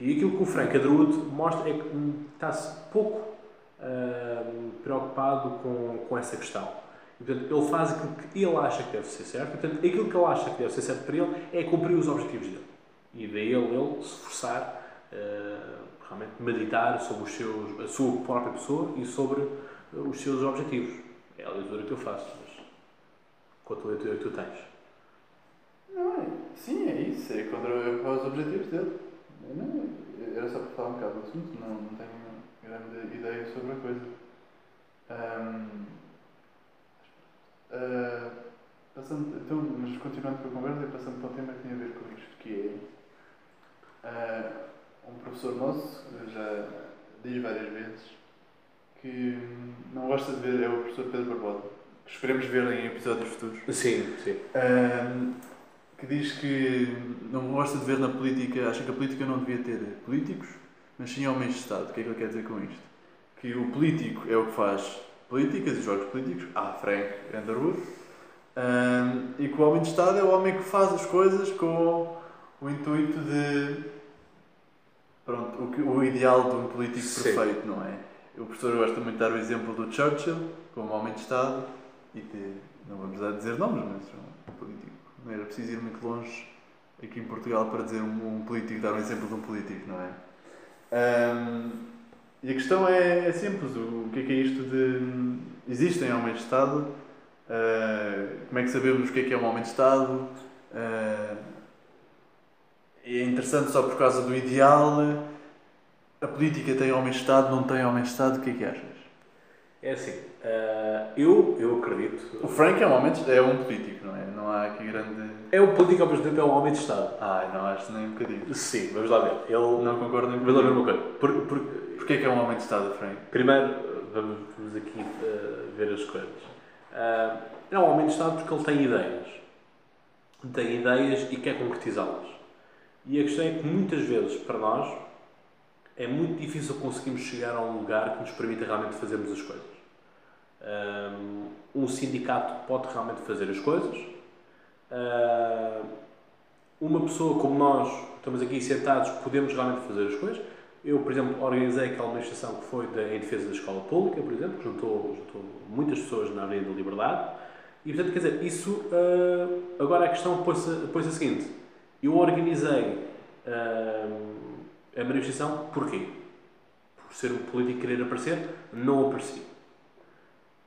E 0.00 0.12
aquilo 0.12 0.36
que 0.36 0.42
o 0.42 0.46
Frank 0.46 0.76
Underwood 0.76 1.16
mostra 1.32 1.70
é 1.70 1.74
que 1.74 1.88
hum, 1.88 2.24
está-se 2.34 2.90
pouco 2.90 3.36
ah, 3.80 4.42
preocupado 4.82 5.50
com, 5.62 5.98
com 6.08 6.18
essa 6.18 6.36
questão. 6.36 6.85
Portanto, 7.18 7.56
ele 7.56 7.68
faz 7.70 7.92
aquilo 7.92 8.14
que 8.14 8.44
ele 8.44 8.56
acha 8.56 8.82
que 8.82 8.92
deve 8.92 9.06
ser 9.06 9.24
certo, 9.24 9.52
portanto, 9.52 9.78
aquilo 9.78 10.10
que 10.10 10.16
ele 10.16 10.26
acha 10.26 10.50
que 10.50 10.58
deve 10.58 10.72
ser 10.72 10.82
certo 10.82 11.04
para 11.06 11.16
ele 11.16 11.34
é 11.52 11.64
cumprir 11.64 11.96
os 11.96 12.08
objetivos 12.08 12.46
dele. 12.48 12.66
E 13.14 13.26
daí 13.26 13.52
ele, 13.52 13.74
ele 13.74 14.02
se 14.02 14.08
esforçar, 14.08 14.82
eh, 15.10 15.78
realmente 16.06 16.32
meditar 16.40 17.00
sobre 17.00 17.24
os 17.24 17.30
seus, 17.30 17.80
a 17.80 17.88
sua 17.88 18.20
própria 18.20 18.52
pessoa 18.52 18.92
e 18.98 19.06
sobre 19.06 19.42
eh, 19.42 19.96
os 19.96 20.20
seus 20.20 20.42
objetivos. 20.42 20.94
É 21.38 21.44
a 21.44 21.50
leitura 21.50 21.84
que 21.84 21.92
eu 21.92 21.96
faço, 21.96 22.26
mas 22.42 22.66
quanto 23.64 23.88
a 23.88 23.90
leitura 23.92 24.16
que 24.16 24.22
tu 24.24 24.30
tens? 24.30 24.58
Não 25.94 26.20
é? 26.20 26.26
Sim, 26.54 26.88
é 26.88 27.00
isso. 27.00 27.32
É 27.32 27.44
contra 27.44 27.74
os 27.74 28.26
objetivos 28.26 28.66
dele. 28.66 28.98
Não, 29.54 29.88
era 30.36 30.50
só 30.50 30.58
para 30.58 30.68
falar 30.68 30.88
um 30.88 30.92
bocado 30.92 31.14
do 31.14 31.20
assunto, 31.20 31.60
não, 31.60 31.68
não 31.68 31.88
tenho 31.96 32.10
grande 32.62 33.16
ideia 33.16 33.46
sobre 33.46 33.72
a 33.72 33.76
coisa. 33.76 34.00
Ahm, 35.08 35.86
ah, 37.72 38.30
passando, 38.94 39.36
então, 39.44 39.56
mas 39.78 39.98
continuando 39.98 40.38
com 40.38 40.48
a 40.48 40.52
conversa 40.52 40.82
e 40.82 40.86
passando 40.86 41.20
para 41.20 41.30
o 41.30 41.34
tema 41.34 41.52
que 41.52 41.60
tem 41.60 41.72
a 41.72 41.76
ver 41.76 41.92
com 41.92 42.16
isto, 42.16 42.36
que 42.40 42.78
é 44.02 44.08
ah, 44.08 44.52
um 45.08 45.18
professor 45.18 45.54
nosso 45.56 46.04
já 46.28 46.68
diz 47.22 47.42
várias 47.42 47.72
vezes 47.72 48.16
que 49.00 49.38
não 49.92 50.06
gosta 50.08 50.32
de 50.32 50.40
ver, 50.40 50.62
é 50.64 50.68
o 50.68 50.82
professor 50.82 51.04
Pedro 51.10 51.26
Barbosa, 51.26 51.68
que 52.04 52.12
esperemos 52.12 52.46
ver 52.46 52.72
em 52.72 52.86
episódios 52.86 53.28
futuros. 53.28 53.58
Sim, 53.76 54.16
sim. 54.24 54.36
Ahm, 54.54 55.34
que 55.98 56.06
diz 56.06 56.32
que 56.32 56.88
não 57.30 57.52
gosta 57.52 57.78
de 57.78 57.84
ver 57.84 57.98
na 57.98 58.08
política, 58.08 58.68
acha 58.68 58.82
que 58.82 58.90
a 58.90 58.94
política 58.94 59.24
não 59.24 59.38
devia 59.38 59.62
ter 59.62 59.78
políticos, 60.04 60.48
mas 60.98 61.10
sim 61.10 61.26
homens 61.26 61.54
de 61.54 61.60
Estado. 61.60 61.90
O 61.90 61.92
que 61.92 62.00
é 62.00 62.02
que 62.04 62.08
ele 62.10 62.18
quer 62.18 62.28
dizer 62.28 62.44
com 62.44 62.58
isto? 62.62 62.82
Que 63.40 63.54
o 63.54 63.70
político 63.70 64.28
é 64.28 64.36
o 64.36 64.46
que 64.46 64.52
faz 64.52 65.00
políticas 65.28 65.78
e 65.78 65.82
jogos 65.82 66.06
políticos, 66.10 66.44
há 66.54 66.72
Frank 66.74 67.08
Underwood, 67.34 67.78
ahm, 68.56 69.32
e 69.38 69.48
que 69.48 69.60
o 69.60 69.68
homem 69.68 69.82
de 69.82 69.88
Estado 69.88 70.18
é 70.18 70.22
o 70.22 70.30
homem 70.30 70.56
que 70.56 70.62
faz 70.64 70.92
as 70.92 71.06
coisas 71.06 71.50
com 71.52 72.16
o 72.60 72.70
intuito 72.70 73.18
de. 73.20 73.96
Pronto, 75.24 75.64
o, 75.64 75.70
que- 75.72 75.82
o 75.82 76.04
ideal 76.04 76.48
de 76.50 76.56
um 76.56 76.68
político 76.68 77.04
Sim. 77.04 77.22
perfeito, 77.34 77.66
não 77.66 77.82
é? 77.84 77.98
O 78.38 78.44
professor 78.46 78.76
gosta 78.76 79.00
muito 79.00 79.14
de 79.14 79.18
dar 79.18 79.32
o 79.32 79.38
exemplo 79.38 79.74
do 79.74 79.90
Churchill 79.92 80.50
como 80.74 80.92
homem 80.92 81.14
de 81.14 81.20
Estado 81.20 81.64
e 82.14 82.20
de, 82.20 82.52
não 82.88 82.96
vamos 82.98 83.20
a 83.22 83.32
dizer 83.32 83.58
nomes, 83.58 83.82
mas 83.84 84.02
um 84.48 84.52
político. 84.58 84.92
Não 85.24 85.32
era 85.32 85.44
preciso 85.44 85.72
ir 85.72 85.78
muito 85.82 86.06
longe 86.06 86.46
aqui 87.02 87.18
em 87.18 87.24
Portugal 87.24 87.66
para 87.70 87.82
dizer 87.82 88.00
um, 88.00 88.36
um 88.36 88.44
político, 88.46 88.80
dar 88.80 88.92
um 88.92 88.98
exemplo 88.98 89.26
de 89.26 89.34
um 89.34 89.40
político, 89.40 89.88
não 89.88 90.00
é? 90.00 90.10
Ahm, 90.92 91.70
e 92.46 92.50
a 92.52 92.54
questão 92.54 92.88
é, 92.88 93.26
é 93.26 93.32
simples: 93.32 93.74
o, 93.74 94.08
que 94.12 94.20
é 94.20 94.22
que 94.22 94.32
é 94.32 94.36
isto 94.36 94.62
de. 94.62 95.36
Existem 95.68 96.12
homens 96.14 96.36
de 96.36 96.44
Estado? 96.44 96.86
Ah, 97.50 98.28
como 98.46 98.58
é 98.60 98.62
que 98.62 98.70
sabemos 98.70 99.10
o 99.10 99.12
que 99.12 99.18
é 99.18 99.22
que 99.24 99.34
é 99.34 99.36
um 99.36 99.44
homem 99.44 99.64
de 99.64 99.68
Estado? 99.68 100.28
Ah, 100.72 101.34
é 103.04 103.22
interessante 103.22 103.72
só 103.72 103.82
por 103.82 103.98
causa 103.98 104.22
do 104.22 104.32
ideal. 104.32 105.00
A 106.20 106.28
política 106.28 106.72
tem 106.76 106.92
homens 106.92 107.16
de 107.16 107.22
Estado, 107.22 107.50
não 107.50 107.64
tem 107.64 107.84
homens 107.84 108.04
de 108.04 108.10
Estado, 108.12 108.38
o 108.38 108.40
que 108.40 108.50
é 108.50 108.52
que 108.52 108.64
achas? 108.64 108.96
É 109.82 109.92
assim, 109.92 110.14
ah, 110.44 111.08
eu, 111.16 111.56
eu 111.58 111.78
acredito. 111.78 112.44
O 112.44 112.46
Frank 112.46 112.80
é 112.80 112.86
um 112.86 112.92
homem 112.92 113.12
de, 113.12 113.28
é 113.28 113.42
um 113.42 113.64
político, 113.64 114.06
não 114.06 114.16
é? 114.16 114.24
Não 114.36 114.48
há 114.52 114.66
aqui 114.66 114.84
grande. 114.84 115.32
É 115.50 115.60
o 115.60 115.74
político 115.74 116.04
ao 116.04 116.08
mesmo 116.10 116.22
tempo, 116.22 116.40
é 116.40 116.44
um 116.44 116.50
homem 116.50 116.72
de 116.72 116.78
Estado. 116.78 117.12
Ai, 117.20 117.50
não 117.52 117.66
acho 117.66 117.90
nem 117.90 118.06
um 118.06 118.12
bocadinho. 118.12 118.54
Sim, 118.54 118.90
vamos 118.94 119.10
lá 119.10 119.18
ver. 119.18 119.32
Ele. 119.48 119.82
Não 119.82 119.98
concordo 119.98 120.28
nem 120.28 120.38
um 120.38 120.44
Vamos 120.44 120.54
lá 120.54 120.62
ver 120.62 120.76
uma 120.76 120.84
coisa. 120.84 121.00
Por, 121.18 121.32
por, 121.46 121.85
Porquê 122.06 122.20
é 122.20 122.20
que 122.20 122.26
é 122.26 122.30
um 122.30 122.40
homem 122.40 122.56
de 122.56 122.62
Estado, 122.62 122.94
Frank? 122.94 123.16
Primeiro, 123.32 123.74
vamos, 124.14 124.76
aqui 124.76 125.04
eh, 125.24 125.64
ver 125.76 125.92
as 125.92 126.04
coisas. 126.04 126.30
Ah, 126.92 127.40
é 127.68 127.76
um 127.76 127.90
homem 127.90 128.06
de 128.06 128.12
Estado 128.12 128.36
porque 128.36 128.54
ele 128.54 128.62
tem 128.62 128.84
ideias. 128.84 129.26
Tem 130.54 130.76
ideias 130.76 131.32
e 131.32 131.36
quer 131.38 131.58
concretizá-las. 131.58 132.28
E 133.06 133.18
a 133.18 133.24
questão 133.24 133.44
é 133.44 133.54
que 133.54 133.66
muitas 133.66 134.02
vezes, 134.02 134.40
para 134.42 134.56
nós, 134.56 134.96
é 135.96 136.06
muito 136.06 136.40
difícil 136.40 136.76
conseguirmos 136.76 137.22
chegar 137.22 137.56
a 137.56 137.60
um 137.60 137.80
lugar 137.80 138.14
que 138.14 138.20
nos 138.20 138.30
permita 138.30 138.64
realmente 138.64 138.94
fazermos 138.94 139.32
as 139.32 139.42
coisas. 139.42 139.66
Ah, 140.62 141.10
Um 141.74 141.88
sindicato 141.88 142.68
pode 142.68 142.86
realmente 142.92 143.22
fazer 143.22 143.50
as 143.50 143.58
coisas. 143.58 143.98
Uma 146.80 147.00
pessoa 147.00 147.40
como 147.40 147.58
nós, 147.58 147.92
estamos 148.18 148.40
aqui 148.40 148.60
sentados, 148.60 149.10
podemos 149.24 149.52
realmente 149.52 149.88
fazer 149.88 150.06
as 150.06 150.14
coisas. 150.20 150.55
Eu, 150.86 151.00
por 151.00 151.10
exemplo, 151.10 151.42
organizei 151.42 151.86
aquela 151.86 152.10
manifestação 152.10 152.60
que 152.60 152.66
foi 152.66 152.86
de, 152.86 153.16
em 153.16 153.18
defesa 153.18 153.46
da 153.48 153.52
escola 153.52 153.80
pública, 153.80 154.22
por 154.22 154.32
exemplo, 154.32 154.58
que 154.58 154.62
juntou, 154.62 155.16
juntou 155.18 155.42
muitas 155.68 155.98
pessoas 155.98 156.32
na 156.32 156.44
Avenida 156.44 156.70
da 156.70 156.76
Liberdade. 156.76 157.30
E, 157.84 157.92
portanto, 157.92 158.12
quer 158.12 158.20
dizer, 158.20 158.44
isso. 158.44 158.70
Uh, 158.70 159.62
agora 159.80 160.04
a 160.04 160.08
questão 160.10 160.44
põe-se 160.44 160.70
põe 160.92 161.02
a 161.02 161.10
seguinte: 161.10 161.50
eu 162.00 162.16
organizei 162.16 163.10
uh, 163.48 164.36
a 164.96 165.02
manifestação 165.02 165.66
porquê? 165.74 166.06
Por 166.96 167.16
ser 167.16 167.32
um 167.32 167.38
político 167.38 167.80
querer 167.80 168.00
aparecer, 168.02 168.46
não 168.72 169.08
apareci. 169.08 169.42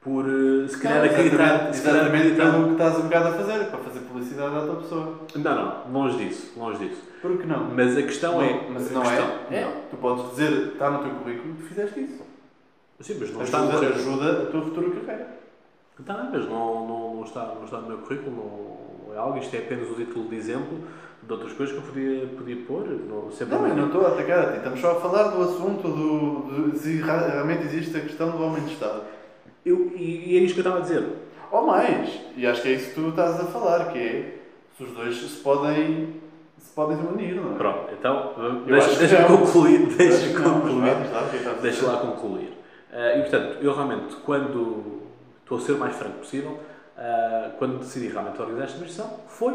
Por 0.02 0.26
uh, 0.26 0.68
se 0.68 0.82
calhar 0.82 1.06
acreditar. 1.06 1.74
se 1.74 1.82
calhar 1.82 2.08
acreditar- 2.08 2.52
pelo 2.52 2.66
que 2.66 2.72
estás 2.72 2.98
um 2.98 3.04
bocado 3.04 3.28
a 3.30 3.32
fazer, 3.32 3.66
para 3.68 3.80
fazer 3.80 4.00
publicidade 4.02 4.54
à 4.54 4.62
tua 4.66 4.76
pessoa. 4.76 5.20
Não, 5.36 5.56
não, 5.56 5.94
longe 5.94 6.18
disso, 6.26 6.60
longe 6.60 6.90
disso. 6.90 7.09
Por 7.22 7.38
que 7.38 7.46
não? 7.46 7.70
Mas 7.76 7.98
a 7.98 8.04
questão 8.04 8.42
é. 8.42 8.68
Mas 8.70 8.92
não 8.92 9.02
questão, 9.02 9.28
é? 9.52 9.56
é. 9.56 9.84
Tu 9.90 9.98
podes 9.98 10.30
dizer, 10.32 10.74
está 10.74 10.90
no 10.90 11.00
teu 11.00 11.12
currículo 11.16 11.56
que 11.56 11.64
fizeste 11.64 12.00
isso. 12.02 12.24
Sim, 13.00 13.18
mas 13.20 13.34
não 13.34 13.42
está 13.44 13.60
no 13.60 13.70
Ajuda, 13.70 13.88
currículo. 13.88 14.22
ajuda 14.22 14.44
a 14.44 14.46
tua 14.48 14.62
futura 14.62 14.90
carreira. 15.02 15.40
Está 16.00 16.14
bem, 16.14 16.30
mas 16.32 16.50
não, 16.50 16.88
não, 16.88 17.16
não, 17.16 17.24
está, 17.24 17.46
não 17.56 17.66
está 17.66 17.78
no 17.82 17.88
meu 17.88 17.98
currículo, 18.00 18.32
não, 18.36 19.08
não 19.08 19.16
é 19.16 19.18
algo, 19.18 19.38
isto 19.38 19.54
é 19.54 19.60
apenas 19.60 19.90
o 19.90 19.96
título 19.96 20.30
de 20.30 20.36
exemplo 20.36 20.80
de 21.22 21.34
outras 21.34 21.54
coisas 21.54 21.76
que 21.76 21.82
eu 21.82 21.92
podia, 21.92 22.28
podia 22.28 22.56
pôr, 22.66 22.88
não, 22.88 23.30
sempre 23.32 23.56
Não, 23.56 23.68
eu 23.68 23.76
não 23.76 23.88
estou 23.88 24.06
a 24.06 24.10
atacar 24.10 24.40
a 24.40 24.52
ti. 24.52 24.58
Estamos 24.58 24.80
só 24.80 24.92
a 24.92 24.96
falar 24.96 25.24
do 25.30 25.44
assunto 25.44 25.88
do, 25.88 26.72
de 26.72 26.80
se 26.80 26.96
realmente 27.02 27.64
existe 27.64 27.98
a 27.98 28.02
questão 28.02 28.32
do 28.32 28.42
homem 28.44 28.64
de 28.64 28.74
Estado. 28.74 29.04
Eu, 29.66 29.92
e, 29.96 30.34
e 30.34 30.38
é 30.38 30.42
isto 30.42 30.54
que 30.54 30.62
eu 30.62 30.64
estava 30.64 30.78
a 30.78 30.82
dizer. 30.82 31.06
Ou 31.52 31.66
mais. 31.66 32.10
E 32.38 32.48
acho 32.48 32.62
que 32.62 32.70
é 32.70 32.72
isso 32.72 32.90
que 32.90 32.96
tu 32.96 33.10
estás 33.10 33.40
a 33.40 33.46
falar, 33.46 33.92
que 33.92 33.98
é 34.00 34.40
se 34.78 34.84
os 34.84 34.92
dois 34.92 35.18
se 35.18 35.38
podem, 35.42 36.16
se 36.80 36.96
podem 36.96 36.98
unir, 36.98 37.36
não 37.36 37.54
é? 37.54 37.58
Pronto, 37.58 37.94
então, 37.98 38.34
Eu 38.38 38.76
deixa, 38.98 39.28
não. 39.28 39.38
concluir, 39.38 39.82
Acho 39.88 39.98
deixa 39.98 40.28
que 40.28 40.40
não, 40.40 40.60
mas 40.60 40.72
concluir. 40.72 40.90
é 40.90 41.62
Deixa 41.62 41.86
lá 41.86 41.98
concluir. 41.98 42.54
Ah, 42.92 43.18
e 43.18 43.22
portanto, 43.22 43.58
eu 43.62 43.74
realmente, 43.74 44.16
quando 44.18 45.02
estou 45.42 45.58
a 45.58 45.62
ser 45.62 45.74
o 45.74 45.78
mais 45.78 45.96
franco 45.96 46.20
possível, 46.20 46.60
ah, 46.98 47.52
quando 47.58 47.80
decidi 47.80 48.08
realmente 48.08 48.40
organizar 48.42 48.66
esta 48.66 48.80
missão, 48.80 49.20
foi 49.28 49.54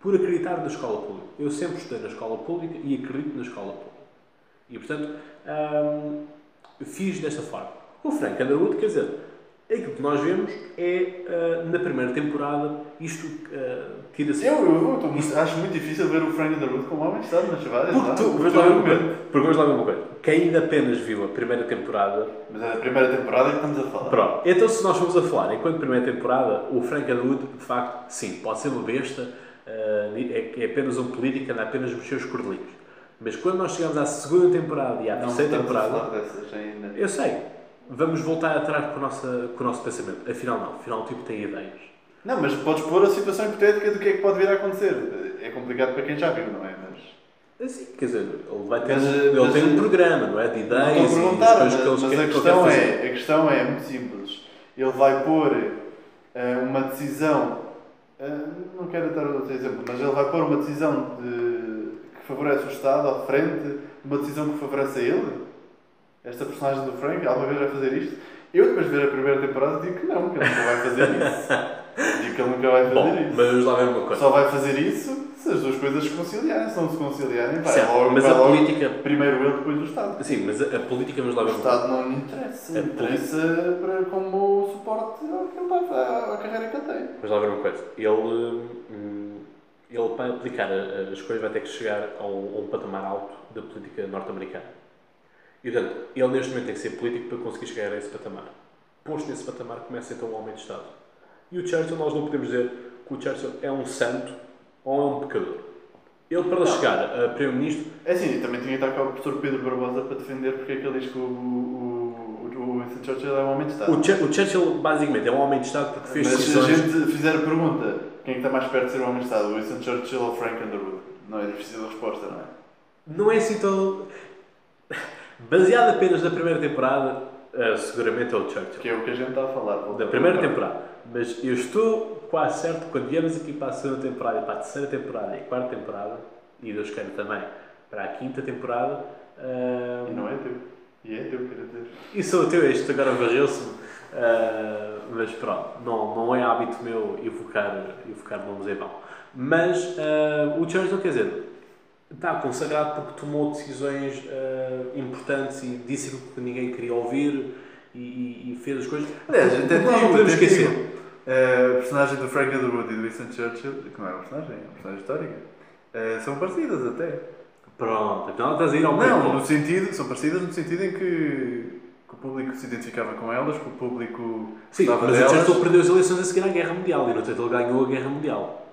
por 0.00 0.14
acreditar 0.14 0.58
na 0.58 0.66
escola 0.66 1.02
pública. 1.02 1.26
Eu 1.38 1.50
sempre 1.50 1.76
estudei 1.78 2.00
na 2.00 2.08
escola 2.08 2.38
pública 2.38 2.74
e 2.82 2.94
acredito 3.02 3.36
na 3.36 3.42
escola 3.42 3.72
pública. 3.72 3.96
E 4.70 4.78
portanto, 4.78 5.10
ah, 5.46 6.10
fiz 6.84 7.20
desta 7.20 7.42
forma. 7.42 7.68
O 8.02 8.10
Frank 8.10 8.42
Underwood, 8.42 8.76
quer 8.76 8.86
dizer, 8.86 9.08
aquilo 9.70 9.92
que 9.92 10.02
nós 10.02 10.20
vemos 10.20 10.50
é, 10.78 11.24
ah, 11.28 11.64
na 11.64 11.78
primeira 11.78 12.12
temporada, 12.12 12.80
isto 13.00 13.26
ah, 13.52 13.88
tira-se. 14.14 14.46
Eu, 14.46 14.54
eu, 14.54 15.00
eu 15.02 15.08
muito- 15.08 15.36
acho 15.38 15.56
muito 15.58 15.72
difícil 15.72 16.08
ver 16.08 16.22
o 16.22 16.32
Frank 16.32 16.54
Underwood 16.54 16.84
como 16.86 17.02
homem 17.02 17.20
Estado 17.20 17.50
nas 17.50 17.62
chavadas. 17.62 17.92
Porque 17.94 18.08
não? 18.08 18.14
tu, 18.14 18.22
vamos 18.38 18.52
tu 18.52 18.58
lá 18.58 18.66
uma 18.66 18.82
coisa. 18.82 19.14
Porque 19.32 19.38
vamos 19.40 19.56
lá 19.56 19.64
uma 19.64 19.84
coisa. 19.84 20.00
Quem 20.22 20.42
ainda 20.42 20.58
apenas 20.58 20.98
viu 20.98 21.24
a 21.24 21.28
primeira 21.28 21.64
temporada 21.64 22.26
Mas 22.50 22.62
é 22.62 22.68
da 22.70 22.76
primeira 22.76 23.16
temporada 23.16 23.50
que 23.50 23.56
estamos 23.56 23.78
a 23.78 23.82
falar. 23.90 24.10
Pronto, 24.10 24.40
então 24.44 24.68
se 24.68 24.82
nós 24.82 24.96
formos 24.96 25.16
a 25.16 25.22
falar 25.22 25.54
enquanto 25.54 25.78
primeira 25.78 26.04
temporada, 26.04 26.64
o 26.70 26.82
Frank 26.82 27.10
Underwood, 27.10 27.44
de 27.58 27.64
facto, 27.64 28.10
sim, 28.10 28.40
pode 28.42 28.58
ser 28.58 28.68
uma 28.68 28.82
besta, 28.82 29.28
eh, 29.66 30.52
é, 30.56 30.62
é 30.62 30.66
apenas 30.66 30.98
um 30.98 31.12
político 31.12 31.52
anda 31.52 31.62
apenas 31.62 31.92
a 31.92 31.94
mexer 31.96 32.16
os 32.16 32.24
cordelinhos. 32.24 32.66
Mas 33.20 33.36
quando 33.36 33.58
nós 33.58 33.72
chegamos 33.72 33.96
à 33.96 34.04
segunda 34.04 34.58
temporada 34.58 35.00
e 35.02 35.08
à 35.10 35.14
Não 35.16 35.26
terceira 35.28 35.56
estamos 35.56 35.76
a 35.76 35.80
temporada, 35.82 36.06
falar 36.06 36.20
dessas 36.20 36.54
ainda. 36.54 36.88
eu 36.98 37.08
sei, 37.08 37.36
vamos 37.88 38.20
voltar 38.20 38.56
atrás 38.56 38.92
com 38.92 38.98
o 38.98 39.02
nosso, 39.02 39.50
com 39.56 39.64
o 39.64 39.66
nosso 39.66 39.82
pensamento. 39.82 40.30
Afinal, 40.30 40.58
não, 40.58 40.74
afinal, 40.74 41.02
o 41.02 41.06
tipo 41.06 41.22
tem 41.22 41.42
ideias. 41.42 41.86
Não, 42.24 42.40
mas 42.40 42.54
podes 42.54 42.84
pôr 42.84 43.04
a 43.04 43.10
situação 43.10 43.46
hipotética 43.46 43.90
do 43.92 43.98
que 43.98 44.08
é 44.08 44.12
que 44.14 44.22
pode 44.22 44.38
vir 44.38 44.48
a 44.48 44.54
acontecer. 44.54 45.38
É 45.40 45.50
complicado 45.50 45.94
para 45.94 46.02
quem 46.02 46.18
já 46.18 46.30
viu, 46.30 46.46
não 46.52 46.64
é? 46.64 46.74
Mas... 46.90 47.68
Assim, 47.68 47.86
quer 47.96 48.06
dizer, 48.06 48.18
ele 48.18 48.68
vai 48.68 48.80
ter, 48.80 48.94
Mas, 48.94 49.04
um, 49.04 49.12
ele 49.12 49.40
mas, 49.40 49.52
tem 49.52 49.64
um 49.64 49.78
programa, 49.78 50.26
não 50.26 50.40
é? 50.40 50.48
De 50.48 50.58
Não 50.58 50.66
ideias 50.66 50.96
estou 50.96 51.06
a 51.06 51.22
perguntar, 51.22 51.58
mas, 51.60 51.76
que 51.76 51.86
mas 51.86 52.20
a, 52.20 52.26
questão 52.26 52.70
é, 52.70 52.94
a 52.94 53.10
questão 53.10 53.50
é 53.50 53.64
muito 53.64 53.82
simples. 53.84 54.40
Ele 54.76 54.90
vai 54.90 55.24
pôr 55.24 55.56
eh, 56.34 56.58
uma 56.68 56.80
decisão, 56.82 57.60
eh, 58.20 58.38
não 58.78 58.88
quero 58.88 59.14
dar 59.14 59.26
outro 59.26 59.54
exemplo, 59.54 59.84
mas 59.88 59.98
ele 59.98 60.10
vai 60.10 60.30
pôr 60.30 60.42
uma 60.42 60.56
decisão 60.58 61.16
de, 61.18 61.92
que 62.18 62.26
favorece 62.28 62.64
o 62.64 62.70
Estado 62.70 63.08
à 63.08 63.20
frente 63.20 63.62
de 63.62 63.78
uma 64.04 64.18
decisão 64.18 64.50
que 64.50 64.58
favorece 64.58 64.98
a 64.98 65.02
ele? 65.02 65.46
Esta 66.26 66.44
personagem 66.44 66.84
do 66.86 66.92
Frank, 66.98 67.24
alguma 67.26 67.46
vez 67.46 67.58
vai 67.60 67.68
fazer 67.68 67.92
isto? 67.98 68.16
Eu, 68.52 68.66
depois 68.68 68.86
de 68.90 68.96
ver 68.96 69.04
a 69.04 69.10
primeira 69.10 69.40
temporada, 69.40 69.80
digo 69.80 69.98
que 70.00 70.06
não, 70.06 70.30
que 70.30 70.38
ele 70.38 70.48
nunca 70.48 70.62
vai 70.64 70.76
fazer 70.82 71.02
isso. 71.04 71.48
digo 72.22 72.34
que 72.34 72.40
ele 72.42 72.50
nunca 72.50 72.70
vai 72.70 72.82
fazer 72.84 72.94
Bom, 72.94 73.08
isso. 73.14 73.32
mas 73.36 73.46
vamos 73.46 73.64
lá 73.64 73.74
ver 73.76 73.84
uma 73.88 74.06
coisa. 74.06 74.20
Só 74.20 74.30
vai 74.30 74.48
fazer 74.50 74.78
isso 74.80 75.26
se 75.36 75.50
as 75.52 75.60
duas 75.60 75.76
coisas 75.76 76.02
se 76.04 76.10
conciliarem. 76.10 76.68
Se 76.68 76.76
não 76.80 76.90
se 76.90 76.96
conciliarem, 76.96 77.60
vai 77.62 77.72
Certo, 77.72 77.92
logo, 77.92 78.10
mas 78.10 78.22
vai 78.24 78.32
a 78.32 78.36
logo 78.36 78.56
política- 78.56 78.88
primeiro 79.04 79.36
ele, 79.36 79.56
depois 79.58 79.78
o 79.78 79.84
Estado. 79.84 80.24
Sim, 80.24 80.46
mas 80.46 80.60
a, 80.62 80.76
a 80.76 80.80
política, 80.80 81.22
vamos 81.22 81.36
lá 81.36 81.42
O 81.42 81.46
ver 81.46 81.52
uma 81.52 81.60
coisa. 81.60 81.76
Estado 81.76 81.92
não 81.92 82.08
lhe 82.08 82.16
interessa. 82.16 82.78
É 82.78 82.80
interessa 82.82 83.78
para, 83.80 84.04
como 84.06 84.70
suporte 84.72 85.24
está, 85.24 86.32
à 86.34 86.36
carreira 86.38 86.68
que 86.68 86.76
ele 86.76 86.84
tem. 86.86 87.08
Vamos 87.22 87.30
lá 87.30 87.38
ver 87.38 87.48
uma 87.48 87.62
coisa. 87.62 87.84
Ele, 87.96 88.62
hum, 88.90 89.36
ele 89.90 90.08
para 90.16 90.26
aplicar 90.34 90.68
a- 90.72 91.12
as 91.12 91.22
coisas 91.22 91.40
vai 91.40 91.50
ter 91.50 91.60
que 91.60 91.68
chegar 91.68 92.08
a 92.18 92.24
um, 92.26 92.56
a 92.56 92.60
um 92.62 92.68
patamar 92.68 93.04
alto 93.04 93.34
da 93.54 93.62
política 93.62 94.06
norte-americana. 94.08 94.75
E, 95.66 95.70
portanto, 95.72 95.96
ele 96.14 96.28
neste 96.28 96.50
momento 96.50 96.66
tem 96.66 96.74
que 96.74 96.80
ser 96.80 96.90
político 96.90 97.28
para 97.28 97.38
conseguir 97.38 97.66
chegar 97.66 97.92
a 97.92 97.96
esse 97.96 98.08
patamar. 98.08 98.44
Posto 99.04 99.28
nesse 99.28 99.42
patamar, 99.44 99.78
começa 99.80 100.14
então 100.14 100.28
o 100.28 100.34
homem 100.36 100.54
de 100.54 100.60
Estado. 100.60 100.84
E 101.50 101.58
o 101.58 101.66
Churchill, 101.66 101.96
nós 101.96 102.14
não 102.14 102.22
podemos 102.26 102.46
dizer 102.48 102.70
que 103.06 103.14
o 103.14 103.20
Churchill 103.20 103.50
é 103.62 103.70
um 103.72 103.84
santo 103.84 104.32
ou 104.84 105.00
é 105.00 105.04
um 105.16 105.20
pecador. 105.26 105.56
Ele, 106.30 106.42
para 106.44 106.58
Não. 106.60 106.66
chegar 106.66 107.04
a 107.04 107.28
Primeiro-Ministro, 107.30 107.86
É 108.04 108.12
assim, 108.12 108.40
também 108.40 108.60
tinha 108.60 108.78
que 108.78 108.84
estar 108.84 108.96
cá 108.96 109.02
o 109.02 109.06
professor 109.12 109.40
Pedro 109.40 109.62
Barbosa 109.62 110.02
para 110.02 110.16
defender 110.18 110.52
porque 110.54 110.72
é 110.72 110.76
que 110.76 110.86
ele 110.86 110.98
diz 111.00 111.10
que 111.12 111.18
o, 111.18 111.22
o, 111.22 112.50
o, 112.52 112.60
o 112.60 112.82
Winston 112.82 113.04
Churchill 113.04 113.36
é 113.36 113.42
um 113.44 113.52
homem 113.52 113.66
de 113.68 113.72
Estado. 113.74 113.92
o, 113.92 114.02
Chur- 114.04 114.22
o 114.28 114.32
Churchill 114.32 114.74
basicamente 114.78 115.28
é 115.28 115.32
um 115.32 115.40
homem 115.40 115.60
de 115.60 115.66
Estado 115.66 115.94
porque 115.94 116.08
fez 116.08 116.26
Mas 116.26 116.36
se 116.40 116.58
a 116.58 116.62
decisões. 116.62 116.92
gente 116.94 117.12
fizer 117.12 117.34
a 117.36 117.38
pergunta 117.40 118.00
quem 118.24 118.34
é 118.34 118.38
que 118.40 118.46
está 118.46 118.50
mais 118.50 118.70
perto 118.70 118.86
de 118.86 118.92
ser 118.92 119.00
um 119.00 119.04
homem 119.08 119.18
de 119.18 119.24
Estado, 119.24 119.48
o 119.48 119.54
Winston 119.54 119.82
Churchill 119.82 120.20
ou 120.22 120.36
Frank 120.36 120.62
Underwood? 120.64 120.98
Não 121.28 121.40
é 121.40 121.46
difícil 121.46 121.84
a 121.84 121.88
resposta, 121.88 122.26
não 122.26 122.38
é? 122.40 122.44
Não 123.06 123.30
é 123.32 123.36
assim 123.36 123.58
tão. 123.60 124.06
Baseado 125.38 125.96
apenas 125.96 126.22
na 126.22 126.30
primeira 126.30 126.58
temporada, 126.58 127.22
eh, 127.54 127.76
seguramente 127.76 128.34
é 128.34 128.38
o 128.38 128.48
Churchill. 128.48 128.80
Que 128.80 128.88
é 128.88 128.94
o 128.94 129.02
que 129.04 129.10
a 129.10 129.14
gente 129.14 129.28
está 129.30 129.44
a 129.44 129.48
falar. 129.48 129.76
Da 129.96 130.06
primeira 130.06 130.38
temporada. 130.38 130.80
Mas 131.12 131.42
eu 131.44 131.54
estou 131.54 132.26
quase 132.30 132.60
certo 132.62 132.86
quando 132.90 133.08
viemos 133.08 133.36
aqui 133.36 133.52
para 133.52 133.68
a 133.68 133.72
segunda 133.72 134.02
temporada, 134.02 134.42
para 134.42 134.54
a 134.54 134.56
terceira 134.56 134.88
temporada 134.88 135.36
e 135.36 135.40
a 135.40 135.42
quarta 135.44 135.76
temporada, 135.76 136.16
e 136.62 136.72
Deus 136.72 136.90
queira 136.90 137.10
também 137.16 137.40
para 137.90 138.04
a 138.04 138.08
quinta 138.08 138.42
temporada. 138.42 139.04
ah, 139.38 140.06
E 140.08 140.12
não 140.12 140.26
é 140.28 140.36
teu. 140.36 140.52
E 141.04 141.14
é 141.14 141.22
teu, 141.24 141.38
quero 141.48 141.66
dizer. 141.66 141.86
E 142.14 142.22
sou 142.22 142.48
teu, 142.48 142.68
este 142.68 142.90
agora 142.90 143.12
varreu-se-me. 143.12 143.74
ah, 144.14 144.98
mas 145.12 145.30
pronto, 145.32 145.68
não, 145.84 146.16
não 146.16 146.34
é 146.34 146.42
hábito 146.42 146.82
meu 146.82 147.18
evocar, 147.24 147.84
evocar 148.08 148.44
nomes 148.44 148.66
em 148.66 148.74
vão. 148.74 148.90
Mas 149.34 149.96
ah, 149.98 150.56
o 150.58 150.68
Churchill, 150.68 150.98
quer 150.98 151.08
dizer, 151.08 151.42
está 152.10 152.34
consagrado 152.36 153.02
porque 153.02 153.20
tomou 153.20 153.52
decisões 153.52 154.22
ah, 154.30 154.86
importantes 154.96 155.62
e 155.62 155.80
disse 155.86 156.08
aquilo 156.08 156.32
que 156.34 156.40
ninguém 156.40 156.72
queria 156.72 156.94
ouvir 156.94 157.54
e, 157.94 158.52
e- 158.52 158.60
fez 158.62 158.78
as 158.78 158.86
coisas. 158.86 159.08
Aliás, 159.28 159.54
até 159.64 159.78
não, 159.78 159.90
não 159.92 159.98
digo, 159.98 160.10
podemos 160.10 160.32
esquecer. 160.34 160.68
digo, 160.68 160.86
eh, 161.26 161.66
a 161.70 161.74
personagem 161.78 162.16
do 162.16 162.28
Frank 162.28 162.54
Underwood 162.54 162.92
e 162.92 162.96
do 162.96 163.02
Winston 163.02 163.32
Churchill, 163.32 163.72
que 163.94 164.00
não 164.00 164.08
é 164.08 164.10
uma 164.12 164.18
personagem, 164.20 164.52
é 164.54 164.58
uma 164.58 164.72
personagem 164.72 165.00
histórica, 165.00 165.34
eh, 165.94 166.20
são 166.24 166.36
parecidas 166.36 166.86
até. 166.86 167.20
Pronto, 167.78 168.30
então 168.30 168.52
estás 168.52 168.72
a 168.72 168.76
ir 168.76 168.84
ao 168.84 168.96
Não, 168.96 169.34
no 169.34 169.44
sentido, 169.44 169.92
são 169.94 170.06
parecidas 170.08 170.42
no 170.42 170.52
sentido 170.52 170.82
em 170.84 170.92
que, 170.92 170.98
que 170.98 172.14
o 172.14 172.16
público 172.16 172.54
se 172.56 172.66
identificava 172.66 173.12
com 173.14 173.32
elas, 173.32 173.56
que 173.58 173.68
o 173.68 173.72
público 173.72 174.52
Sim, 174.70 174.86
mas 174.86 175.02
o 175.02 175.06
delas. 175.12 175.30
Churchill 175.32 175.60
perdeu 175.60 175.80
as 175.82 175.88
eleições 175.88 176.20
a 176.20 176.24
seguir 176.24 176.44
à 176.44 176.48
Guerra 176.48 176.74
Mundial 176.74 177.08
e 177.10 177.14
no 177.14 177.20
entanto 177.20 177.40
ele 177.42 177.50
ganhou 177.50 177.84
a 177.84 177.88
Guerra 177.88 178.08
Mundial. 178.08 178.65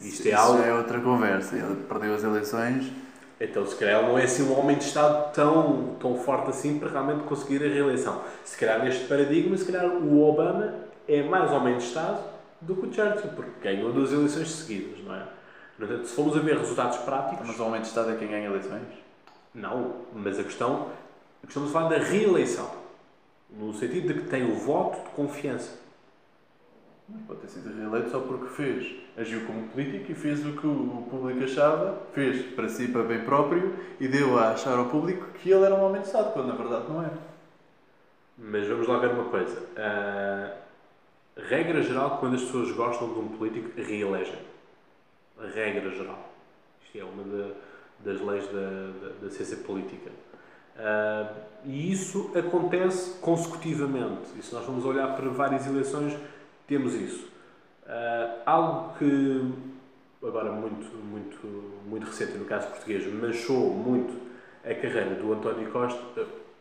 Isto 0.00 0.28
é 0.28 0.32
algo. 0.32 0.62
é 0.62 0.72
outra 0.74 1.00
conversa. 1.00 1.56
Ele 1.56 1.76
perdeu 1.88 2.14
as 2.14 2.22
eleições. 2.22 2.92
Então, 3.40 3.66
se 3.66 3.74
calhar, 3.76 4.00
ele 4.00 4.08
não 4.08 4.18
é 4.18 4.24
assim 4.24 4.44
um 4.44 4.58
homem 4.58 4.76
de 4.78 4.84
Estado 4.84 5.32
tão, 5.32 5.96
tão 6.00 6.16
forte 6.16 6.50
assim 6.50 6.78
para 6.78 6.88
realmente 6.90 7.24
conseguir 7.24 7.56
a 7.64 7.68
reeleição. 7.68 8.22
Se 8.44 8.56
calhar, 8.56 8.82
neste 8.82 9.04
paradigma, 9.06 9.56
se 9.56 9.64
calhar 9.70 9.86
o 9.86 10.22
Obama 10.22 10.72
é 11.08 11.22
mais 11.22 11.50
homem 11.50 11.76
de 11.76 11.84
Estado 11.84 12.22
do 12.60 12.76
que 12.76 12.86
o 12.86 12.92
Churchill, 12.92 13.30
porque 13.34 13.50
ganhou 13.62 13.92
duas 13.92 14.12
eleições 14.12 14.50
seguidas, 14.50 15.04
não 15.04 15.14
é? 15.14 15.22
No 15.78 15.86
entanto, 15.86 16.06
se 16.06 16.14
formos 16.14 16.36
a 16.36 16.40
ver 16.40 16.56
resultados 16.56 16.98
práticos, 16.98 17.46
Mas 17.46 17.58
o 17.58 17.64
homem 17.64 17.80
de 17.80 17.88
Estado 17.88 18.12
é 18.12 18.16
quem 18.16 18.28
ganha 18.28 18.46
eleições? 18.46 18.82
não. 19.52 19.96
Mas 20.14 20.38
a 20.38 20.44
questão, 20.44 20.88
a 21.42 21.46
questão 21.46 21.66
de 21.66 21.72
falar 21.72 21.88
da 21.88 21.98
reeleição, 21.98 22.70
no 23.50 23.74
sentido 23.74 24.14
de 24.14 24.20
que 24.20 24.28
tem 24.28 24.48
o 24.50 24.54
voto 24.54 25.02
de 25.02 25.10
confiança. 25.10 25.70
Pode 27.26 27.40
ter 27.40 27.48
sido 27.48 27.76
reeleito 27.78 28.10
só 28.10 28.20
porque 28.20 28.46
fez. 28.48 28.94
Agiu 29.16 29.44
como 29.46 29.68
político 29.68 30.10
e 30.10 30.14
fez 30.14 30.44
o 30.44 30.52
que 30.52 30.66
o 30.66 31.06
público 31.10 31.44
achava, 31.44 32.00
fez 32.12 32.42
para 32.54 32.68
si, 32.68 32.88
para 32.88 33.02
bem 33.02 33.22
próprio, 33.24 33.74
e 34.00 34.08
deu 34.08 34.38
a 34.38 34.52
achar 34.52 34.76
ao 34.78 34.86
público 34.86 35.26
que 35.34 35.50
ele 35.50 35.64
era 35.64 35.74
um 35.74 35.84
homem 35.84 36.00
de 36.00 36.06
Estado, 36.08 36.32
quando 36.32 36.48
na 36.48 36.54
verdade 36.54 36.84
não 36.88 37.02
é. 37.02 37.10
Mas 38.38 38.66
vamos 38.66 38.88
lá 38.88 38.98
ver 38.98 39.10
uma 39.10 39.24
coisa. 39.24 39.62
Ah, 39.76 40.56
regra 41.36 41.82
geral, 41.82 42.18
quando 42.18 42.34
as 42.36 42.42
pessoas 42.42 42.72
gostam 42.72 43.12
de 43.12 43.18
um 43.20 43.28
político, 43.28 43.70
reelegem. 43.80 44.38
Regra 45.54 45.90
geral. 45.90 46.30
Isto 46.84 46.98
é 46.98 47.04
uma 47.04 47.22
da- 47.22 47.54
das 48.00 48.20
leis 48.20 48.46
da, 48.46 48.52
da, 49.08 49.14
da 49.22 49.30
ciência 49.30 49.58
política. 49.58 50.10
Uh, 50.76 51.32
e 51.64 51.92
isso 51.92 52.32
acontece 52.36 53.18
consecutivamente. 53.20 54.22
E 54.36 54.42
se 54.42 54.52
nós 54.52 54.66
vamos 54.66 54.84
olhar 54.84 55.14
para 55.14 55.28
várias 55.28 55.66
eleições, 55.66 56.16
temos 56.66 56.94
isso. 56.94 57.28
Uh, 57.84 58.40
algo 58.46 58.98
que, 58.98 59.52
agora 60.26 60.50
muito, 60.52 60.86
muito, 60.96 61.46
muito 61.86 62.06
recente, 62.06 62.38
no 62.38 62.44
caso 62.44 62.68
português, 62.68 63.06
manchou 63.12 63.70
muito 63.70 64.14
a 64.62 64.74
carreira 64.74 65.14
do 65.16 65.32
António 65.32 65.70
Costa, 65.70 66.00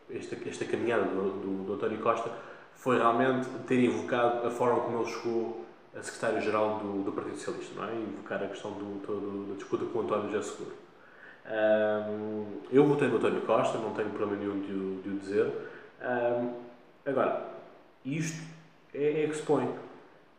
esta, 0.09 0.37
esta 0.47 0.65
caminhada 0.65 1.03
do, 1.05 1.39
do, 1.39 1.65
do 1.65 1.73
António 1.73 1.99
Costa, 1.99 2.29
foi 2.75 2.97
realmente 2.97 3.47
ter 3.65 3.79
invocado 3.83 4.45
a 4.45 4.51
forma 4.51 4.81
como 4.81 5.01
ele 5.01 5.09
chegou 5.09 5.65
a 5.97 6.01
secretário-geral 6.01 6.79
do, 6.79 7.03
do 7.03 7.11
Partido 7.11 7.37
Socialista, 7.37 7.75
não 7.75 7.87
é? 7.87 7.95
Invocar 7.95 8.43
a 8.43 8.47
questão 8.47 8.71
do, 8.71 8.99
do, 9.05 9.49
da 9.49 9.55
disputa 9.55 9.85
com 9.85 9.99
o 9.99 10.01
António 10.01 10.31
José 10.31 10.41
Seguro. 10.41 10.75
Um, 11.45 12.61
eu 12.71 12.85
votei 12.85 13.07
no 13.07 13.17
António 13.17 13.41
Costa, 13.41 13.77
não 13.77 13.93
tenho 13.93 14.09
problema 14.09 14.41
nenhum 14.41 14.59
de, 14.61 15.01
de 15.01 15.09
o 15.09 15.19
dizer. 15.19 15.51
Um, 16.01 16.53
agora, 17.05 17.45
isto 18.03 18.41
é, 18.93 19.23
é 19.23 19.27
que 19.27 19.35
se 19.35 19.43
põe. 19.43 19.69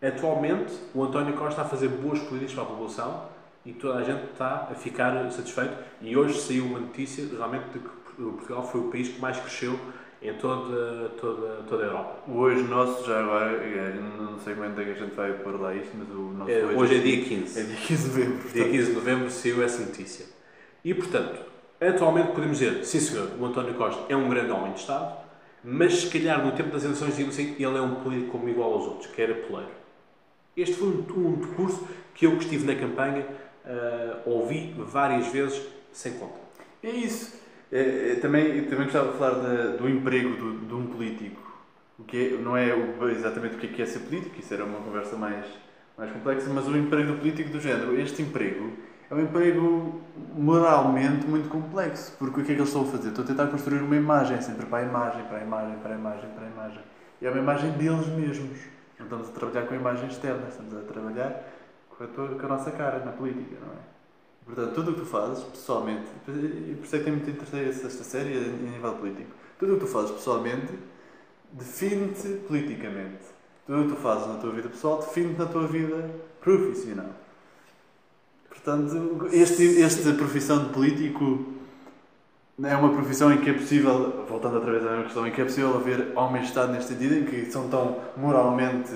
Atualmente, 0.07 0.74
o 0.94 1.02
António 1.02 1.32
Costa 1.32 1.50
está 1.50 1.62
a 1.62 1.64
fazer 1.64 1.88
boas 1.88 2.18
políticas 2.18 2.52
para 2.52 2.62
a 2.64 2.66
população 2.66 3.28
e 3.64 3.72
toda 3.72 3.98
a 3.98 4.05
gente 4.05 4.24
está 4.32 4.68
a 4.70 4.74
ficar 4.74 5.30
satisfeito. 5.30 5.72
E 6.02 6.14
hoje 6.14 6.38
saiu 6.38 6.66
uma 6.66 6.78
notícia 6.78 7.26
realmente 7.26 7.64
de 7.72 7.78
que 7.78 7.88
Portugal 8.16 8.62
foi 8.62 8.80
o 8.82 8.90
país 8.90 9.09
que 9.09 9.18
mais 9.18 9.38
cresceu 9.38 9.78
em 10.20 10.34
toda, 10.34 11.09
toda, 11.20 11.62
toda 11.68 11.82
a 11.82 11.86
Europa. 11.86 12.30
Hoje 12.30 12.62
nosso, 12.64 13.07
já 13.07 13.20
agora, 13.20 13.52
é, 13.52 13.94
não 14.18 14.38
sei 14.38 14.55
quando 14.55 14.80
é 14.80 14.84
que 14.84 14.90
a 14.90 14.94
gente 14.94 15.14
vai 15.14 15.32
pôr 15.32 15.59
lá 15.61 15.74
isto, 15.74 15.90
mas 15.96 16.09
o 16.11 16.20
nosso 16.32 16.50
é, 16.50 16.64
hoje, 16.64 16.76
hoje 16.76 16.94
é 16.96 16.98
dia 16.98 17.24
15. 17.24 17.61
É 17.61 17.62
dia 17.62 17.76
15 17.76 18.02
de 18.02 18.09
novembro. 18.09 18.48
Dia 18.52 18.68
15 18.68 18.86
de 18.86 18.92
novembro 18.92 19.30
saiu 19.30 19.62
essa 19.62 19.84
notícia. 19.84 20.26
E, 20.84 20.92
portanto, 20.92 21.40
atualmente 21.80 22.32
podemos 22.32 22.59
dizer, 22.59 22.84
sim 22.84 23.00
senhor, 23.00 23.30
o 23.38 23.44
António 23.44 23.74
Costa 23.74 24.02
é 24.09 24.16
um 24.16 24.28
grande 24.28 24.50
homem 24.50 24.72
de 24.72 24.80
Estado, 24.80 25.16
mas 25.62 25.94
se 25.94 26.11
calhar 26.11 26.44
no 26.44 26.52
tempo 26.52 26.70
das 26.70 26.84
eleições 26.84 27.11
dizíamos 27.11 27.34
assim, 27.34 27.55
ele 27.55 27.78
é 27.78 27.80
um 27.80 27.96
político 27.96 28.32
como 28.32 28.48
igual 28.48 28.74
aos 28.74 28.84
outros, 28.84 29.07
que 29.07 29.20
era 29.20 29.34
poleiro. 29.34 29.84
Este 30.57 30.74
foi 30.74 30.88
um, 30.88 31.28
um 31.28 31.36
discurso 31.36 31.86
que 32.14 32.26
eu 32.26 32.36
que 32.36 32.44
estive 32.44 32.64
na 32.66 32.78
campanha 32.78 33.26
uh, 33.64 34.30
ouvi 34.30 34.74
várias 34.78 35.26
vezes 35.28 35.61
sem 35.92 36.12
conta. 36.14 36.38
É 36.82 36.90
isso. 36.90 37.42
É, 37.72 38.12
é, 38.12 38.14
também, 38.16 38.64
também 38.66 38.84
gostava 38.84 39.12
de 39.12 39.18
falar 39.18 39.34
do 39.76 39.88
emprego 39.88 40.30
de, 40.30 40.66
de 40.66 40.74
um 40.74 40.86
político. 40.86 41.42
O 41.98 42.05
que 42.05 42.34
é, 42.34 42.38
não 42.38 42.57
é 42.57 42.72
exatamente 43.11 43.57
o 43.57 43.59
que 43.59 43.66
é, 43.66 43.70
que 43.70 43.82
é 43.82 43.86
ser 43.86 44.00
político, 44.00 44.38
isso 44.38 44.52
era 44.52 44.64
uma 44.64 44.80
conversa 44.80 45.16
mais, 45.16 45.44
mais 45.96 46.11
complexa, 46.12 46.50
mas 46.52 46.66
o 46.66 46.76
emprego 46.76 47.12
do 47.12 47.18
político 47.18 47.50
do 47.50 47.61
género. 47.61 47.98
Este 47.98 48.22
emprego 48.22 48.72
é 49.11 49.14
um 49.14 49.20
emprego 49.20 50.02
moralmente 50.36 51.26
muito 51.26 51.48
complexo, 51.48 52.14
porque 52.18 52.40
o 52.40 52.44
que 52.44 52.52
é 52.52 52.55
que 52.55 52.61
eles 52.61 52.68
estão 52.68 52.82
a 52.82 52.86
fazer? 52.86 53.09
Estão 53.09 53.24
a 53.24 53.26
tentar 53.26 53.46
construir 53.46 53.80
uma 53.80 53.96
imagem, 53.96 54.40
sempre 54.40 54.66
para 54.66 54.78
a 54.78 54.82
imagem, 54.82 55.24
para 55.24 55.38
a 55.38 55.42
imagem, 55.42 55.78
para 55.78 55.94
a 55.94 55.98
imagem, 55.98 56.30
para 56.30 56.46
a 56.46 56.50
imagem. 56.50 56.80
E 57.22 57.26
é 57.26 57.30
uma 57.30 57.38
imagem 57.40 57.70
deles 57.72 58.07
mesmos. 58.09 58.59
Não 58.99 59.07
estamos 59.07 59.28
a 59.28 59.32
trabalhar 59.32 59.66
com 59.66 59.74
a 59.74 59.76
imagem 59.76 60.09
externa, 60.09 60.49
estamos 60.49 60.74
a 60.74 60.80
trabalhar 60.80 61.45
com 61.90 62.05
a, 62.05 62.07
tua, 62.07 62.28
com 62.28 62.47
a 62.47 62.49
nossa 62.49 62.70
cara 62.70 63.05
na 63.05 63.12
política, 63.12 63.57
não 63.61 63.72
é? 63.72 63.95
Portanto, 64.45 64.74
tudo 64.74 64.90
o 64.90 64.95
que 64.95 65.01
tu 65.01 65.07
fazes, 65.07 65.42
pessoalmente, 65.45 66.07
e 66.28 66.74
por 66.74 66.84
isso 66.84 66.97
é 66.97 66.99
que 66.99 67.05
tem 67.05 67.12
muito 67.14 67.30
interesse 67.30 67.86
esta 67.86 68.05
série 68.05 68.36
a 68.36 68.40
nível 68.40 68.92
político, 68.92 69.30
tudo 69.59 69.72
o 69.72 69.78
que 69.78 69.86
tu 69.86 69.90
fazes 69.90 70.11
pessoalmente 70.11 70.78
define-te 71.53 72.28
politicamente. 72.47 73.24
Tudo 73.66 73.80
o 73.80 73.84
que 73.84 73.95
tu 73.95 74.01
fazes 74.03 74.26
na 74.26 74.34
tua 74.34 74.51
vida 74.51 74.68
pessoal 74.68 74.99
define-te 74.99 75.38
na 75.38 75.47
tua 75.47 75.66
vida 75.66 76.11
profissional. 76.40 77.11
Portanto, 78.49 79.28
este, 79.32 79.62
este 79.80 80.12
profissão 80.12 80.64
de 80.64 80.74
político 80.74 81.53
é 82.62 82.76
uma 82.76 82.92
profissão 82.92 83.32
em 83.32 83.38
que 83.38 83.50
é 83.50 83.52
possível, 83.52 84.24
voltando 84.28 84.55
outra 84.55 84.70
vez 84.70 84.86
à 84.86 84.90
mesma 84.90 85.05
questão, 85.05 85.26
em 85.26 85.32
que 85.32 85.40
é 85.40 85.44
possível 85.44 85.76
haver 85.76 86.12
homens 86.16 86.42
de 86.42 86.48
Estado 86.50 86.72
neste 86.72 86.92
sentido, 86.92 87.14
em 87.16 87.24
que 87.24 87.46
são 87.50 87.68
tão 87.68 87.98
moralmente 88.16 88.92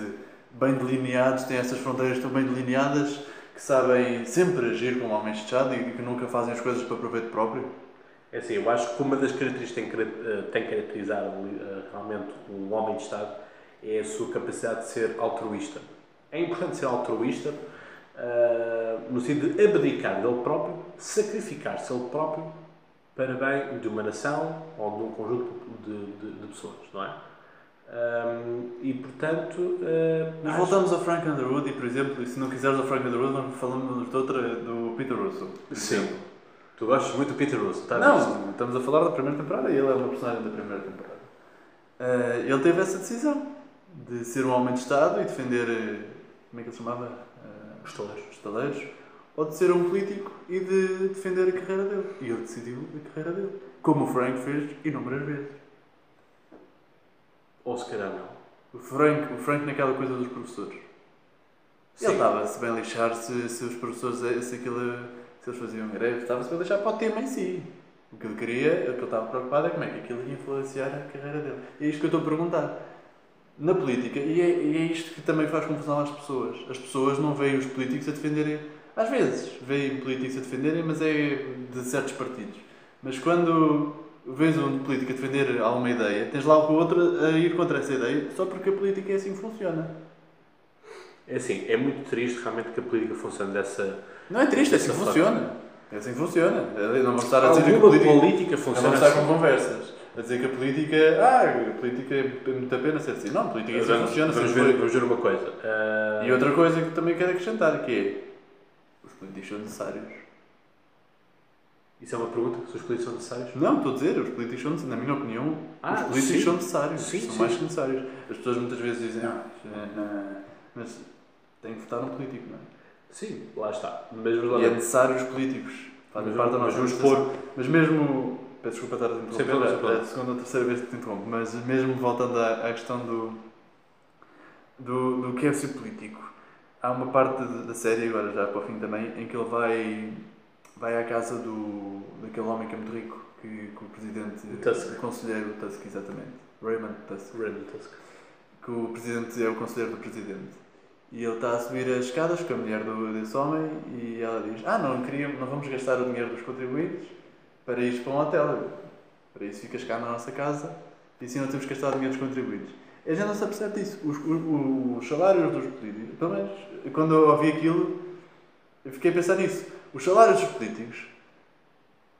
bem 0.52 0.74
delineados, 0.74 1.44
têm 1.44 1.56
essas 1.56 1.78
fronteiras 1.78 2.18
tão 2.20 2.30
bem 2.30 2.44
delineadas 2.44 3.20
que 3.54 3.60
sabem 3.60 4.24
sempre 4.24 4.66
agir 4.70 5.00
como 5.00 5.12
homens 5.12 5.38
de 5.38 5.44
Estado 5.44 5.74
e 5.74 5.92
que 5.92 6.00
nunca 6.00 6.28
fazem 6.28 6.52
as 6.52 6.60
coisas 6.60 6.84
para 6.84 6.96
proveito 6.96 7.30
próprio? 7.30 7.68
É 8.30 8.38
assim, 8.38 8.54
eu 8.54 8.70
acho 8.70 8.94
que 8.94 9.02
uma 9.02 9.16
das 9.16 9.32
características 9.32 9.90
que 9.90 10.00
eh, 10.00 10.42
tem 10.52 10.66
caracterizado 10.68 11.32
eh, 11.60 11.82
realmente 11.90 12.28
um 12.48 12.72
homem 12.72 12.96
de 12.96 13.02
Estado 13.02 13.34
é 13.82 13.98
a 13.98 14.04
sua 14.04 14.30
capacidade 14.32 14.82
de 14.82 14.88
ser 14.88 15.16
altruísta. 15.18 15.80
É 16.30 16.40
importante 16.40 16.76
ser 16.76 16.86
altruísta 16.86 17.48
uh, 17.50 19.12
no 19.12 19.20
sentido 19.20 19.54
de 19.54 19.64
abdicar 19.64 20.20
dele 20.20 20.42
próprio, 20.42 20.84
sacrificar-se 20.98 21.92
ele 21.92 22.08
próprio 22.10 22.52
para 23.18 23.34
bem 23.34 23.80
de 23.80 23.88
uma 23.88 24.04
nação 24.04 24.62
ou 24.78 24.96
de 24.96 25.02
um 25.02 25.10
conjunto 25.10 25.52
de, 25.84 26.06
de, 26.20 26.40
de 26.40 26.46
pessoas, 26.46 26.76
não 26.94 27.02
é? 27.02 27.14
Um, 27.90 28.70
e 28.80 28.94
portanto. 28.94 29.58
Uh, 29.58 30.44
Nós 30.44 30.54
acho... 30.54 30.58
voltamos 30.58 30.92
ao 30.92 31.00
Frank 31.00 31.28
Underwood 31.28 31.68
e, 31.68 31.72
por 31.72 31.84
exemplo, 31.84 32.22
e 32.22 32.26
se 32.26 32.38
não 32.38 32.48
quiseres 32.48 32.78
ao 32.78 32.86
Frank 32.86 33.04
Underwood, 33.04 33.54
falamos 33.56 34.08
de 34.08 34.16
outra, 34.16 34.40
do 34.40 34.94
Peter 34.96 35.16
Russell. 35.16 35.48
Sim. 35.72 35.96
Exemplo. 35.96 36.16
Tu 36.76 36.86
gostas 36.86 37.16
muito 37.16 37.30
do 37.30 37.34
Peter 37.34 37.58
Russell, 37.58 37.88
tá 37.88 37.98
Não, 37.98 38.50
estamos 38.50 38.76
a 38.76 38.80
falar 38.80 39.02
da 39.02 39.10
primeira 39.10 39.36
temporada 39.36 39.68
e 39.68 39.76
ele 39.76 39.88
é 39.88 39.94
uma 39.94 40.08
personagem 40.10 40.44
da 40.44 40.50
primeira 40.50 40.80
temporada. 40.80 41.18
Uh, 41.98 42.46
ele 42.46 42.62
teve 42.62 42.80
essa 42.80 42.98
decisão 42.98 43.48
de 44.08 44.24
ser 44.24 44.46
um 44.46 44.52
homem 44.52 44.74
de 44.74 44.80
Estado 44.80 45.20
e 45.20 45.24
defender. 45.24 45.68
Eh, 45.68 46.04
como 46.50 46.60
é 46.60 46.62
que 46.62 46.68
ele 46.68 46.70
se 46.70 46.78
chamava? 46.78 47.06
Uh, 47.06 48.22
os 48.30 48.38
taleiros. 48.38 48.97
Ou 49.38 49.44
de 49.44 49.54
ser 49.54 49.70
um 49.70 49.88
político 49.88 50.32
e 50.48 50.58
de 50.58 51.08
defender 51.10 51.48
a 51.48 51.52
carreira 51.52 51.84
dele. 51.84 52.06
E 52.20 52.24
ele 52.24 52.40
decidiu 52.40 52.88
a 52.96 53.08
carreira 53.08 53.36
dele. 53.36 53.62
Como 53.80 54.04
o 54.04 54.08
Frank 54.08 54.36
fez 54.40 54.70
inúmeras 54.84 55.24
vezes. 55.24 55.46
Ou 57.64 57.78
se 57.78 57.88
calhar 57.88 58.10
não. 58.10 58.26
O 58.74 58.82
Frank, 58.82 59.32
o 59.32 59.36
Frank 59.36 59.64
naquela 59.64 59.94
coisa 59.94 60.14
dos 60.14 60.26
professores. 60.26 60.80
Sim. 61.94 62.06
Ele 62.06 62.14
estava-se 62.14 62.58
bem 62.58 62.74
lixar 62.74 63.14
se, 63.14 63.48
se 63.48 63.64
os 63.64 63.76
professores, 63.76 64.44
se, 64.44 64.56
aquilo, 64.56 65.06
se 65.40 65.50
eles 65.50 65.60
faziam 65.60 65.88
greve, 65.88 66.22
estava-se 66.22 66.50
bem 66.50 66.58
lixar 66.58 66.80
para 66.80 66.96
o 66.96 66.98
tema 66.98 67.20
em 67.20 67.28
si. 67.28 67.62
O 68.10 68.16
que 68.16 68.26
ele 68.26 68.34
queria, 68.34 68.72
o 68.72 68.84
que 68.86 68.90
ele 68.90 69.04
estava 69.04 69.26
preocupado 69.28 69.68
é 69.68 69.70
como 69.70 69.84
é 69.84 69.86
que 69.88 69.98
aquilo 70.00 70.26
ia 70.26 70.34
influenciar 70.34 70.88
a 70.88 71.12
carreira 71.12 71.38
dele. 71.38 71.60
E 71.78 71.84
é 71.84 71.88
isto 71.88 72.00
que 72.00 72.06
eu 72.06 72.08
estou 72.08 72.22
a 72.22 72.24
perguntar. 72.24 72.82
Na 73.56 73.72
política, 73.72 74.18
e 74.18 74.40
é, 74.40 74.48
e 74.48 74.76
é 74.76 74.80
isto 74.92 75.14
que 75.14 75.22
também 75.22 75.46
faz 75.46 75.64
confusão 75.64 76.00
às 76.00 76.10
pessoas. 76.10 76.56
As 76.68 76.78
pessoas 76.78 77.20
não 77.20 77.34
veem 77.34 77.56
os 77.56 77.66
políticos 77.66 78.08
a 78.08 78.10
defenderem. 78.10 78.77
Às 78.98 79.10
vezes, 79.10 79.52
veem 79.62 79.98
políticos 79.98 80.38
a 80.38 80.40
defenderem, 80.40 80.82
mas 80.82 81.00
é 81.00 81.38
de 81.72 81.80
certos 81.84 82.14
partidos. 82.14 82.56
Mas 83.00 83.16
quando 83.16 83.94
vês 84.26 84.58
um 84.58 84.80
político 84.80 85.12
a 85.12 85.14
defender 85.14 85.60
alguma 85.60 85.88
ideia, 85.88 86.26
tens 86.32 86.44
lá 86.44 86.58
o 86.68 86.72
outro 86.74 87.24
a 87.24 87.30
ir 87.30 87.54
contra 87.54 87.78
essa 87.78 87.92
ideia, 87.92 88.26
só 88.36 88.44
porque 88.44 88.70
a 88.70 88.72
política 88.72 89.12
é 89.12 89.14
assim 89.14 89.34
que 89.34 89.38
funciona. 89.38 89.88
É 91.28 91.36
assim, 91.36 91.64
é 91.68 91.76
muito 91.76 92.10
triste 92.10 92.42
realmente 92.42 92.70
que 92.70 92.80
a 92.80 92.82
política 92.82 93.14
funcione 93.14 93.52
dessa. 93.52 94.00
Não 94.28 94.40
é 94.40 94.46
triste, 94.46 94.72
é 94.72 94.76
assim 94.76 94.90
que 94.90 94.96
funciona. 94.96 95.52
É 95.92 95.96
assim 95.96 96.12
que 96.12 96.18
funciona. 96.18 96.64
Não 96.76 97.02
vamos 97.04 97.22
estar 97.22 97.44
a 97.44 97.50
dizer 97.50 97.64
que 97.66 97.76
a 97.76 97.78
política, 97.78 98.12
política 98.12 98.56
funciona. 98.56 98.88
Não 98.88 98.94
estar 98.94 99.06
assim. 99.06 99.20
com 99.20 99.26
conversas. 99.32 99.94
A 100.16 100.22
dizer 100.22 100.40
que 100.40 100.46
a 100.46 100.48
política. 100.48 100.96
Ah, 101.20 101.68
a 101.68 101.78
política 101.78 102.14
é 102.16 102.50
muito 102.50 102.74
a 102.74 102.78
pena 102.78 102.98
ser 102.98 103.12
assim. 103.12 103.30
Não, 103.30 103.42
a 103.42 103.44
política 103.44 103.78
é 103.78 103.80
assim 103.80 103.92
vamos, 103.92 104.08
funciona. 104.08 104.32
Vamos 104.32 104.50
ver, 104.50 104.76
vamos 104.76 104.92
ver 104.92 105.04
uma 105.04 105.16
coisa. 105.18 105.48
Uh... 105.48 106.26
E 106.26 106.32
outra 106.32 106.50
coisa 106.50 106.82
que 106.82 106.90
também 106.90 107.14
quero 107.14 107.30
acrescentar 107.30 107.84
que 107.84 108.24
é. 108.24 108.27
Os 109.18 109.28
políticos 109.28 109.48
são 109.48 109.58
necessários. 109.58 110.04
Isso 112.00 112.14
é 112.14 112.18
uma 112.18 112.28
pergunta? 112.28 112.70
Se 112.70 112.76
os 112.76 112.82
políticos 112.82 113.04
são 113.04 113.14
necessários? 113.14 113.56
Não, 113.56 113.76
estou 113.78 113.92
a 113.92 113.94
dizer, 113.94 114.18
os 114.20 114.28
políticos 114.28 114.62
são 114.62 114.70
necessários. 114.70 114.98
Na 114.98 115.04
minha 115.04 115.18
opinião, 115.18 115.58
ah, 115.82 115.94
os 115.94 116.00
políticos 116.02 116.36
sim. 116.38 116.44
são 116.44 116.54
necessários. 116.54 117.00
Sim, 117.00 117.20
são 117.20 117.30
sim. 117.32 117.38
mais 117.38 117.56
que 117.56 117.62
necessários. 117.62 118.04
As 118.30 118.36
pessoas 118.36 118.56
muitas 118.58 118.78
vezes 118.78 119.02
dizem, 119.02 119.24
ah, 119.24 119.44
é, 119.66 120.42
mas 120.76 121.00
tem 121.60 121.74
que 121.74 121.80
votar 121.80 122.04
um 122.04 122.10
político, 122.10 122.44
não 122.48 122.56
é? 122.56 122.60
Sim, 123.10 123.48
lá 123.56 123.70
está. 123.70 124.08
Mas, 124.12 124.34
e 124.34 124.64
é 124.64 124.70
necessário 124.70 125.16
os 125.16 125.22
políticos. 125.22 125.74
Fazem 126.12 126.34
parte 126.34 126.52
da 126.52 126.58
nossa 126.58 126.78
mas, 126.78 126.92
mas 127.56 127.66
mesmo. 127.66 128.38
Peço 128.62 128.80
desculpa 128.80 128.96
estar 128.96 129.16
a 129.16 129.22
interromper, 129.22 129.92
é 129.92 130.00
a 130.00 130.04
segunda 130.04 130.32
ou 130.32 130.36
terceira 130.36 130.66
vez 130.66 130.80
que 130.80 130.86
te 130.88 130.96
interrompo, 130.96 131.24
mas 131.26 131.54
mesmo 131.64 131.94
voltando 131.94 132.36
à, 132.40 132.68
à 132.68 132.72
questão 132.72 132.98
do, 132.98 133.32
do, 134.76 135.22
do 135.22 135.32
que 135.34 135.46
é 135.46 135.52
ser 135.52 135.68
político, 135.68 136.20
há 136.82 136.92
uma 136.92 137.06
parte 137.06 137.42
da 137.42 137.74
série, 137.74 138.08
agora 138.08 138.32
já 138.32 138.46
para 138.46 138.60
o 138.60 138.66
fim 138.66 138.78
também, 138.78 139.06
em 139.20 139.26
que 139.26 139.36
ele 139.36 139.48
vai 139.48 140.12
vai 140.76 140.96
à 140.96 141.04
casa 141.04 141.38
do, 141.38 142.02
daquele 142.22 142.46
homem 142.46 142.68
que 142.68 142.74
é 142.74 142.78
muito 142.78 142.92
rico, 142.92 143.24
que, 143.40 143.48
que 143.48 143.84
o 143.84 143.88
presidente, 143.88 144.46
Tusk. 144.62 144.92
o 144.92 145.00
conselheiro 145.00 145.54
Tusk, 145.60 145.84
exatamente, 145.86 146.30
Raymond 146.62 146.94
Tusk. 147.08 147.34
Raymond 147.34 147.64
Tusk. 147.72 147.90
Que 148.62 148.70
o 148.70 148.88
presidente 148.88 149.42
é 149.42 149.48
o 149.48 149.56
conselheiro 149.56 149.96
do 149.96 150.00
presidente. 150.00 150.54
E 151.10 151.24
ele 151.24 151.34
está 151.34 151.52
a 151.52 151.58
subir 151.58 151.88
as 151.90 152.04
escadas 152.04 152.40
com 152.40 152.54
a 152.54 152.56
mulher 152.56 152.84
do, 152.84 153.12
desse 153.12 153.36
homem 153.36 153.70
e 153.92 154.20
ela 154.20 154.42
diz: 154.42 154.62
Ah, 154.66 154.78
não, 154.78 155.02
queríamos, 155.02 155.40
não 155.40 155.46
vamos 155.46 155.66
gastar 155.66 156.00
o 156.00 156.04
dinheiro 156.04 156.28
dos 156.28 156.42
contribuintes 156.42 157.08
para 157.64 157.80
ir 157.80 158.02
para 158.02 158.12
um 158.12 158.18
hotel. 158.18 158.68
Para 159.32 159.46
isso 159.46 159.62
ficas 159.62 159.84
cá 159.84 159.98
na 159.98 160.12
nossa 160.12 160.30
casa 160.32 160.76
e 161.20 161.24
assim 161.24 161.40
não 161.40 161.48
temos 161.48 161.64
que 161.64 161.72
gastar 161.72 161.88
o 161.88 161.92
dinheiro 161.92 162.14
dos 162.14 162.22
contribuintes. 162.22 162.74
A 163.08 163.14
gente 163.14 163.26
não 163.26 163.34
se 163.34 163.42
apercebe 163.44 163.80
disso. 163.80 163.98
Os, 164.04 164.16
os, 164.18 164.98
os 164.98 165.08
salários 165.08 165.50
dos 165.52 165.64
políticos, 165.74 166.18
pelo 166.18 166.30
menos 166.34 166.50
quando 166.92 167.14
eu 167.14 167.28
ouvi 167.30 167.48
aquilo, 167.48 168.00
eu 168.84 168.92
fiquei 168.92 169.10
a 169.10 169.14
pensar 169.14 169.36
nisso 169.36 169.64
os 169.94 170.04
salários 170.04 170.40
dos 170.40 170.50
políticos 170.50 171.06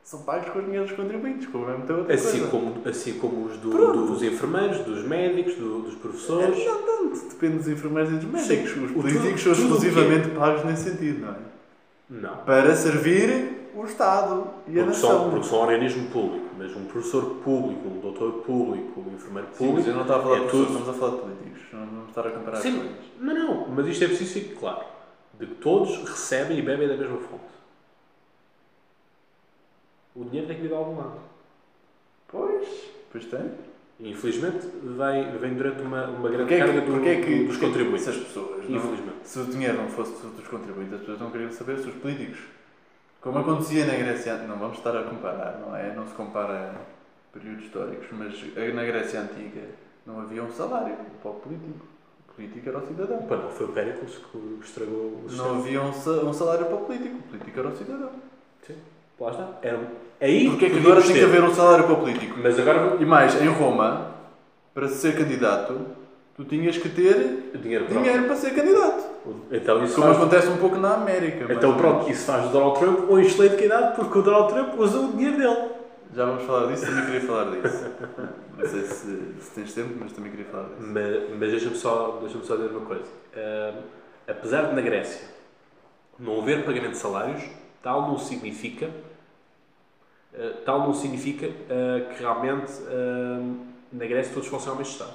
são 0.03 0.23
pagos 0.23 0.49
com 0.49 0.59
os 0.61 0.65
dinheiros 0.65 0.89
dos 0.89 0.99
contribuintes, 0.99 1.47
como 1.49 1.69
é 1.69 1.77
muita 1.77 1.93
outra 1.93 2.15
Assim 2.15 2.39
coisa. 2.39 2.47
como, 2.49 2.75
assim 2.89 3.13
como 3.19 3.45
os 3.45 3.59
do- 3.59 4.07
dos 4.07 4.23
enfermeiros, 4.23 4.79
dos 4.79 5.05
médicos, 5.07 5.55
do- 5.57 5.83
dos 5.83 5.95
professores. 5.97 6.59
É, 6.59 6.65
não 6.65 6.83
tanto, 6.83 7.29
depende 7.29 7.57
dos 7.59 7.69
enfermeiros 7.69 8.13
e 8.13 8.15
dos 8.17 8.25
médicos. 8.25 8.71
Sim, 8.73 8.85
Os 8.87 8.91
políticos 8.93 9.43
são 9.43 9.53
exclusivamente 9.53 10.29
pagos 10.31 10.65
nesse 10.65 10.91
sentido, 10.91 11.27
não 11.27 11.33
é? 11.35 11.37
Não. 12.09 12.37
Para 12.39 12.75
servir 12.75 13.69
o 13.75 13.85
Estado 13.85 14.47
e 14.67 14.81
a 14.81 14.85
Porque 14.85 14.99
são, 14.99 15.13
nação. 15.13 15.31
porque 15.31 15.47
são 15.47 15.59
organismo 15.59 16.09
público, 16.09 16.47
mas 16.59 16.75
um 16.77 16.85
professor 16.87 17.37
público, 17.45 17.89
um 17.89 18.01
doutor 18.01 18.33
público, 18.43 19.01
um 19.01 19.15
enfermeiro 19.15 19.49
Sim, 19.53 19.73
mas 19.73 19.85
público. 19.85 19.89
eu 19.89 19.95
não 19.95 20.03
estava 20.03 20.21
a 20.21 20.23
falar 20.25 20.37
é 20.37 20.45
de 20.45 20.51
tudo- 20.51 20.63
estamos 20.65 20.89
a 20.89 20.93
falar 20.93 21.11
de 21.15 21.21
políticos. 21.23 21.61
Não 21.73 21.87
vamos 21.87 22.09
estar 22.09 22.27
a 22.27 22.31
comparar 22.31 22.57
as 22.57 22.63
Sim, 22.63 22.79
coisas. 22.79 22.97
não, 23.21 23.35
não, 23.35 23.69
mas 23.69 23.87
isto 23.87 24.05
é 24.05 24.09
preciso 24.09 24.33
ficar 24.35 24.61
claro. 24.61 24.85
De 25.39 25.47
que 25.47 25.55
todos 25.55 25.97
recebem 25.99 26.59
e 26.59 26.63
bebem 26.63 26.89
da 26.89 26.97
mesma 26.97 27.19
fonte. 27.19 27.45
O 30.17 30.25
dinheiro 30.25 30.49
tem 30.49 30.57
que 30.57 30.63
vir 30.63 30.69
de 30.69 30.75
algum 30.75 30.97
lado. 30.97 31.21
Pois, 32.27 32.69
pois 33.13 33.25
tem. 33.27 33.51
Infelizmente, 34.01 34.67
vem, 34.83 35.39
vem 35.39 35.55
durante 35.55 35.83
uma, 35.83 36.07
uma 36.07 36.29
grande 36.29 36.55
é 36.55 36.59
carga 36.59 36.81
que, 36.83 36.87
do- 36.91 37.05
é 37.09 37.21
que, 37.21 37.45
dos 37.45 37.57
contribuintes. 37.57 38.09
As 38.09 38.17
pessoas, 38.17 38.69
não, 38.69 38.77
Infelizmente. 38.77 39.17
se 39.25 39.39
o 39.41 39.45
dinheiro 39.45 39.77
não 39.77 39.89
fosse 39.89 40.13
dos 40.27 40.47
contribuintes, 40.49 40.95
as 40.95 41.01
pessoas 41.01 41.21
não 41.21 41.31
queriam 41.31 41.51
saber 41.53 41.79
se 41.79 41.89
os 41.89 41.95
políticos. 41.97 42.39
Como 43.33 43.39
acontecia 43.41 43.85
na 43.87 43.95
Grécia, 43.95 44.35
não 44.39 44.57
vamos 44.57 44.79
estar 44.79 44.97
a 44.97 45.03
comparar, 45.05 45.59
não 45.65 45.77
é? 45.77 45.93
Não 45.95 46.07
se 46.07 46.15
compara 46.15 46.73
períodos 47.33 47.65
históricos, 47.65 48.07
mas 48.13 48.35
na 48.75 48.85
Grécia 48.85 49.21
Antiga 49.21 49.63
não 50.07 50.21
havia 50.21 50.43
um 50.43 50.51
salário 50.51 50.95
para 51.23 51.31
o 51.31 51.35
político. 51.35 51.87
O 52.29 52.33
político 52.35 52.69
era 52.69 52.79
o 52.79 52.87
cidadão. 52.87 53.23
Pá, 53.23 53.37
não 53.37 53.51
foi 53.51 53.67
o 53.67 53.71
Péricles 53.71 54.19
que 54.31 54.59
estragou 54.65 55.23
o 55.25 55.29
sistema. 55.29 55.49
Não 55.49 55.59
havia 55.59 55.83
um, 55.83 55.93
sa- 55.93 56.33
salário 56.33 56.67
para 56.67 56.77
o 56.77 56.81
político. 56.81 57.17
O 57.19 57.23
político 57.23 57.59
era 57.59 57.69
o 57.69 57.77
cidadão. 57.77 58.11
Sim. 58.67 58.77
Lá 59.21 59.31
está. 59.31 59.49
Era... 59.63 59.81
Aí 60.21 60.49
Porquê 60.51 60.67
é 60.67 60.71
que 60.71 60.79
agora 60.79 61.01
tem 61.03 61.13
que 61.13 61.19
ter. 61.19 61.25
haver 61.25 61.45
um 61.45 61.55
salário 61.55 61.85
para 61.85 61.95
o 61.95 61.97
político? 62.01 62.39
Mas 62.43 62.59
agora 62.59 62.97
E 63.01 63.05
mais, 63.05 63.41
em 63.41 63.49
Roma, 63.49 64.13
para 64.75 64.89
ser 64.89 65.17
candidato, 65.17 65.81
tu 66.37 66.45
tinhas 66.45 66.79
que 66.79 66.89
ter 66.89 67.51
dinheiro 67.61 67.87
dinheiro 67.87 68.25
para 68.25 68.37
ser 68.37 68.55
candidato. 68.55 69.08
Então 69.51 69.85
isso 69.85 69.95
Como 69.95 70.07
faz... 70.07 70.17
acontece 70.19 70.49
um 70.49 70.57
pouco 70.57 70.77
na 70.77 70.95
América. 70.95 71.53
Então 71.53 71.77
pronto, 71.77 72.11
isso 72.11 72.25
faz 72.25 72.45
do 72.45 72.53
Donald 72.53 72.79
Trump 72.79 73.11
um 73.11 73.19
excelente 73.19 73.57
candidato 73.57 73.97
porque 73.97 74.19
o 74.19 74.23
Donald 74.23 74.53
Trump 74.53 74.79
usa 74.79 75.01
o 75.01 75.13
dinheiro 75.13 75.37
dele. 75.37 75.71
Já 76.15 76.25
vamos 76.25 76.45
falar 76.45 76.67
disso, 76.73 76.87
também 76.87 77.05
queria 77.05 77.21
falar 77.21 77.51
disso. 77.51 77.85
Não 78.57 78.67
sei 78.67 78.83
se, 78.83 79.35
se 79.41 79.51
tens 79.55 79.75
tempo, 79.75 79.95
mas 80.01 80.13
também 80.13 80.31
queria 80.31 80.47
falar 80.47 80.69
disso. 80.69 80.81
Mas, 80.81 81.31
mas 81.39 81.51
deixa-me 81.51 81.77
só, 81.77 82.19
deixa 82.23 82.39
só 82.43 82.57
dizer 82.57 82.71
uma 82.71 82.87
coisa. 82.87 83.05
Ahm, 83.37 83.83
apesar 84.27 84.69
de 84.69 84.75
na 84.75 84.81
Grécia 84.81 85.29
não 86.19 86.41
haver 86.41 86.65
pagamento 86.65 86.93
de 86.93 86.99
salários, 86.99 87.45
tal 87.83 88.09
não 88.09 88.19
significa, 88.19 88.91
ah, 90.35 90.53
tal 90.65 90.81
não 90.81 90.95
significa 90.95 91.47
ah, 91.47 92.13
que 92.13 92.21
realmente 92.21 92.73
na 93.93 94.07
Grécia 94.07 94.33
todos 94.33 94.49
funcionam 94.49 94.75
ao 94.75 94.79
mesmo 94.79 94.93
Estado. 94.93 95.15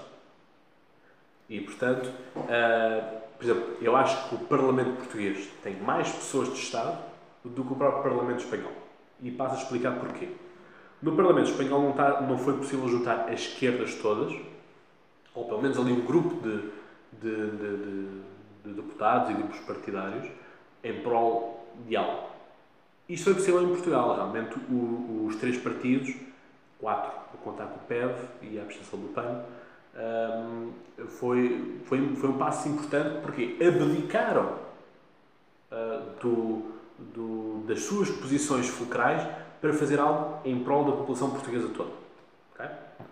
E 1.50 1.60
portanto, 1.60 2.10
ah, 2.50 3.23
por 3.38 3.44
exemplo, 3.44 3.78
eu 3.82 3.96
acho 3.96 4.30
que 4.30 4.36
o 4.36 4.40
Parlamento 4.40 4.96
português 4.98 5.50
tem 5.64 5.76
mais 5.78 6.10
pessoas 6.12 6.50
de 6.50 6.56
Estado 6.60 6.98
do 7.44 7.64
que 7.64 7.74
o 7.74 7.76
próprio 7.76 8.04
Parlamento 8.04 8.44
espanhol. 8.44 8.72
E 9.22 9.32
passo 9.32 9.56
a 9.56 9.58
explicar 9.64 10.00
porquê. 10.00 10.30
No 11.02 11.16
Parlamento 11.16 11.50
espanhol 11.50 11.82
não, 11.82 11.90
está, 11.92 12.22
não 12.22 12.38
foi 12.38 12.54
possível 12.58 12.88
juntar 12.88 13.30
as 13.30 13.42
esquerdas 13.42 13.96
todas, 13.96 14.34
ou 15.36 15.46
pelo 15.46 15.62
menos 15.62 15.78
ali 15.78 15.92
um 15.92 16.06
grupo 16.06 16.36
de, 16.42 16.70
de, 17.22 17.52
de, 17.52 17.78
de- 17.78 18.34
de 18.64 18.74
deputados 18.74 19.30
e 19.30 19.34
grupos 19.34 19.60
partidários, 19.62 20.30
em 20.84 21.02
prol 21.02 21.68
de 21.86 21.98
algo. 21.98 22.30
Isto 23.10 23.26
foi 23.26 23.34
possível 23.34 23.62
em 23.64 23.68
Portugal. 23.68 24.16
Realmente, 24.16 24.56
o- 24.70 25.26
os 25.28 25.36
três 25.36 25.58
partidos, 25.58 26.16
quatro, 26.80 27.12
a 27.34 27.38
contar 27.44 27.66
com 27.66 27.76
o 27.76 27.84
PEV 27.88 28.14
e 28.42 28.58
a 28.58 28.62
abstenção 28.62 28.98
do 29.00 29.10
PAN, 29.10 29.44
hum, 29.96 30.72
foi, 31.08 31.80
foi, 31.86 32.16
foi 32.16 32.30
um 32.30 32.38
passo 32.38 32.68
importante 32.70 33.22
porque 33.22 33.58
abdicaram 33.66 34.58
ah, 35.72 36.02
do, 36.22 36.64
do- 37.00 37.64
das 37.68 37.82
suas 37.82 38.10
posições 38.10 38.68
fulcrais 38.68 39.26
para 39.62 39.74
fazer 39.74 40.00
algo 40.00 40.40
em 40.46 40.64
prol 40.64 40.86
da 40.86 40.92
população 40.92 41.30
portuguesa 41.32 41.70
toda. 41.70 41.92
Ok? 42.54 42.66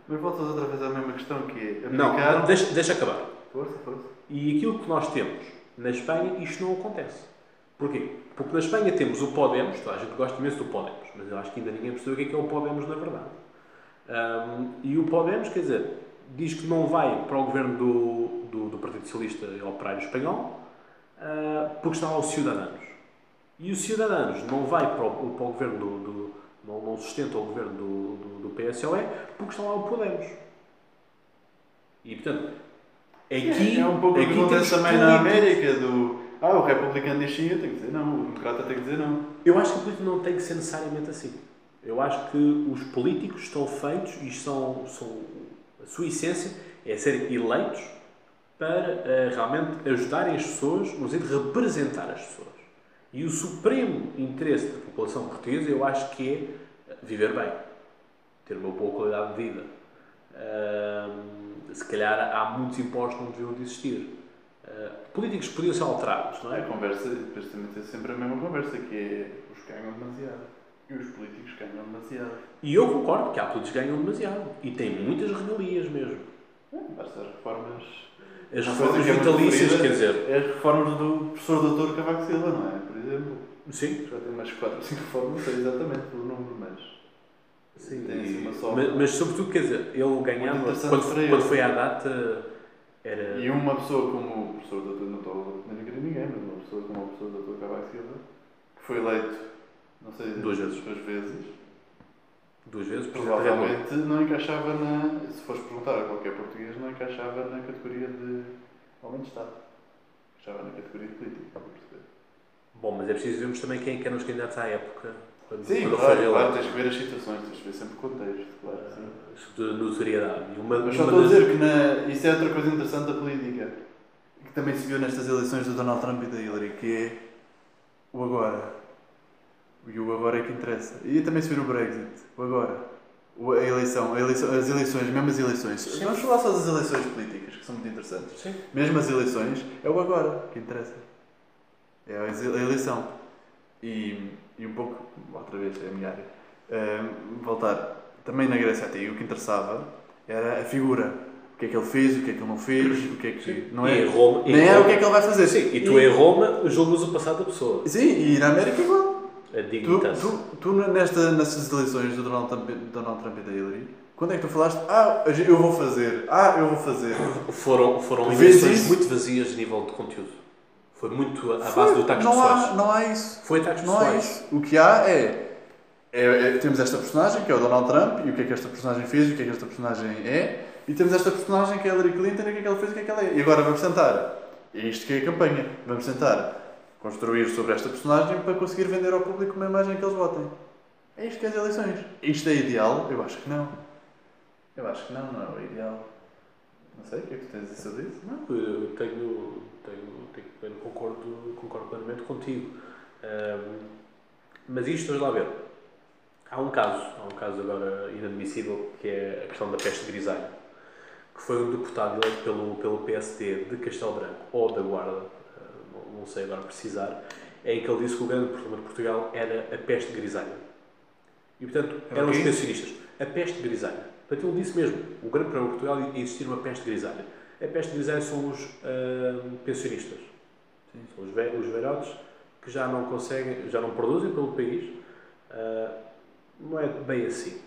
Mas 0.08 0.20
voltas 0.20 0.48
outra 0.48 0.66
vez 0.66 0.82
à 0.82 0.90
mesma 0.90 1.14
questão 1.14 1.42
que 1.44 1.60
é 1.86 1.90
Não, 1.90 2.16
deixa, 2.46 2.74
deixa 2.74 2.94
acabar. 2.94 3.26
Força, 3.52 3.78
força. 3.80 4.02
E 4.30 4.58
aquilo 4.58 4.80
que 4.80 4.88
nós 4.88 5.12
temos 5.14 5.46
na 5.78 5.90
Espanha, 5.90 6.38
isto 6.44 6.64
não 6.64 6.74
acontece. 6.74 7.26
Porquê? 7.78 8.18
Porque 8.36 8.54
na 8.54 8.60
Espanha 8.60 8.92
temos 8.92 9.22
o 9.22 9.32
Podemos, 9.32 9.80
toda 9.80 9.96
a 9.96 10.00
gente 10.00 10.14
gosta 10.16 10.38
imenso 10.38 10.58
do 10.58 10.66
Podemos, 10.66 11.08
mas 11.16 11.30
eu 11.32 11.38
acho 11.38 11.52
que 11.52 11.60
ainda 11.60 11.72
ninguém 11.72 11.92
percebeu 11.92 12.14
o 12.14 12.18
que 12.18 12.24
é, 12.24 12.26
que 12.28 12.36
é 12.36 12.38
o 12.38 12.44
Podemos 12.44 12.88
na 12.88 12.96
verdade. 12.96 13.30
Ahm, 14.10 14.68
e 14.84 14.98
o 14.98 15.06
Podemos, 15.06 15.50
quer 15.50 15.62
dizer, 15.62 15.94
diz 16.36 16.54
que 16.54 16.68
não 16.68 16.88
vai 16.88 17.26
para 17.28 17.38
o 17.38 17.46
governo 17.46 17.78
do, 17.78 18.28
do, 18.52 18.70
do 18.70 18.78
Partido 18.78 19.04
Socialista 19.08 19.46
e 19.46 19.62
Operário 19.62 20.00
Espanhol 20.04 20.60
ah, 21.20 21.70
porque 21.82 21.96
estão 21.96 22.12
lá 22.12 22.20
os 22.20 22.28
cidadãos. 22.28 22.80
E 23.60 23.72
os 23.72 23.80
cidadãos 23.80 24.44
não 24.50 24.64
vai 24.66 24.96
para 24.96 25.06
o, 25.06 25.12
para 25.12 25.46
o 25.46 25.52
governo 25.52 25.78
do, 25.78 26.00
do- 26.00 26.32
não, 26.68 26.82
não 26.82 26.98
sustenta 26.98 27.38
o 27.38 27.46
governo 27.46 27.72
do, 27.74 28.16
do, 28.16 28.40
do 28.44 28.50
PSOE 28.50 29.04
porque 29.38 29.52
está 29.52 29.64
lá 29.64 29.76
o 29.76 29.84
Podemos. 29.84 30.28
E 32.04 32.16
portanto, 32.16 32.50
aqui, 33.30 33.80
é 33.80 33.86
um 33.86 34.00
pouco 34.00 34.20
o 34.20 34.26
que 34.26 34.34
acontece 34.34 34.72
também 34.72 34.98
na 34.98 35.20
América, 35.20 35.74
do... 35.80 36.20
Ah, 36.42 36.58
o 36.58 36.66
republicano 36.66 37.20
diz 37.20 37.36
sim, 37.36 37.50
eu 37.50 37.62
tenho 37.62 37.74
que 37.76 37.80
dizer 37.82 37.92
não. 37.92 38.16
O 38.16 38.24
democrata 38.26 38.64
tem 38.64 38.76
que 38.76 38.82
dizer 38.82 38.98
não. 38.98 39.26
Eu 39.46 39.60
acho 39.60 39.74
que 39.74 39.80
a 39.80 39.82
política 39.84 40.04
não 40.04 40.20
tem 40.22 40.34
que 40.36 40.42
ser 40.42 40.56
necessariamente 40.56 41.10
assim. 41.12 41.34
Eu 41.84 42.02
acho 42.02 42.32
que 42.32 42.38
os 42.72 42.84
políticos 42.86 43.44
estão 43.44 43.68
feitos 43.68 44.14
e 44.24 44.32
são, 44.32 44.86
são 44.88 45.08
a 45.84 45.88
sua 45.88 46.08
essência 46.08 46.52
é 46.86 46.98
serem 46.98 47.34
eleitos 47.34 47.82
para 48.58 48.78
eh, 49.06 49.32
realmente 49.34 49.90
ajudarem 49.90 50.36
as 50.36 50.44
pessoas, 50.44 50.94
no 50.94 51.10
sentido 51.10 51.28
de 51.30 51.48
representar 51.48 52.10
as 52.10 52.22
pessoas. 52.22 52.48
E 53.12 53.24
o 53.24 53.30
supremo 53.30 54.14
interesse 54.18 54.68
da 54.68 54.80
população 54.80 55.28
portuguesa, 55.28 55.70
eu 55.70 55.84
acho 55.84 56.16
que 56.16 56.34
é 56.34 56.96
viver 57.04 57.34
bem, 57.34 57.52
ter 58.46 58.56
uma 58.56 58.72
boa 58.72 58.92
qualidade 58.94 59.36
de 59.36 59.44
vida. 59.44 59.64
Ahm, 60.36 61.74
se 61.74 61.86
calhar 61.86 62.36
há 62.36 62.58
muitos 62.58 62.80
impostos 62.80 63.18
que 63.18 63.24
não 63.24 63.32
deviam 63.32 63.54
de 63.54 63.64
existir. 63.64 64.18
Ah, 64.66 64.92
políticos 65.14 65.50
podiam 65.50 65.74
ser 65.74 65.84
alterados, 65.84 66.44
não 66.44 66.52
A 66.52 66.58
é? 66.58 66.62
conversa, 66.62 67.10
depois 67.10 67.46
também 67.48 67.68
tem 67.74 67.84
sempre 67.84 68.12
a 68.12 68.16
mesma 68.16 68.38
conversa, 68.38 68.78
que 68.78 68.96
é 68.96 69.32
os 69.54 69.62
que 69.64 69.74
ganham 69.74 69.94
demasiado. 69.94 70.61
E 70.92 70.96
os 70.96 71.10
políticos 71.12 71.54
ganham 71.58 71.86
demasiado. 71.86 72.32
E 72.62 72.74
eu 72.76 72.88
concordo 72.88 73.32
que 73.32 73.40
há 73.40 73.46
políticos 73.46 73.72
que 73.72 73.80
ganham 73.80 73.98
demasiado. 74.04 74.44
E 74.62 74.72
têm 74.72 75.00
muitas 75.00 75.32
regalias 75.32 75.90
mesmo. 75.90 76.18
É, 76.74 76.78
Basta 76.98 77.22
as 77.22 77.28
reformas. 77.28 77.84
As 78.54 78.68
reformas 78.68 79.08
é 79.08 79.14
vitalícias, 79.14 79.82
quer 79.82 79.88
dizer. 79.88 80.36
As 80.36 80.48
reformas 80.48 80.98
do 80.98 81.30
professor 81.32 81.62
Dr. 81.62 81.96
Cavaco 81.96 82.26
Silva, 82.26 82.48
não 82.50 82.68
é? 82.68 82.80
Por 82.80 82.98
exemplo. 82.98 83.38
Sim. 83.70 84.08
Já 84.12 84.20
tem 84.20 84.34
umas 84.34 84.52
4 84.52 84.76
ou 84.78 84.84
5 84.84 85.02
reformas, 85.02 85.32
não 85.32 85.40
sei 85.40 85.54
exatamente 85.62 86.04
o 86.14 86.18
número, 86.18 86.58
mas. 86.60 87.02
Sim, 87.78 88.04
Tem 88.06 88.22
assim 88.22 88.42
uma 88.42 88.54
só. 88.54 88.76
mas, 88.76 88.96
mas, 88.96 89.10
sobretudo, 89.12 89.52
quer 89.52 89.62
dizer, 89.62 89.92
ele 89.94 90.22
ganhava, 90.24 90.74
quando, 90.74 91.30
quando 91.30 91.42
foi 91.42 91.62
à 91.62 91.70
data, 91.70 92.46
era... 93.04 93.40
E 93.40 93.50
uma 93.50 93.76
pessoa 93.76 94.12
como 94.12 94.52
o 94.52 94.54
professor 94.56 94.82
Dr. 94.82 95.04
não 95.04 95.18
estou 95.18 95.64
a 95.70 95.74
ninguém, 95.74 96.28
mas 96.28 96.44
uma 96.44 96.62
pessoa 96.62 96.82
como 96.84 97.04
o 97.06 97.08
professor 97.08 97.42
Dr. 97.42 97.60
Cavaco 97.60 97.92
Silva, 97.92 98.14
que 98.76 98.84
foi 98.84 98.98
eleito, 98.98 99.51
não 100.02 100.12
sei, 100.14 100.28
Duas 100.34 100.58
vezes. 100.58 100.84
duas 100.84 100.98
vezes, 101.06 101.46
duas 102.66 102.88
vezes, 102.88 103.08
não 104.06 104.22
encaixava 104.24 104.74
na. 104.74 105.20
Se 105.32 105.42
fores 105.44 105.62
perguntar 105.64 106.00
a 106.00 106.04
qualquer 106.06 106.36
português, 106.36 106.80
não 106.80 106.90
encaixava 106.90 107.46
na 107.50 107.60
categoria 107.62 108.08
de 108.08 108.44
homem 109.04 109.22
de 109.22 109.28
Estado. 109.28 109.52
Encaixava 110.42 110.64
na 110.68 110.72
categoria 110.76 111.08
de 111.08 111.14
político. 111.16 111.62
Bom, 112.76 112.92
mas 112.98 113.10
é 113.10 113.14
preciso 113.14 113.40
vermos 113.40 113.60
também 113.60 113.80
quem 113.80 114.02
é 114.02 114.06
eram 114.08 114.18
os 114.18 114.24
candidatos 114.24 114.58
à 114.58 114.66
época, 114.66 115.12
quando, 115.48 115.64
Sim, 115.66 115.82
quando 115.82 115.98
claro, 115.98 116.32
claro, 116.32 116.54
tens 116.54 116.66
que 116.66 116.72
ver 116.72 116.88
as 116.90 116.96
situações, 116.96 117.42
tens 117.42 117.58
que 117.60 117.64
ver 117.66 117.74
sempre 117.74 117.94
o 117.94 117.98
contexto, 117.98 118.48
claro. 118.62 118.80
Sim. 118.96 119.08
De 119.56 119.64
notoriedade. 119.74 120.60
Uma, 120.60 120.80
Mas 120.80 120.96
só 120.96 121.04
estou 121.04 121.20
a 121.20 121.22
das- 121.22 121.32
dizer 121.32 121.52
que 121.52 121.58
na, 121.58 122.12
isso 122.12 122.26
é 122.28 122.32
outra 122.32 122.50
coisa 122.54 122.68
interessante 122.70 123.08
da 123.08 123.20
política, 123.20 123.72
que 124.46 124.52
também 124.54 124.76
se 124.76 124.88
viu 124.88 124.98
nestas 125.00 125.28
eleições 125.28 125.66
do 125.68 125.74
Donald 125.76 126.02
Trump 126.02 126.24
e 126.24 126.26
da 126.28 126.42
Hillary, 126.42 126.72
que 126.80 126.96
é 126.96 127.18
o 128.14 128.24
agora. 128.24 128.81
E 129.88 130.00
o 130.00 130.14
agora 130.14 130.40
é 130.40 130.44
que 130.44 130.52
interessa. 130.52 130.96
E 131.06 131.22
também 131.22 131.42
se 131.42 131.50
viu 131.50 131.58
no 131.58 131.64
Brexit, 131.66 132.06
o 132.38 132.44
agora. 132.44 132.92
O- 133.38 133.54
A 133.54 133.64
eleição, 133.64 134.14
a 134.14 134.20
eleição, 134.20 134.54
as 134.54 134.70
eleições, 134.70 135.08
mesmo 135.10 135.30
as 135.30 135.40
eleições. 135.40 135.82
Sim. 135.82 136.04
Vamos 136.06 136.20
falar 136.20 136.38
só 136.40 136.52
das 136.52 136.68
eleições 136.68 137.06
políticas, 137.08 137.56
que 137.56 137.66
são 137.66 137.76
muito 137.76 137.88
interessantes. 137.88 138.40
Sim. 138.40 138.54
Mesmo 138.74 139.00
as 139.00 139.10
eleições, 139.10 139.66
é 139.84 139.90
o 139.90 140.00
agora 140.00 140.46
que 140.54 140.60
interessa. 140.60 140.94
É 142.08 142.18
a 142.18 142.62
eleição. 142.62 143.06
E, 143.82 144.30
e 144.60 144.66
um 144.66 144.74
pouco, 144.74 145.04
outra 145.34 145.58
vez, 145.58 145.76
é 145.84 145.88
a 145.88 145.92
minha 145.92 146.10
área, 146.10 146.26
Ahm, 146.72 147.42
voltar. 147.44 147.98
Também 148.24 148.48
na 148.48 148.56
Grécia 148.56 148.86
Antiga, 148.88 149.12
o 149.12 149.16
que 149.16 149.24
interessava 149.24 149.86
era 150.28 150.62
a 150.62 150.64
figura. 150.64 151.14
O 151.56 151.58
que 151.58 151.66
é 151.66 151.70
que 151.70 151.76
ele 151.78 151.86
fez, 151.86 152.18
o 152.18 152.22
que 152.22 152.32
é 152.32 152.34
que 152.34 152.40
ele 152.40 152.48
não 152.48 152.58
fez, 152.58 153.12
o 153.12 153.16
que 153.18 153.28
é 153.28 153.32
que. 153.32 153.70
Não 153.74 153.88
E 153.88 153.92
é, 153.92 154.06
em 154.06 154.10
Roma, 154.10 154.48
em 154.48 154.52
nem 154.54 154.70
o 154.70 154.74
Roma- 154.74 154.86
que 154.86 154.92
é 154.92 154.98
que 154.98 155.04
ele 155.04 155.12
vai 155.12 155.22
fazer. 155.22 155.48
Sim, 155.48 155.76
e 155.76 155.82
tu 155.82 156.00
em 156.00 156.10
Roma 156.10 156.62
julgas 156.70 157.02
o 157.04 157.12
passado 157.12 157.40
da 157.40 157.46
pessoa. 157.46 157.88
Sim, 157.88 158.36
e 158.36 158.40
na 158.40 158.50
América 158.50 158.80
igual. 158.82 159.11
A 159.54 159.58
Tu, 159.64 159.70
dignitas. 159.70 160.20
tu, 160.20 160.40
tu 160.62 160.74
nesta, 160.74 161.32
nestas 161.32 161.72
eleições 161.72 162.16
do 162.16 162.24
Donald 162.24 162.48
Trump, 162.48 162.70
Donald 162.94 163.22
Trump 163.22 163.38
e 163.38 163.42
da 163.42 163.52
Hillary, 163.52 163.88
quando 164.16 164.34
é 164.34 164.38
que 164.38 164.42
tu 164.44 164.48
falaste, 164.48 164.80
ah, 164.88 165.24
eu 165.48 165.58
vou 165.58 165.74
fazer, 165.74 166.26
ah, 166.30 166.56
eu 166.60 166.68
vou 166.70 166.78
fazer? 166.78 167.16
Foram, 167.50 168.00
foram 168.00 168.32
eleições 168.32 168.88
muito 168.88 169.08
vazias 169.10 169.54
a 169.54 169.56
nível 169.56 169.86
de 169.86 169.92
conteúdo. 169.94 170.30
Foi 170.94 171.10
muito 171.10 171.52
à 171.54 171.58
base 171.72 171.96
do 171.96 172.02
ataques 172.04 172.24
não 172.24 172.32
pessoais. 172.34 172.64
há, 172.66 172.74
não 172.76 172.92
há 172.92 173.06
isso. 173.06 173.42
Foi 173.44 173.60
ataques 173.60 173.84
Não 173.84 173.94
há 173.96 174.00
pessoais. 174.02 174.24
isso. 174.24 174.44
O 174.56 174.62
que 174.62 174.78
há 174.78 175.04
é, 175.10 175.56
é- 176.14 176.26
é- 176.50 176.58
Temos 176.60 176.80
esta 176.80 176.98
personagem, 176.98 177.44
que 177.44 177.52
é 177.52 177.56
o 177.56 177.60
Donald 177.60 177.88
Trump, 177.88 178.26
e 178.26 178.30
o 178.30 178.34
que 178.34 178.42
é 178.44 178.46
que 178.46 178.54
esta 178.54 178.68
personagem 178.70 179.08
fez, 179.08 179.30
e 179.30 179.34
o 179.34 179.36
que 179.36 179.42
é 179.42 179.46
que 179.46 179.52
esta 179.52 179.66
personagem 179.66 180.08
é, 180.24 180.66
e 180.88 180.94
temos 180.94 181.12
esta 181.14 181.32
personagem, 181.32 181.80
que 181.80 181.88
é 181.88 181.92
a 181.92 181.96
Hillary 181.96 182.12
Clinton, 182.14 182.44
e 182.44 182.50
o 182.50 182.54
que 182.54 182.58
é 182.60 182.62
que 182.62 182.68
ela 182.68 182.76
fez, 182.78 182.90
e 182.90 182.92
o 182.92 182.94
que 182.94 183.00
é 183.00 183.04
que 183.06 183.12
ela 183.12 183.22
é. 183.24 183.34
E 183.36 183.42
agora 183.42 183.64
vamos 183.64 183.82
tentar. 183.82 184.38
É 184.76 184.80
isto 184.80 185.08
que 185.08 185.14
é 185.14 185.18
a 185.18 185.26
campanha. 185.26 185.66
Vamos 185.88 186.06
tentar 186.06 186.61
construir 187.02 187.50
sobre 187.50 187.74
esta 187.74 187.90
personagem 187.90 188.42
para 188.42 188.54
conseguir 188.54 188.86
vender 188.86 189.12
ao 189.12 189.22
público 189.22 189.56
uma 189.56 189.66
imagem 189.66 189.98
que 189.98 190.06
eles 190.06 190.16
votem. 190.16 190.50
É 191.18 191.26
isto 191.26 191.40
que 191.40 191.46
é 191.48 191.50
as 191.50 191.56
eleições. 191.56 192.06
Isto 192.22 192.50
é 192.50 192.54
ideal? 192.54 193.08
Eu 193.12 193.22
acho 193.24 193.38
que 193.38 193.50
não. 193.50 193.68
Eu 194.78 194.88
acho 194.88 195.08
que 195.08 195.14
não, 195.14 195.32
não 195.34 195.42
é 195.42 195.60
o 195.60 195.64
ideal. 195.64 196.08
Não 196.98 197.06
sei, 197.06 197.20
o 197.20 197.22
que 197.24 197.34
é 197.34 197.38
que 197.38 197.46
tu 197.46 197.52
tens 197.52 197.64
a 197.64 197.66
dizer 197.66 197.90
sobre 197.90 198.04
isso? 198.04 198.22
Não, 198.26 198.56
eu 198.56 198.96
tenho, 198.96 199.64
tenho, 199.84 200.46
tenho 200.62 200.76
concordo, 200.76 201.56
concordo 201.60 201.88
plenamente 201.88 202.22
contigo. 202.24 202.78
Ahm, 203.24 203.88
mas 204.70 204.88
isto, 204.88 205.08
vamos 205.08 205.22
lá 205.22 205.32
ver. 205.32 205.48
Há 206.50 206.62
um 206.62 206.70
caso, 206.70 207.04
há 207.20 207.26
um 207.26 207.38
caso 207.38 207.62
agora 207.62 208.12
inadmissível, 208.12 208.92
que 209.02 209.08
é 209.08 209.44
a 209.46 209.48
questão 209.48 209.72
da 209.72 209.78
peste 209.78 210.12
grisalha, 210.12 210.50
que 211.34 211.42
foi 211.42 211.64
um 211.64 211.72
deputado 211.72 212.22
eleito 212.24 212.44
pelo, 212.44 212.76
pelo 212.76 213.00
PSD 213.00 213.66
de 213.66 213.78
Castelo 213.78 214.14
Branco 214.14 214.36
ou 214.52 214.72
da 214.72 214.82
Guarda, 214.82 215.24
não, 216.18 216.26
sei 216.26 216.44
agora 216.44 216.62
precisar, 216.62 217.24
em 217.66 217.82
que 217.82 217.90
ele 217.90 218.04
disse 218.04 218.18
que 218.18 218.24
o 218.24 218.28
grande 218.28 218.50
problema 218.50 218.78
de 218.78 218.84
Portugal 218.84 219.32
era 219.34 219.68
a 219.74 219.78
peste 219.78 220.12
grisalha. 220.12 220.72
E, 221.60 221.66
portanto, 221.66 222.02
Era 222.10 222.20
eram 222.20 222.30
o 222.30 222.32
os 222.32 222.38
pensionistas. 222.40 222.94
A 223.20 223.26
peste 223.26 223.62
grisalha. 223.62 224.12
Portanto, 224.28 224.48
ele 224.48 224.62
disse 224.62 224.78
mesmo, 224.78 224.98
o 225.22 225.30
grande 225.30 225.50
problema 225.50 225.74
de 225.74 225.80
Portugal 225.80 226.14
é 226.16 226.20
existir 226.20 226.46
uma 226.46 226.58
peste 226.58 226.86
grisalha. 226.86 227.26
A 227.62 227.68
peste 227.68 227.94
grisalha 227.94 228.22
são 228.22 228.50
os 228.50 228.60
ah, 228.84 229.42
pensionistas. 229.64 230.20
São 231.16 231.26
os, 231.26 231.34
ve 231.34 231.50
os 231.56 231.66
velhotes 231.68 232.16
que 232.62 232.72
já 232.72 232.88
não 232.88 233.06
conseguem, 233.06 233.70
já 233.70 233.80
não 233.80 233.92
produzem 233.92 234.32
pelo 234.32 234.54
país. 234.54 234.92
Ah, 235.52 235.98
não 236.60 236.80
é 236.80 236.88
bem 236.88 237.26
assim. 237.26 237.62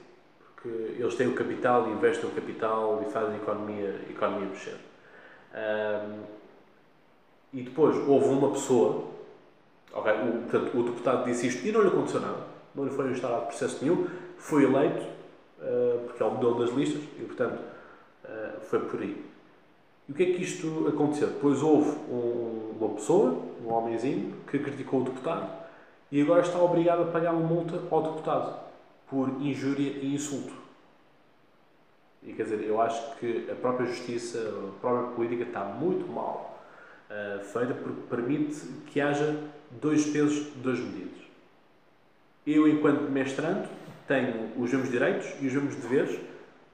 Porque 0.54 0.68
eles 0.68 1.14
têm 1.14 1.28
o 1.28 1.34
capital, 1.34 1.88
investem 1.90 2.28
o 2.28 2.32
capital 2.32 3.04
e 3.06 3.12
fazem 3.12 3.34
a 3.34 3.36
economia, 3.36 4.00
a 4.08 4.10
economia 4.10 4.48
mexer. 4.48 4.76
Ah, 5.52 6.08
e 7.54 7.62
depois 7.62 7.96
houve 8.08 8.26
uma 8.28 8.50
pessoa, 8.50 9.04
ok, 9.92 10.12
o, 10.12 10.42
portanto, 10.42 10.76
o 10.78 10.82
deputado 10.82 11.24
disse 11.24 11.46
isto 11.46 11.64
e 11.66 11.70
não 11.70 11.82
lhe 11.82 11.88
aconteceu 11.88 12.20
nada. 12.20 12.40
Não 12.74 12.84
lhe 12.84 12.90
foi 12.90 13.10
instaurado 13.12 13.46
processo 13.46 13.78
nenhum. 13.82 14.08
Foi 14.36 14.64
eleito, 14.64 15.06
ah, 15.62 16.00
porque 16.06 16.22
é 16.22 16.26
o 16.26 16.30
modelo 16.32 16.58
das 16.58 16.70
listas, 16.74 17.00
e 17.18 17.22
portanto 17.22 17.62
ah, 18.24 18.56
foi 18.62 18.80
por 18.80 19.00
aí. 19.00 19.24
E 20.08 20.12
o 20.12 20.14
que 20.14 20.22
é 20.24 20.26
que 20.26 20.42
isto 20.42 20.86
aconteceu? 20.88 21.28
Depois 21.28 21.62
houve 21.62 21.90
um- 22.10 22.74
uma 22.78 22.88
pessoa, 22.96 23.38
um 23.64 23.72
homenzinho, 23.72 24.34
que 24.50 24.58
criticou 24.58 25.00
o 25.00 25.04
deputado 25.04 25.48
e 26.12 26.20
agora 26.20 26.42
está 26.42 26.58
obrigado 26.60 27.02
a 27.02 27.06
pagar 27.06 27.32
uma 27.32 27.46
multa 27.46 27.80
ao 27.90 28.02
deputado 28.02 28.58
por 29.08 29.28
injúria 29.40 29.90
e 30.02 30.12
insulto. 30.14 30.52
E 32.22 32.32
quer 32.32 32.42
dizer, 32.44 32.64
eu 32.64 32.80
acho 32.80 33.16
que 33.16 33.48
a 33.50 33.54
própria 33.54 33.86
justiça, 33.86 34.38
a 34.38 34.80
própria 34.80 35.14
política 35.14 35.44
está 35.44 35.64
muito 35.64 36.06
mal 36.10 36.53
ah, 37.10 37.38
feita 37.40 37.74
porque 37.74 38.00
permite 38.08 38.60
que 38.86 39.00
haja 39.00 39.36
dois 39.80 40.04
pesos, 40.06 40.46
duas 40.56 40.78
medidas. 40.78 41.12
Eu, 42.46 42.68
enquanto 42.68 43.10
mestrando, 43.10 43.66
tenho 44.06 44.50
os 44.56 44.70
mesmos 44.70 44.90
direitos 44.90 45.26
e 45.40 45.46
os 45.46 45.52
mesmos 45.54 45.74
deveres 45.76 46.18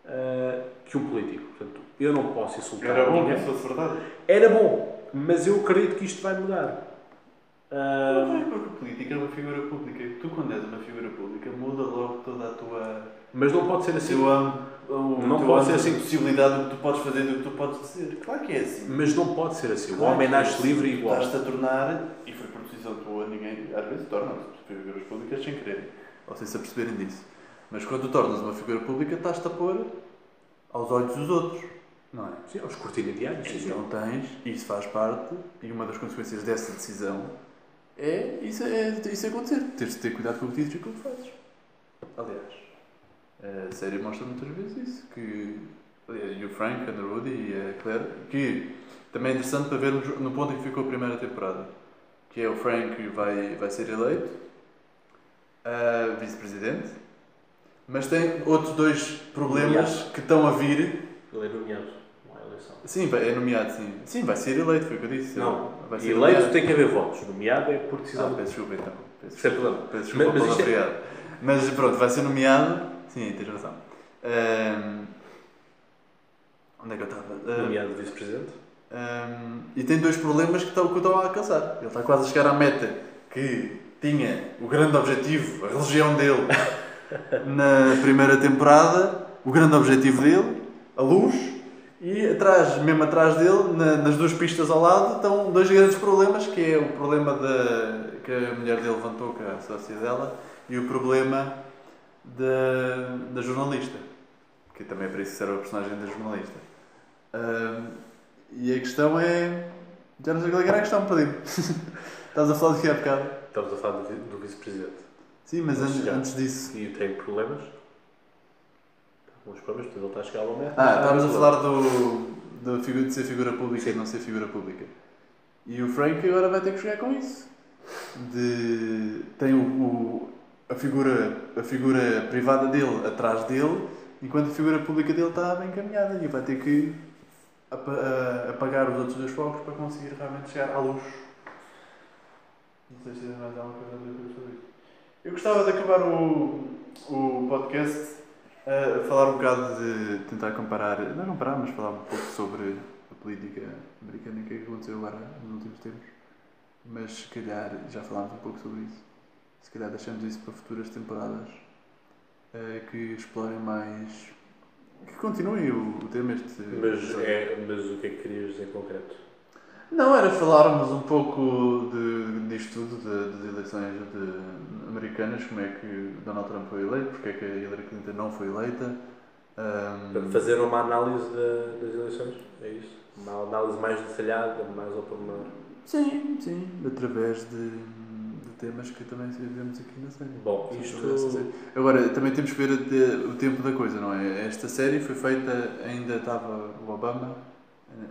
ah, 0.06 0.62
que 0.86 0.96
um 0.96 1.06
político. 1.08 1.44
Portanto, 1.56 1.80
eu 2.00 2.12
não 2.12 2.32
posso 2.32 2.58
insultar 2.58 2.90
Era 2.90 3.04
bom 3.06 3.12
que 3.12 3.20
ninguém. 3.20 3.36
isso 3.36 3.46
fosse 3.52 3.68
verdade. 3.68 4.00
Era 4.26 4.48
bom, 4.48 5.08
mas 5.12 5.46
eu 5.46 5.60
acredito 5.60 5.96
que 5.96 6.04
isto 6.04 6.22
vai 6.22 6.34
mudar. 6.38 6.86
Ah, 7.70 8.24
Não 8.26 8.40
é 8.40 8.44
porque 8.44 8.68
o 8.68 8.72
político 8.72 9.12
é 9.12 9.16
uma 9.16 9.28
figura 9.28 9.62
pública. 9.62 10.04
Tu, 10.20 10.28
quando 10.30 10.52
és 10.52 10.64
uma 10.64 10.78
figura 10.78 11.08
pública, 11.10 11.50
muda 11.50 11.82
logo 11.82 12.22
toda 12.24 12.48
a 12.48 12.52
tua. 12.54 13.02
mas 13.32 13.52
não 13.52 13.66
pode 13.68 13.84
ser 13.84 13.96
assim. 13.96 14.14
âmbito, 14.26 14.64
o 14.90 15.26
Não 15.26 15.46
pode 15.46 15.66
ser 15.66 15.74
assim. 15.74 15.94
possibilidade 15.98 16.64
do 16.64 16.70
que 16.70 16.76
tu 16.76 16.82
podes 16.82 17.00
fazer 17.02 17.20
e 17.20 17.26
do 17.28 17.34
que 17.38 17.42
tu 17.44 17.50
podes 17.52 17.80
dizer. 17.80 18.16
Claro 18.24 18.40
que 18.46 18.52
é 18.52 18.60
assim. 18.60 18.86
Mas 18.88 19.14
não 19.14 19.34
pode 19.34 19.56
ser 19.56 19.72
assim. 19.72 19.92
o 19.94 19.96
Claro 19.96 20.14
homem 20.14 20.28
que 20.28 20.34
é 20.34 20.38
nasce 20.38 20.54
assim. 20.54 20.68
livre 20.68 20.88
e 20.88 20.98
igual. 20.98 21.22
Estás-te 21.22 21.36
a 21.48 21.50
tornar, 21.50 22.08
e 22.26 22.32
foi 22.32 22.46
por 22.48 22.62
decisão 22.62 22.94
tua, 22.96 23.26
ninguém. 23.26 23.68
Às 23.74 23.84
vezes 23.86 24.08
tornam-se 24.08 24.40
figuras 24.66 25.02
públicas 25.04 25.44
sem 25.44 25.54
querer, 25.54 25.90
ou 26.26 26.36
sem 26.36 26.46
se 26.46 26.56
aperceberem 26.56 26.94
disso. 26.96 27.22
Mas 27.70 27.84
quando 27.84 28.02
tu 28.02 28.08
tornas 28.08 28.40
uma 28.40 28.52
figura 28.52 28.80
pública, 28.80 29.14
estás-te 29.14 29.46
a 29.46 29.50
pôr 29.50 29.86
aos 30.72 30.90
olhos 30.90 31.14
dos 31.14 31.28
outros. 31.30 31.62
Não 32.12 32.26
é? 32.26 32.30
Sim, 32.50 32.58
aos 32.58 32.74
cortina 32.74 33.12
diários. 33.12 33.46
Sim, 33.48 33.58
sim. 33.60 33.66
Então 33.66 33.84
tens, 33.84 34.26
e 34.44 34.50
isso 34.50 34.64
faz 34.66 34.86
parte, 34.86 35.34
e 35.62 35.70
uma 35.70 35.86
das 35.86 35.96
consequências 35.98 36.42
dessa 36.42 36.72
decisão 36.72 37.22
é 37.96 38.38
isso, 38.42 38.64
é, 38.64 38.88
isso 39.12 39.26
acontecer. 39.28 39.60
Tens 39.76 39.90
de 39.90 40.00
ter 40.00 40.10
cuidado 40.10 40.40
com 40.40 40.46
o 40.46 40.48
que 40.50 40.56
dizes 40.56 40.74
e 40.74 40.78
com 40.78 40.90
o 40.90 40.92
que 40.92 41.00
fazes. 41.00 41.26
Aliás, 42.16 42.52
a 43.42 43.74
série 43.74 43.98
mostra 43.98 44.26
muitas 44.26 44.48
vezes 44.48 44.88
isso. 44.88 45.06
Que, 45.14 45.58
aliás, 46.08 46.40
e 46.40 46.44
o 46.44 46.48
Frank 46.50 46.90
Underwood 46.90 47.28
e 47.28 47.54
a 47.70 47.82
Claire, 47.82 48.04
que 48.30 48.74
também 49.12 49.32
é 49.32 49.34
interessante 49.34 49.68
para 49.68 49.78
vermos 49.78 50.06
no 50.20 50.30
ponto 50.32 50.52
em 50.52 50.56
que 50.58 50.62
ficou 50.64 50.84
a 50.84 50.86
primeira 50.86 51.16
temporada. 51.16 51.66
Que 52.30 52.42
é 52.42 52.48
o 52.48 52.54
Frank 52.56 52.94
vai, 53.08 53.56
vai 53.58 53.70
ser 53.70 53.88
eleito 53.88 54.28
vice-presidente, 56.20 56.88
mas 57.88 58.06
tem 58.06 58.42
outros 58.46 58.74
dois 58.74 59.02
problemas 59.34 60.04
que 60.14 60.20
estão 60.20 60.46
a 60.46 60.52
vir 60.52 61.08
Ele 61.32 61.46
é 61.46 61.48
nomeado. 61.48 61.86
Não 62.26 62.46
eleição. 62.46 62.76
Sim, 62.84 63.10
é 63.12 63.34
nomeado, 63.34 63.72
sim. 63.72 63.94
Sim, 64.04 64.22
vai 64.24 64.36
ser 64.36 64.58
eleito, 64.58 64.86
foi 64.86 64.96
o 64.96 65.00
que 65.00 65.06
eu 65.06 65.10
disse. 65.10 65.38
Não, 65.38 65.72
vai 65.88 66.00
ser 66.00 66.10
eleito 66.10 66.34
nomeado. 66.34 66.52
tem 66.52 66.66
que 66.66 66.72
haver 66.72 66.88
votos. 66.88 67.26
Nomeado 67.26 67.72
é 67.72 67.78
por 67.78 68.00
decisão. 68.00 68.28
Ah, 68.28 68.36
peço 68.36 68.46
desculpa 68.52 68.74
então. 68.74 68.92
Peço 69.20 69.36
Sem 69.38 69.50
problema. 69.50 69.76
peço 69.92 70.04
desculpa 70.04 70.32
Mas- 70.38 70.48
mas 70.56 70.68
é-. 70.68 71.02
Mas 71.42 71.70
pronto, 71.70 71.96
vai 71.96 72.08
ser 72.08 72.22
nomeado. 72.22 72.90
Sim, 73.12 73.34
tens 73.36 73.48
razão. 73.48 73.72
Ahm, 74.24 75.04
onde 76.84 76.94
é 76.94 76.96
que 76.96 77.02
eu 77.02 77.08
estava? 77.08 77.34
Ahm, 77.46 77.62
Nomeado 77.62 77.94
vice-presidente. 77.94 78.50
ahm, 78.92 79.60
e 79.76 79.82
tem 79.84 79.98
dois 79.98 80.16
problemas 80.16 80.62
que 80.62 80.68
estão, 80.68 80.88
que 80.88 80.96
estão 80.98 81.18
a 81.18 81.24
alcançar. 81.24 81.76
Ele 81.78 81.86
está 81.88 82.02
quase 82.02 82.24
a 82.24 82.28
chegar 82.32 82.46
à 82.48 82.52
meta 82.54 82.88
que 83.32 83.80
tinha 84.00 84.50
o 84.60 84.66
grande 84.66 84.96
objetivo, 84.96 85.66
a 85.66 85.68
religião 85.68 86.14
dele, 86.14 86.46
na 87.46 88.00
primeira 88.00 88.36
temporada, 88.36 89.26
o 89.44 89.50
grande 89.50 89.74
objetivo 89.74 90.22
dele, 90.22 90.62
a 90.96 91.02
luz, 91.02 91.34
e 92.00 92.26
atrás, 92.28 92.78
mesmo 92.82 93.02
atrás 93.02 93.36
dele, 93.36 93.74
na- 93.76 93.96
nas 93.96 94.16
duas 94.16 94.32
pistas 94.32 94.70
ao 94.70 94.80
lado, 94.80 95.16
estão 95.16 95.50
dois 95.52 95.68
grandes 95.70 95.96
problemas, 95.96 96.46
que 96.46 96.72
é 96.72 96.78
o 96.78 96.88
problema 96.92 97.34
da, 97.34 98.04
que 98.24 98.32
a 98.32 98.54
mulher 98.54 98.76
dele 98.78 98.94
levantou, 98.94 99.34
que 99.34 99.42
é 99.42 99.50
a 99.50 99.60
sócia 99.60 99.94
dela, 99.96 100.34
e 100.68 100.78
o 100.78 100.86
problema 100.88 101.52
da, 102.24 103.16
da 103.32 103.40
jornalista, 103.42 103.98
que 104.74 104.84
também 104.84 105.06
é 105.06 105.10
para 105.10 105.22
isso 105.22 105.32
que 105.32 105.38
serve 105.38 105.54
a 105.54 105.58
personagem 105.58 105.98
da 105.98 106.06
jornalista. 106.06 106.58
Ahm, 107.32 107.88
e 108.52 108.74
a 108.74 108.78
questão 108.80 109.18
é... 109.18 109.70
Já 110.24 110.34
não 110.34 110.40
sei 110.42 110.50
qual 110.50 110.62
é 110.62 110.68
era 110.68 110.76
a 110.78 110.80
questão, 110.80 111.06
Padrinho. 111.06 111.34
Estás 111.44 112.50
a 112.50 112.54
falar 112.54 112.74
de 112.76 112.80
que 112.82 112.88
há 112.88 112.94
bocado? 112.94 113.30
Estamos 113.48 113.72
a 113.72 113.76
falar 113.76 114.02
do, 114.02 114.30
do 114.30 114.38
vice-presidente. 114.38 115.10
Sim, 115.44 115.62
mas 115.62 115.80
antes, 115.80 115.96
chegar. 115.96 116.14
antes 116.14 116.36
disso... 116.36 116.76
E 116.76 116.92
tem 116.92 117.14
problemas. 117.14 117.62
Alguns 119.46 119.60
problemas, 119.62 119.92
depois 119.92 120.04
ele 120.04 120.06
está 120.06 120.20
a 120.20 120.22
chegar 120.24 120.44
ao 120.46 120.56
meta. 120.56 120.74
Ah, 120.76 120.96
estávamos 120.96 121.24
a 121.24 121.28
falar 121.28 121.56
do, 121.62 122.30
do 122.62 122.78
de 122.78 123.14
ser 123.14 123.24
figura 123.24 123.52
pública 123.52 123.90
e 123.90 123.94
não 123.94 124.04
ser 124.06 124.18
figura 124.18 124.46
pública. 124.46 124.84
E 125.66 125.82
o 125.82 125.88
Frank 125.88 126.26
agora 126.28 126.48
vai 126.48 126.60
ter 126.60 126.72
que 126.72 126.78
jogar 126.78 126.98
com 126.98 127.12
isso. 127.12 127.48
De, 128.32 129.22
tem 129.38 129.54
o, 129.54 129.60
o- 129.62 130.30
a, 130.70 130.74
figura, 130.74 131.36
a 131.56 131.62
figura 131.62 132.26
privada 132.30 132.68
dele 132.68 133.06
atrás 133.06 133.44
dele, 133.44 133.88
enquanto 134.22 134.48
a 134.50 134.54
figura 134.54 134.78
pública 134.80 135.12
dele 135.12 135.28
está 135.28 135.54
bem 135.56 135.68
encaminhada 135.68 136.22
e 136.22 136.28
vai 136.28 136.42
ter 136.42 136.60
que 136.62 136.94
apa- 137.70 137.92
a- 137.92 138.50
apagar 138.50 138.90
os 138.90 138.96
outros 138.98 139.16
dois 139.16 139.30
focos 139.32 139.62
para 139.62 139.74
conseguir 139.74 140.14
realmente 140.14 140.50
chegar 140.50 140.70
à 140.74 140.78
luz. 140.78 141.02
Não 142.90 142.98
sei 143.04 143.14
se 143.14 143.20
tens 143.20 143.38
mais 143.38 143.56
alguma 143.56 143.74
coisa 143.74 143.96
a 143.96 143.98
dizer 143.98 144.34
sobre 144.34 144.52
isso. 144.52 144.62
Eu 145.24 145.32
gostava 145.32 145.64
de 145.64 145.70
acabar 145.78 146.02
o, 146.02 146.68
o 147.08 147.46
podcast 147.48 148.16
a 148.66 149.04
falar 149.08 149.30
um 149.30 149.32
bocado 149.34 149.76
de 149.76 150.18
tentar 150.24 150.52
comparar, 150.52 150.98
não 151.14 151.24
comparar, 151.26 151.56
mas 151.56 151.70
falar 151.70 151.90
um 151.90 151.98
pouco 152.04 152.24
sobre 152.24 152.76
a 153.10 153.14
política 153.22 153.62
americana 154.02 154.42
que 154.46 154.54
aconteceu 154.62 154.96
agora 154.98 155.18
nos 155.42 155.54
últimos 155.54 155.78
tempos. 155.80 156.06
Mas 156.84 157.12
se 157.12 157.28
calhar 157.28 157.70
já 157.90 158.00
falámos 158.02 158.32
um 158.32 158.38
pouco 158.38 158.58
sobre 158.58 158.80
isso. 158.80 159.09
Se 159.62 159.70
calhar 159.70 159.90
deixamos 159.90 160.22
isso 160.24 160.38
para 160.40 160.52
futuras 160.54 160.88
temporadas 160.90 161.48
eh, 162.54 162.82
que 162.90 162.96
explorem 163.14 163.58
mais. 163.58 164.28
que 165.06 165.14
continuem 165.14 165.70
o, 165.70 165.98
o 165.98 166.08
tema 166.08 166.32
este. 166.32 166.62
Mas, 166.62 167.14
é, 167.18 167.64
mas 167.68 167.84
o 167.86 167.96
que 167.98 168.06
é 168.06 168.10
que 168.10 168.22
querias 168.22 168.52
dizer 168.52 168.64
em 168.68 168.72
concreto? 168.72 169.14
Não, 169.92 170.14
era 170.14 170.30
falarmos 170.30 170.90
um 170.92 171.00
pouco 171.02 171.90
de, 171.92 172.48
disto 172.48 172.74
tudo, 172.74 172.96
de- 172.98 173.36
das 173.38 173.52
eleições 173.54 173.98
de- 174.12 174.88
americanas, 174.88 175.44
como 175.44 175.60
é 175.60 175.68
que 175.80 176.14
Donald 176.24 176.48
Trump 176.48 176.68
foi 176.70 176.82
eleito, 176.82 177.10
porque 177.10 177.28
é 177.28 177.32
que 177.32 177.44
a 177.44 177.48
Hillary 177.56 177.82
Clinton 177.84 178.12
não 178.12 178.30
foi 178.30 178.46
eleita. 178.46 178.94
Ahm, 179.58 180.30
Fazer 180.30 180.60
uma 180.60 180.80
análise 180.80 181.24
da- 181.30 181.76
das 181.82 181.92
eleições, 181.94 182.34
é 182.62 182.68
isso? 182.68 182.96
Uma 183.16 183.42
análise 183.42 183.78
mais 183.78 184.00
detalhada, 184.00 184.62
mais 184.76 184.92
ao 184.92 185.02
pormenor. 185.02 185.44
sim, 185.84 186.38
sim, 186.40 186.68
através 186.86 187.40
de, 187.50 187.70
de 187.70 187.99
temas 188.60 188.90
que 188.90 189.04
também 189.04 189.28
vemos 189.30 189.80
aqui 189.80 190.00
na 190.00 190.10
série. 190.10 190.30
Bom, 190.44 190.76
isto. 190.80 191.30
série. 191.30 191.50
Agora, 191.74 192.08
também 192.10 192.32
temos 192.32 192.52
que 192.52 192.58
ver 192.58 192.70
o 192.70 193.34
tempo 193.34 193.62
da 193.62 193.72
coisa, 193.72 194.00
não 194.00 194.12
é? 194.12 194.46
Esta 194.46 194.68
série 194.68 195.00
foi 195.00 195.14
feita, 195.14 195.70
ainda 195.84 196.16
estava 196.16 196.70
o 196.86 196.90
Obama, 196.90 197.36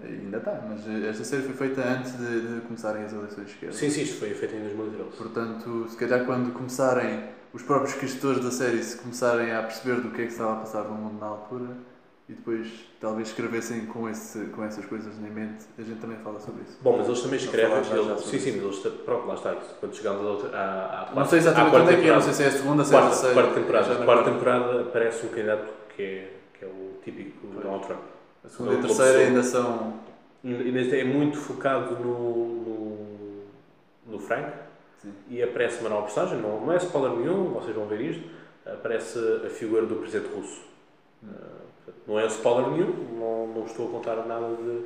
ainda 0.04 0.38
está, 0.38 0.66
mas 0.68 0.88
esta 1.06 1.24
série 1.24 1.44
foi 1.44 1.54
feita 1.54 1.82
antes 1.82 2.18
de, 2.18 2.56
de 2.56 2.62
começarem 2.62 3.04
as 3.04 3.14
eleições 3.14 3.46
de 3.46 3.54
esquerda. 3.54 3.76
Sim, 3.76 3.90
sim, 3.90 4.02
isto 4.02 4.18
foi 4.18 4.34
feito 4.34 4.56
em 4.56 4.62
2013. 4.62 5.18
Portanto, 5.18 5.86
se 5.88 5.96
calhar 5.96 6.26
quando 6.26 6.52
começarem, 6.52 7.24
os 7.54 7.62
próprios 7.62 7.94
escritores 7.94 8.44
da 8.44 8.52
série 8.52 8.84
se 8.84 8.98
começarem 8.98 9.52
a 9.52 9.62
perceber 9.62 10.02
do 10.02 10.10
que 10.10 10.22
é 10.22 10.26
que 10.26 10.32
estava 10.32 10.54
a 10.54 10.56
passar 10.58 10.84
no 10.84 10.96
mundo 10.96 11.20
na 11.20 11.28
altura 11.28 11.89
e 12.30 12.34
depois 12.34 12.68
talvez 13.02 13.30
escrevessem 13.30 13.88
com, 13.88 14.08
esse, 14.08 14.38
com 14.48 14.64
essas 14.64 14.86
coisas 14.86 15.20
na 15.20 15.28
mente, 15.30 15.66
a 15.78 15.82
gente 15.82 16.00
também 16.00 16.18
fala 16.20 16.40
sobre 16.40 16.62
isso. 16.62 16.78
Bom, 16.82 16.98
mas 16.98 17.08
eles 17.08 17.22
também 17.22 17.40
escrevem. 17.40 17.78
eles- 17.78 18.22
sim, 18.22 18.38
sim, 18.40 18.52
mas 18.62 18.64
eles. 18.86 18.94
Pronto, 19.04 19.26
lá 19.28 19.34
está. 19.34 19.54
isso. 19.56 19.76
Quando 19.80 19.96
chegamos 19.96 20.22
à 20.22 20.30
outra- 20.30 20.50
à, 20.58 20.84
à 20.86 20.88
quarta, 21.06 21.20
Não 21.20 21.26
sei 21.26 21.40
exatamente 21.40 21.68
à 21.68 21.72
quarta 21.72 21.88
quando 21.88 21.98
é 21.98 22.02
que 22.04 22.10
é, 22.10 22.14
não 22.14 22.22
sei 22.22 22.34
se 22.34 22.44
é 22.44 22.48
a 22.48 22.52
segunda, 22.52 22.86
se 22.86 22.94
é 22.94 22.98
a 22.98 23.02
Quarta, 23.02 23.16
terceira. 23.20 23.34
quarta 23.42 23.60
temporada. 23.60 24.06
Quarta 24.06 24.32
temporada 24.32 24.82
aparece 24.82 25.26
um 25.26 25.30
candidato 25.30 25.74
que 25.96 26.04
é, 26.04 26.34
que 26.54 26.66
é 26.66 26.68
o 26.68 27.00
típico 27.04 27.48
Pois. 27.52 27.64
Donald 27.64 27.86
Trump. 27.88 28.00
A 28.46 28.50
segunda 28.50 28.74
e 28.74 28.78
a 28.78 28.82
terceira 28.82 29.20
ainda 29.20 29.44
são. 29.44 29.94
Neste 30.44 31.00
é 31.00 31.04
muito 31.04 31.36
focado 31.38 31.96
no, 32.00 32.48
no, 32.64 33.44
no 34.08 34.20
Frank 34.20 34.52
Sim. 35.02 35.12
e 35.30 35.42
aparece 35.44 35.82
uma 35.82 35.90
nova 35.90 36.04
personagem, 36.04 36.40
não, 36.40 36.62
não 36.62 36.72
é 36.72 36.78
spoiler 36.78 37.18
nenhum, 37.20 37.46
vocês 37.54 37.76
vão 37.76 37.86
ver 37.88 38.00
isto, 38.00 38.24
aparece 38.66 39.18
a 39.46 39.50
figura 39.50 39.86
do 39.86 39.96
presidente 39.96 40.32
russo. 40.34 40.62
Hum. 41.24 41.28
Não 42.08 42.20
é 42.20 42.26
spoiler 42.28 42.72
nenhum, 42.72 42.94
não, 43.20 43.48
não 43.56 43.66
estou 43.66 43.88
a 43.88 43.92
contar 43.92 44.16
nada 44.26 44.48
de, 44.56 44.82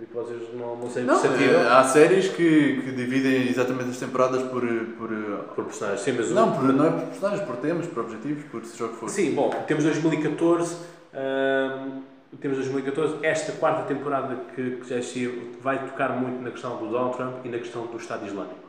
de 0.00 0.06
que 0.06 0.14
vocês 0.14 0.40
não, 0.54 0.76
não 0.76 0.90
sei 0.90 1.04
Não, 1.04 1.14
eh, 1.24 1.68
há 1.68 1.84
séries 1.84 2.28
que, 2.28 2.82
que 2.82 2.92
dividem 2.92 3.48
exatamente 3.48 3.90
as 3.90 3.98
temporadas 3.98 4.42
por. 4.44 4.62
por 4.62 5.08
por 5.54 5.64
personagens. 5.64 6.00
Sim, 6.02 6.12
mas 6.12 6.30
o- 6.30 6.34
não, 6.34 6.52
por, 6.52 6.62
não 6.72 6.84
é 6.86 6.90
por 6.90 7.06
personagens, 7.08 7.46
por 7.46 7.56
temas, 7.56 7.86
por 7.86 8.00
objetivos, 8.04 8.44
por 8.44 8.64
seja 8.64 8.84
o 8.84 8.88
que 8.90 8.96
for. 8.96 9.08
Sim, 9.08 9.34
bom, 9.34 9.50
temos 9.66 9.84
2014, 9.84 10.76
hum, 11.14 12.02
temos 12.40 12.58
2014, 12.58 13.16
esta 13.22 13.52
quarta 13.52 13.82
temporada 13.82 14.36
que, 14.54 14.76
que 14.76 14.88
já 14.88 15.02
saiu 15.02 15.52
vai 15.60 15.78
tocar 15.86 16.10
muito 16.10 16.40
na 16.42 16.50
questão 16.50 16.76
do 16.76 16.86
Donald 16.88 17.16
Trump 17.16 17.44
e 17.44 17.48
na 17.48 17.58
questão 17.58 17.86
do 17.86 17.96
Estado 17.96 18.26
Islâmico. 18.26 18.68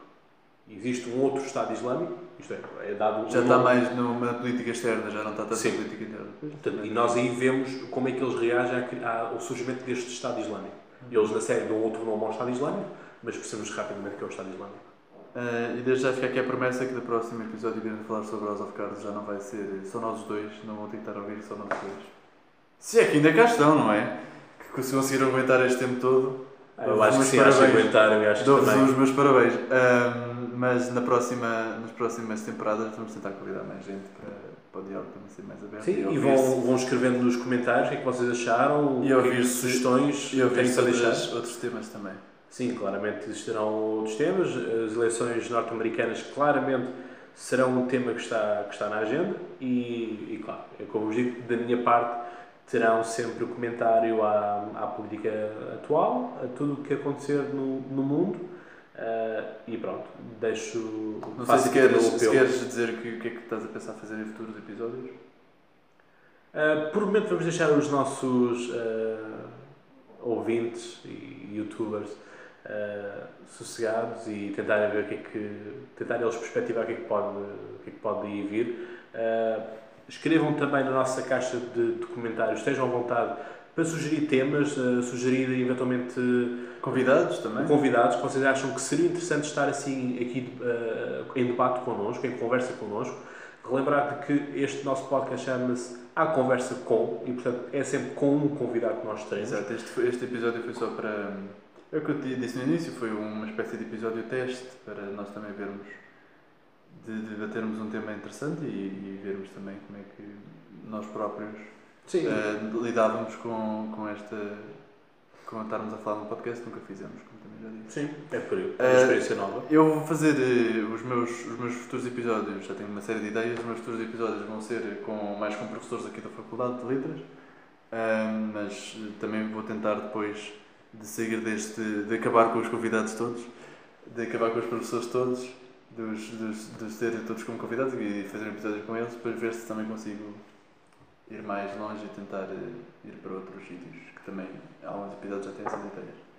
Existe 0.70 1.10
um 1.10 1.22
outro 1.22 1.44
Estado 1.44 1.74
Islâmico, 1.74 2.14
isto 2.40 2.54
é, 2.54 2.92
é 2.92 2.94
dado 2.96 3.26
um 3.26 3.30
Já 3.30 3.42
está 3.42 3.58
nome. 3.58 3.64
mais 3.64 3.96
numa 3.96 4.34
política 4.34 4.72
externa, 4.72 5.12
já 5.12 5.24
não 5.24 5.32
está 5.32 5.46
tanto 5.46 5.64
na 5.68 5.72
política 5.72 6.04
interna. 6.04 6.28
Portanto, 6.40 6.86
e 6.86 6.90
nós 6.90 7.16
aí 7.16 7.30
vemos 7.30 7.70
como 7.92 8.08
é 8.08 8.12
que 8.12 8.24
eles 8.24 8.40
reagem 8.40 8.86
ao 9.04 9.40
surgimento 9.40 9.84
deste 9.84 10.10
Estado 10.10 10.40
Islâmico. 10.40 10.76
Eles 11.12 11.32
na 11.32 11.42
série 11.42 11.66
dão 11.66 11.78
outro 11.78 12.04
nome 12.06 12.24
ao 12.24 12.32
Estado 12.32 12.52
Islâmico, 12.52 12.90
mas 13.24 13.36
percebemos 13.36 13.72
rapidamente 13.76 14.16
que 14.16 14.24
é 14.24 14.28
o 14.28 14.30
Estado 14.30 14.50
Islâmico. 14.50 14.90
Eh, 15.36 15.76
e 15.78 15.82
desde 15.82 16.04
já 16.04 16.14
fica 16.14 16.28
aqui 16.28 16.40
a 16.40 16.44
promessa 16.44 16.86
que 16.86 16.94
no 16.94 17.02
próximo 17.02 17.44
episódio 17.44 17.82
iremos 17.82 18.06
falar 18.08 18.24
sobre 18.24 18.48
House 18.48 18.62
of 18.62 18.74
Cards 18.74 19.02
já 19.04 19.12
não 19.12 19.24
vai 19.24 19.40
ser 19.40 19.82
só 19.86 20.00
nós 20.00 20.22
os 20.22 20.26
dois, 20.26 20.52
não 20.66 20.76
vão 20.76 20.86
a 20.86 21.20
ouvir 21.20 21.44
só 21.44 21.56
nós 21.56 21.68
os 21.68 21.82
dois. 21.82 22.04
Se 22.80 23.00
é 23.00 23.06
que 23.06 23.18
ainda 23.18 23.34
cá 23.34 23.44
estão, 23.44 23.76
não 23.76 23.94
é? 23.94 24.22
Que 24.74 24.82
se 24.82 24.94
conseguiram 24.94 25.28
aguentar 25.28 25.64
este 25.66 25.80
tempo 25.80 26.00
todo, 26.00 26.48
eu 26.86 27.04
acho 27.04 27.20
que 27.20 27.26
sim, 27.26 27.40
acho 27.40 27.58
que 27.60 27.64
aguentaram, 27.66 28.24
eu 28.24 28.32
acho 28.32 28.44
que 28.44 28.50
também. 28.50 28.84
os 28.86 28.98
meus 28.98 29.12
parabéns. 29.12 29.54
Mas 30.56 30.94
na 30.94 31.02
próxima, 31.02 31.78
nas 31.82 31.92
próximas 31.92 32.42
temporadas 32.42 32.94
vamos 32.96 33.14
tentar 33.14 33.30
convidar 33.32 33.64
mais 33.64 33.86
gente 33.86 34.04
para, 34.20 34.30
para 34.74 34.82
o 34.82 34.84
diálogo 34.84 35.10
também 35.14 35.30
ser 35.30 35.44
mais 35.44 35.64
aberto. 35.64 35.84
Sim, 35.86 36.02
e 36.02 36.06
ouvir-se- 36.06 36.44
vão, 36.50 36.62
vão 36.62 36.76
escrevendo 36.76 37.24
nos 37.24 37.38
comentários 37.38 37.88
o 37.88 37.90
que 37.92 37.96
é 37.96 38.00
que 38.00 38.06
vocês 38.06 38.30
acharam, 38.30 39.00
E 39.02 39.06
é 39.06 39.08
que 39.08 39.14
ouvir-se- 39.16 39.54
sugestões 39.62 40.32
E 40.34 40.42
ouvir 40.44 40.56
têm 40.66 40.74
para 40.74 40.84
deixar. 40.84 41.36
outros 41.36 41.56
temas 41.56 41.88
também. 41.88 42.12
Sim, 42.50 42.74
claramente 42.74 43.30
existirão 43.30 43.70
outros 43.74 44.16
temas. 44.16 44.50
As 44.50 44.94
eleições 44.98 45.50
norte-americanas 45.50 46.24
claramente 46.36 46.88
serão 47.36 47.70
um 47.80 47.86
tema 47.86 48.12
que 48.12 48.20
está, 48.22 48.66
que 48.68 48.74
está 48.74 48.90
na 48.90 48.98
agenda 48.98 49.36
e, 49.62 49.66
e 50.36 50.42
claro, 50.44 50.62
é 50.78 50.84
como 50.84 51.06
vos 51.06 51.16
digo, 51.16 51.42
da 51.48 51.56
minha 51.56 51.82
parte 51.84 52.20
terão 52.70 53.04
sempre 53.04 53.44
o 53.44 53.48
comentário 53.48 54.24
à, 54.24 54.70
à 54.76 54.88
política 54.88 55.32
atual, 55.74 56.38
a 56.44 56.48
tudo 56.56 56.74
o 56.74 56.78
que 56.84 56.94
acontecer 56.94 57.42
no, 57.54 57.82
no 57.82 58.04
mundo 58.04 58.50
ah, 59.00 59.44
e 59.66 59.78
pronto, 59.78 60.10
deixo 60.42 61.22
Não 61.38 61.46
sei 61.46 61.58
se 61.58 61.70
queres, 61.70 62.04
se 62.04 62.30
queres 62.30 62.60
dizer 62.68 62.98
que, 62.98 63.10
o 63.16 63.20
que 63.20 63.28
é 63.30 63.32
que 63.32 63.38
estás 63.38 63.64
a 63.64 63.68
pensar 63.68 63.94
fazer 63.94 64.16
em 64.16 64.26
futuros 64.26 64.58
episódios. 64.58 65.10
Uh, 66.52 66.92
por 66.92 67.06
momento 67.06 67.30
vamos 67.30 67.44
deixar 67.44 67.72
os 67.72 67.90
nossos 67.92 68.70
uh, 68.70 69.48
ouvintes 70.20 71.00
e 71.06 71.48
youtubers 71.54 72.10
uh, 72.10 73.28
sossegados 73.48 74.28
e 74.28 74.52
tentar 74.56 74.88
ver 74.88 75.04
o 75.04 75.08
que 75.08 75.14
é 75.14 75.18
que 75.18 75.86
tentar 75.96 76.20
eles 76.20 76.36
perspectivar 76.36 76.84
o 76.84 76.88
que 76.88 76.94
é 76.94 76.96
que 76.96 77.04
pode, 77.04 77.38
o 77.38 77.80
que 77.84 77.92
é 77.92 77.94
que 77.94 78.00
pode 78.00 78.28
aí 78.28 78.48
vir. 78.48 79.00
Uh, 80.10 80.12
escrevam 80.12 80.54
também 80.54 80.84
na 80.84 80.92
nossa 80.92 81.22
caixa 81.22 81.58
de, 81.76 81.94
de 81.94 82.06
comentários, 82.08 82.60
estejam 82.60 82.86
à 82.86 82.90
vontade 82.90 83.36
para 83.76 83.86
sugerir 83.86 84.22
temas, 84.28 84.76
uh, 84.76 85.02
sugerir 85.04 85.50
eventualmente 85.62 86.20
Convidados 86.82 87.38
também. 87.40 87.66
convidados 87.68 88.16
que 88.16 88.22
vocês 88.24 88.44
acham 88.46 88.72
que 88.74 88.82
seria 88.82 89.06
interessante 89.08 89.46
estar 89.46 89.68
assim 89.68 90.16
aqui 90.16 90.58
eh, 90.62 91.24
em 91.36 91.48
debate 91.48 91.82
connosco, 91.82 92.26
em 92.26 92.32
conversa 92.38 92.72
connosco. 92.74 93.18
Relembrar 93.70 94.22
que 94.26 94.32
este 94.56 94.86
nosso 94.86 95.08
podcast 95.10 95.46
chama-se 95.46 95.98
A 96.16 96.28
Conversa 96.28 96.76
Com 96.86 97.22
e, 97.28 97.34
portanto, 97.34 97.66
é 97.74 97.84
sempre 97.84 98.12
com 98.12 98.34
um 98.36 98.48
convidado 98.56 99.02
que 99.02 99.06
nós 99.08 99.26
teremos. 99.26 99.52
Exato, 99.52 99.74
este, 99.74 99.88
foi- 99.90 100.08
este 100.08 100.24
episódio 100.24 100.64
foi 100.64 100.74
só 100.74 100.88
para. 100.88 101.34
É 101.92 101.98
o 101.98 102.02
que 102.02 102.12
eu 102.12 102.22
te 102.22 102.34
disse 102.36 102.58
no 102.58 102.64
início, 102.64 102.94
foi 102.94 103.10
uma 103.12 103.46
espécie 103.46 103.76
de 103.76 103.84
episódio 103.84 104.24
teste 104.24 104.66
para 104.86 105.02
nós 105.08 105.28
também 105.34 105.52
vermos, 105.52 105.82
de 107.06 107.14
debatermos 107.22 107.80
um 107.80 107.90
tema 107.90 108.14
interessante 108.14 108.64
e, 108.64 108.68
e 108.68 109.20
vermos 109.24 109.50
também 109.50 109.78
como 109.88 110.00
é 110.00 110.04
que 110.16 110.24
nós 110.90 111.06
próprios 111.08 111.56
eh, 112.14 112.60
lidávamos 112.82 113.36
com, 113.38 113.92
com 113.96 114.08
esta. 114.08 114.58
com 115.46 115.62
estarmos 115.64 115.94
a 115.94 115.98
falar 115.98 116.20
no 116.20 116.26
podcast, 116.28 116.64
nunca 116.66 116.80
fizemos, 116.82 117.22
como 117.24 117.40
também 117.42 117.60
já 117.64 117.84
disse. 117.84 118.02
Sim, 118.02 118.10
é 118.32 118.40
por 118.40 118.58
aí. 118.58 118.76
É 118.80 118.84
uma 118.84 118.92
Eh, 118.92 119.02
experiência 119.02 119.36
nova. 119.36 119.64
Eu 119.70 119.86
vou 119.96 120.06
fazer 120.08 120.36
eh, 120.40 120.82
os, 120.94 121.02
meus, 121.04 121.30
os 121.46 121.60
meus 121.60 121.74
futuros 121.76 122.06
episódios, 122.06 122.66
já 122.66 122.74
tenho 122.76 122.90
uma 122.90 123.02
série 123.02 123.20
de 123.20 123.28
ideias, 123.28 123.60
os 123.60 123.66
meus 123.66 123.80
futuros 123.80 124.02
episódios 124.02 124.46
vão 124.46 124.62
ser 124.62 125.02
com, 125.06 125.36
mais 125.40 125.56
com 125.56 125.68
professores 125.68 126.06
aqui 126.06 126.22
da 126.22 126.30
Faculdade 126.30 126.80
de 126.80 126.86
Letras, 126.86 127.20
mas 128.54 128.96
também 129.20 129.48
vou 129.50 129.64
tentar 129.64 129.96
depois 129.96 130.54
de 130.94 131.06
sair 131.06 131.40
deste, 131.42 131.82
de 131.82 132.16
acabar 132.16 132.52
com 132.54 132.60
os 132.60 132.68
convidados 132.68 133.14
todos, 133.14 133.42
de 134.16 134.22
acabar 134.24 134.52
com 134.52 134.60
os 134.60 134.66
professores 134.66 135.08
todos, 135.08 135.48
dos, 136.00 136.30
dos, 136.30 136.68
dos 136.70 137.28
todos 137.28 137.44
como 137.44 137.58
convidados 137.58 137.94
e 137.94 138.24
fazer 138.24 138.46
um 138.46 138.52
episódio 138.52 138.84
com 138.84 138.96
eles, 138.96 139.14
depois 139.14 139.38
ver 139.38 139.54
se 139.54 139.68
também 139.68 139.86
consigo 139.86 140.34
ir 141.30 141.44
mais 141.44 141.78
longe 141.78 142.06
e 142.06 142.10
tentar 142.10 142.44
eh, 142.44 143.08
ir 143.08 143.14
para 143.22 143.34
outros 143.34 143.62
sítios, 143.68 143.96
que 144.16 144.24
também 144.26 144.48
alguns 144.84 145.14
episódios 145.14 145.48
já 145.48 145.52
têm 145.52 145.66
essas 145.66 145.80
ideias. 145.80 146.30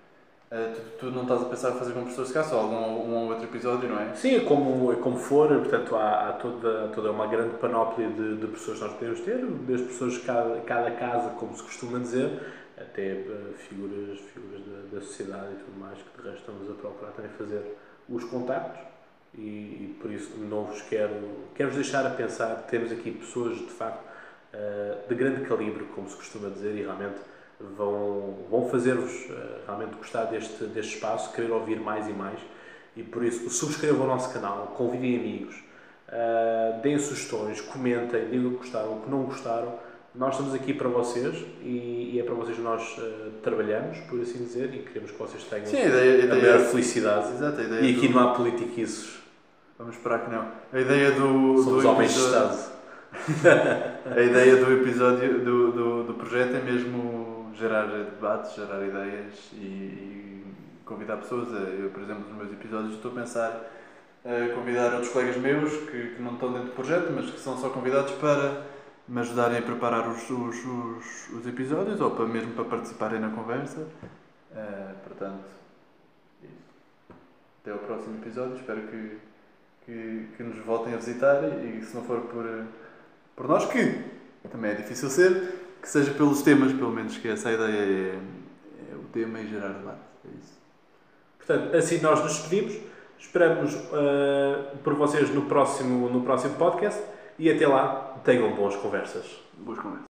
Ah, 0.50 0.72
tu, 0.74 0.98
tu 0.98 1.10
não 1.12 1.22
estás 1.22 1.42
a 1.42 1.44
pensar 1.44 1.70
em 1.72 1.78
fazer 1.78 1.92
com 1.92 2.00
professores 2.00 2.28
de 2.28 2.34
cá, 2.34 2.42
só 2.42 2.58
algum 2.60 2.74
um 2.74 3.14
ou 3.14 3.28
outro 3.28 3.44
episódio, 3.44 3.88
não 3.88 4.00
é? 4.00 4.14
Sim, 4.14 4.36
é 4.36 4.40
como, 4.40 4.92
é 4.92 4.96
como 4.96 5.18
for, 5.18 5.48
portanto, 5.48 5.94
há, 5.94 6.30
há 6.30 6.32
toda, 6.32 6.88
toda 6.88 7.12
uma 7.12 7.26
grande 7.26 7.56
panóplia 7.58 8.08
de, 8.08 8.38
de 8.38 8.46
pessoas 8.48 8.78
que 8.78 8.84
nós 8.84 8.94
podemos 8.94 9.20
ter, 9.20 9.46
desde 9.46 9.86
pessoas 9.86 10.14
de 10.14 10.20
cada, 10.20 10.60
cada 10.62 10.90
casa, 10.92 11.30
como 11.38 11.54
se 11.54 11.62
costuma 11.62 11.98
dizer, 11.98 12.40
até 12.76 13.12
eh, 13.12 13.54
figuras, 13.58 14.18
figuras 14.32 14.62
da, 14.64 14.96
da 14.96 15.00
sociedade 15.02 15.52
e 15.52 15.64
tudo 15.64 15.78
mais, 15.78 15.98
que 15.98 16.22
de 16.22 16.28
resto 16.28 16.50
estamos 16.50 16.70
a 16.70 16.74
procurar 16.74 17.12
também 17.12 17.30
fazer 17.32 17.76
os 18.08 18.24
contactos 18.24 18.89
e, 19.36 19.40
e 19.40 19.96
por 20.00 20.10
isso 20.10 20.30
não 20.38 20.64
vos 20.64 20.82
quero, 20.82 21.14
quero-vos 21.54 21.76
deixar 21.76 22.06
a 22.06 22.10
pensar, 22.10 22.54
temos 22.70 22.90
aqui 22.92 23.10
pessoas 23.10 23.56
de 23.58 23.66
facto 23.70 24.02
eh, 24.52 24.96
de 25.08 25.14
grande 25.14 25.42
calibre, 25.46 25.84
como 25.94 26.08
se 26.08 26.16
costuma 26.16 26.48
dizer, 26.48 26.74
e 26.76 26.82
realmente 26.82 27.16
vão, 27.76 28.38
vão 28.50 28.68
fazer-vos 28.68 29.12
eh, 29.30 29.58
realmente 29.66 29.94
gostar 29.96 30.24
deste, 30.24 30.64
deste 30.64 30.94
espaço, 30.94 31.32
querer 31.32 31.50
ouvir 31.52 31.78
mais 31.80 32.08
e 32.08 32.12
mais. 32.12 32.38
E 32.96 33.02
por 33.02 33.24
isso, 33.24 33.48
subscrevam 33.50 34.04
o 34.04 34.08
nosso 34.08 34.32
canal, 34.32 34.74
convidem 34.76 35.16
amigos, 35.16 35.54
uh, 36.08 36.82
deem 36.82 36.98
sugestões, 36.98 37.60
comentem, 37.60 38.28
digam 38.28 38.48
o 38.48 38.50
que 38.54 38.56
gostaram, 38.58 38.98
o 38.98 39.00
que 39.02 39.08
não 39.10 39.22
gostaram. 39.22 39.74
Nós 40.12 40.32
estamos 40.34 40.52
aqui 40.54 40.74
para 40.74 40.88
vocês 40.88 41.36
e, 41.62 42.10
e 42.14 42.18
é 42.20 42.24
para 42.24 42.34
vocês 42.34 42.56
que 42.56 42.62
nós 42.62 42.98
uh, 42.98 43.30
trabalhamos, 43.44 43.96
por 44.08 44.20
assim 44.20 44.38
dizer, 44.38 44.74
e 44.74 44.78
queremos 44.80 45.12
que 45.12 45.16
vocês 45.18 45.44
tenham 45.44 45.66
Sim, 45.66 45.76
a 45.76 45.86
ideia, 45.86 46.20
a 46.22 46.24
a 46.24 46.28
maior 46.36 46.38
ideia, 46.56 46.58
felicidade. 46.68 47.28
exato, 47.32 47.60
a 47.60 47.64
ideia 47.64 47.80
E 47.82 47.96
aqui 47.96 48.08
do- 48.08 48.14
não 48.14 48.28
há 48.28 48.34
politiquices, 48.34 49.19
Vamos 49.80 49.96
esperar 49.96 50.26
que 50.26 50.30
não. 50.30 50.46
A 50.74 50.78
ideia 50.78 51.12
do, 51.12 51.62
somos 51.62 51.82
do 51.82 51.88
homens 51.88 52.12
de 52.12 52.20
Estado. 52.20 52.70
A 54.14 54.20
ideia 54.20 54.56
do 54.62 54.72
episódio, 54.74 55.42
do, 55.42 55.72
do, 55.72 56.04
do 56.04 56.14
projeto 56.14 56.54
é 56.54 56.60
mesmo 56.60 57.50
gerar 57.54 57.86
debates, 57.86 58.54
gerar 58.54 58.84
ideias 58.84 59.50
e, 59.54 59.56
e 59.56 60.44
convidar 60.84 61.16
pessoas. 61.16 61.48
Eu, 61.78 61.88
por 61.94 62.02
exemplo, 62.02 62.28
nos 62.28 62.36
meus 62.36 62.52
episódios 62.52 62.96
estou 62.96 63.10
a 63.10 63.14
pensar 63.14 63.70
a 64.22 64.54
convidar 64.54 64.92
outros 64.92 65.08
colegas 65.14 65.38
meus 65.38 65.74
que, 65.90 66.14
que 66.14 66.22
não 66.22 66.34
estão 66.34 66.52
dentro 66.52 66.68
do 66.68 66.74
projeto, 66.74 67.10
mas 67.14 67.30
que 67.30 67.40
são 67.40 67.56
só 67.56 67.70
convidados 67.70 68.12
para 68.16 68.66
me 69.08 69.20
ajudarem 69.20 69.60
a 69.60 69.62
preparar 69.62 70.06
os, 70.10 70.28
os, 70.28 70.56
os, 70.62 71.30
os 71.30 71.46
episódios 71.46 72.02
ou 72.02 72.10
para, 72.10 72.26
mesmo 72.26 72.52
para 72.52 72.64
participarem 72.66 73.18
na 73.18 73.30
conversa. 73.30 73.80
Uh, 74.52 74.94
portanto, 75.04 75.48
isso. 76.42 76.52
até 77.62 77.72
ao 77.72 77.78
próximo 77.78 78.18
episódio. 78.18 78.56
Espero 78.56 78.82
que, 78.82 79.29
que, 79.90 80.26
que 80.36 80.42
nos 80.44 80.64
voltem 80.64 80.94
a 80.94 80.96
visitar 80.96 81.42
e, 81.64 81.84
se 81.84 81.94
não 81.94 82.04
for 82.04 82.20
por, 82.20 82.46
por 83.34 83.48
nós, 83.48 83.66
que 83.66 84.04
também 84.48 84.70
é 84.70 84.74
difícil 84.74 85.10
ser, 85.10 85.78
que 85.82 85.88
seja 85.88 86.12
pelos 86.12 86.42
temas, 86.42 86.72
pelo 86.72 86.90
menos, 86.90 87.18
que 87.18 87.28
essa 87.28 87.50
ideia 87.50 87.72
é, 87.72 88.18
é 88.92 88.94
o 88.94 89.04
tema 89.12 89.40
e 89.40 89.48
gerar 89.48 89.68
debate. 89.68 90.00
É 90.24 90.38
isso. 90.38 90.58
Portanto, 91.38 91.76
assim 91.76 92.00
nós 92.00 92.22
nos 92.22 92.34
despedimos. 92.34 92.78
Esperamos 93.18 93.74
uh, 93.74 94.78
por 94.82 94.94
vocês 94.94 95.28
no 95.34 95.42
próximo, 95.42 96.08
no 96.08 96.22
próximo 96.22 96.54
podcast 96.54 97.02
e 97.38 97.50
até 97.50 97.66
lá 97.66 98.18
tenham 98.24 98.54
boas 98.54 98.76
conversas. 98.76 99.26
Boas 99.58 99.78
conversas. 99.78 100.08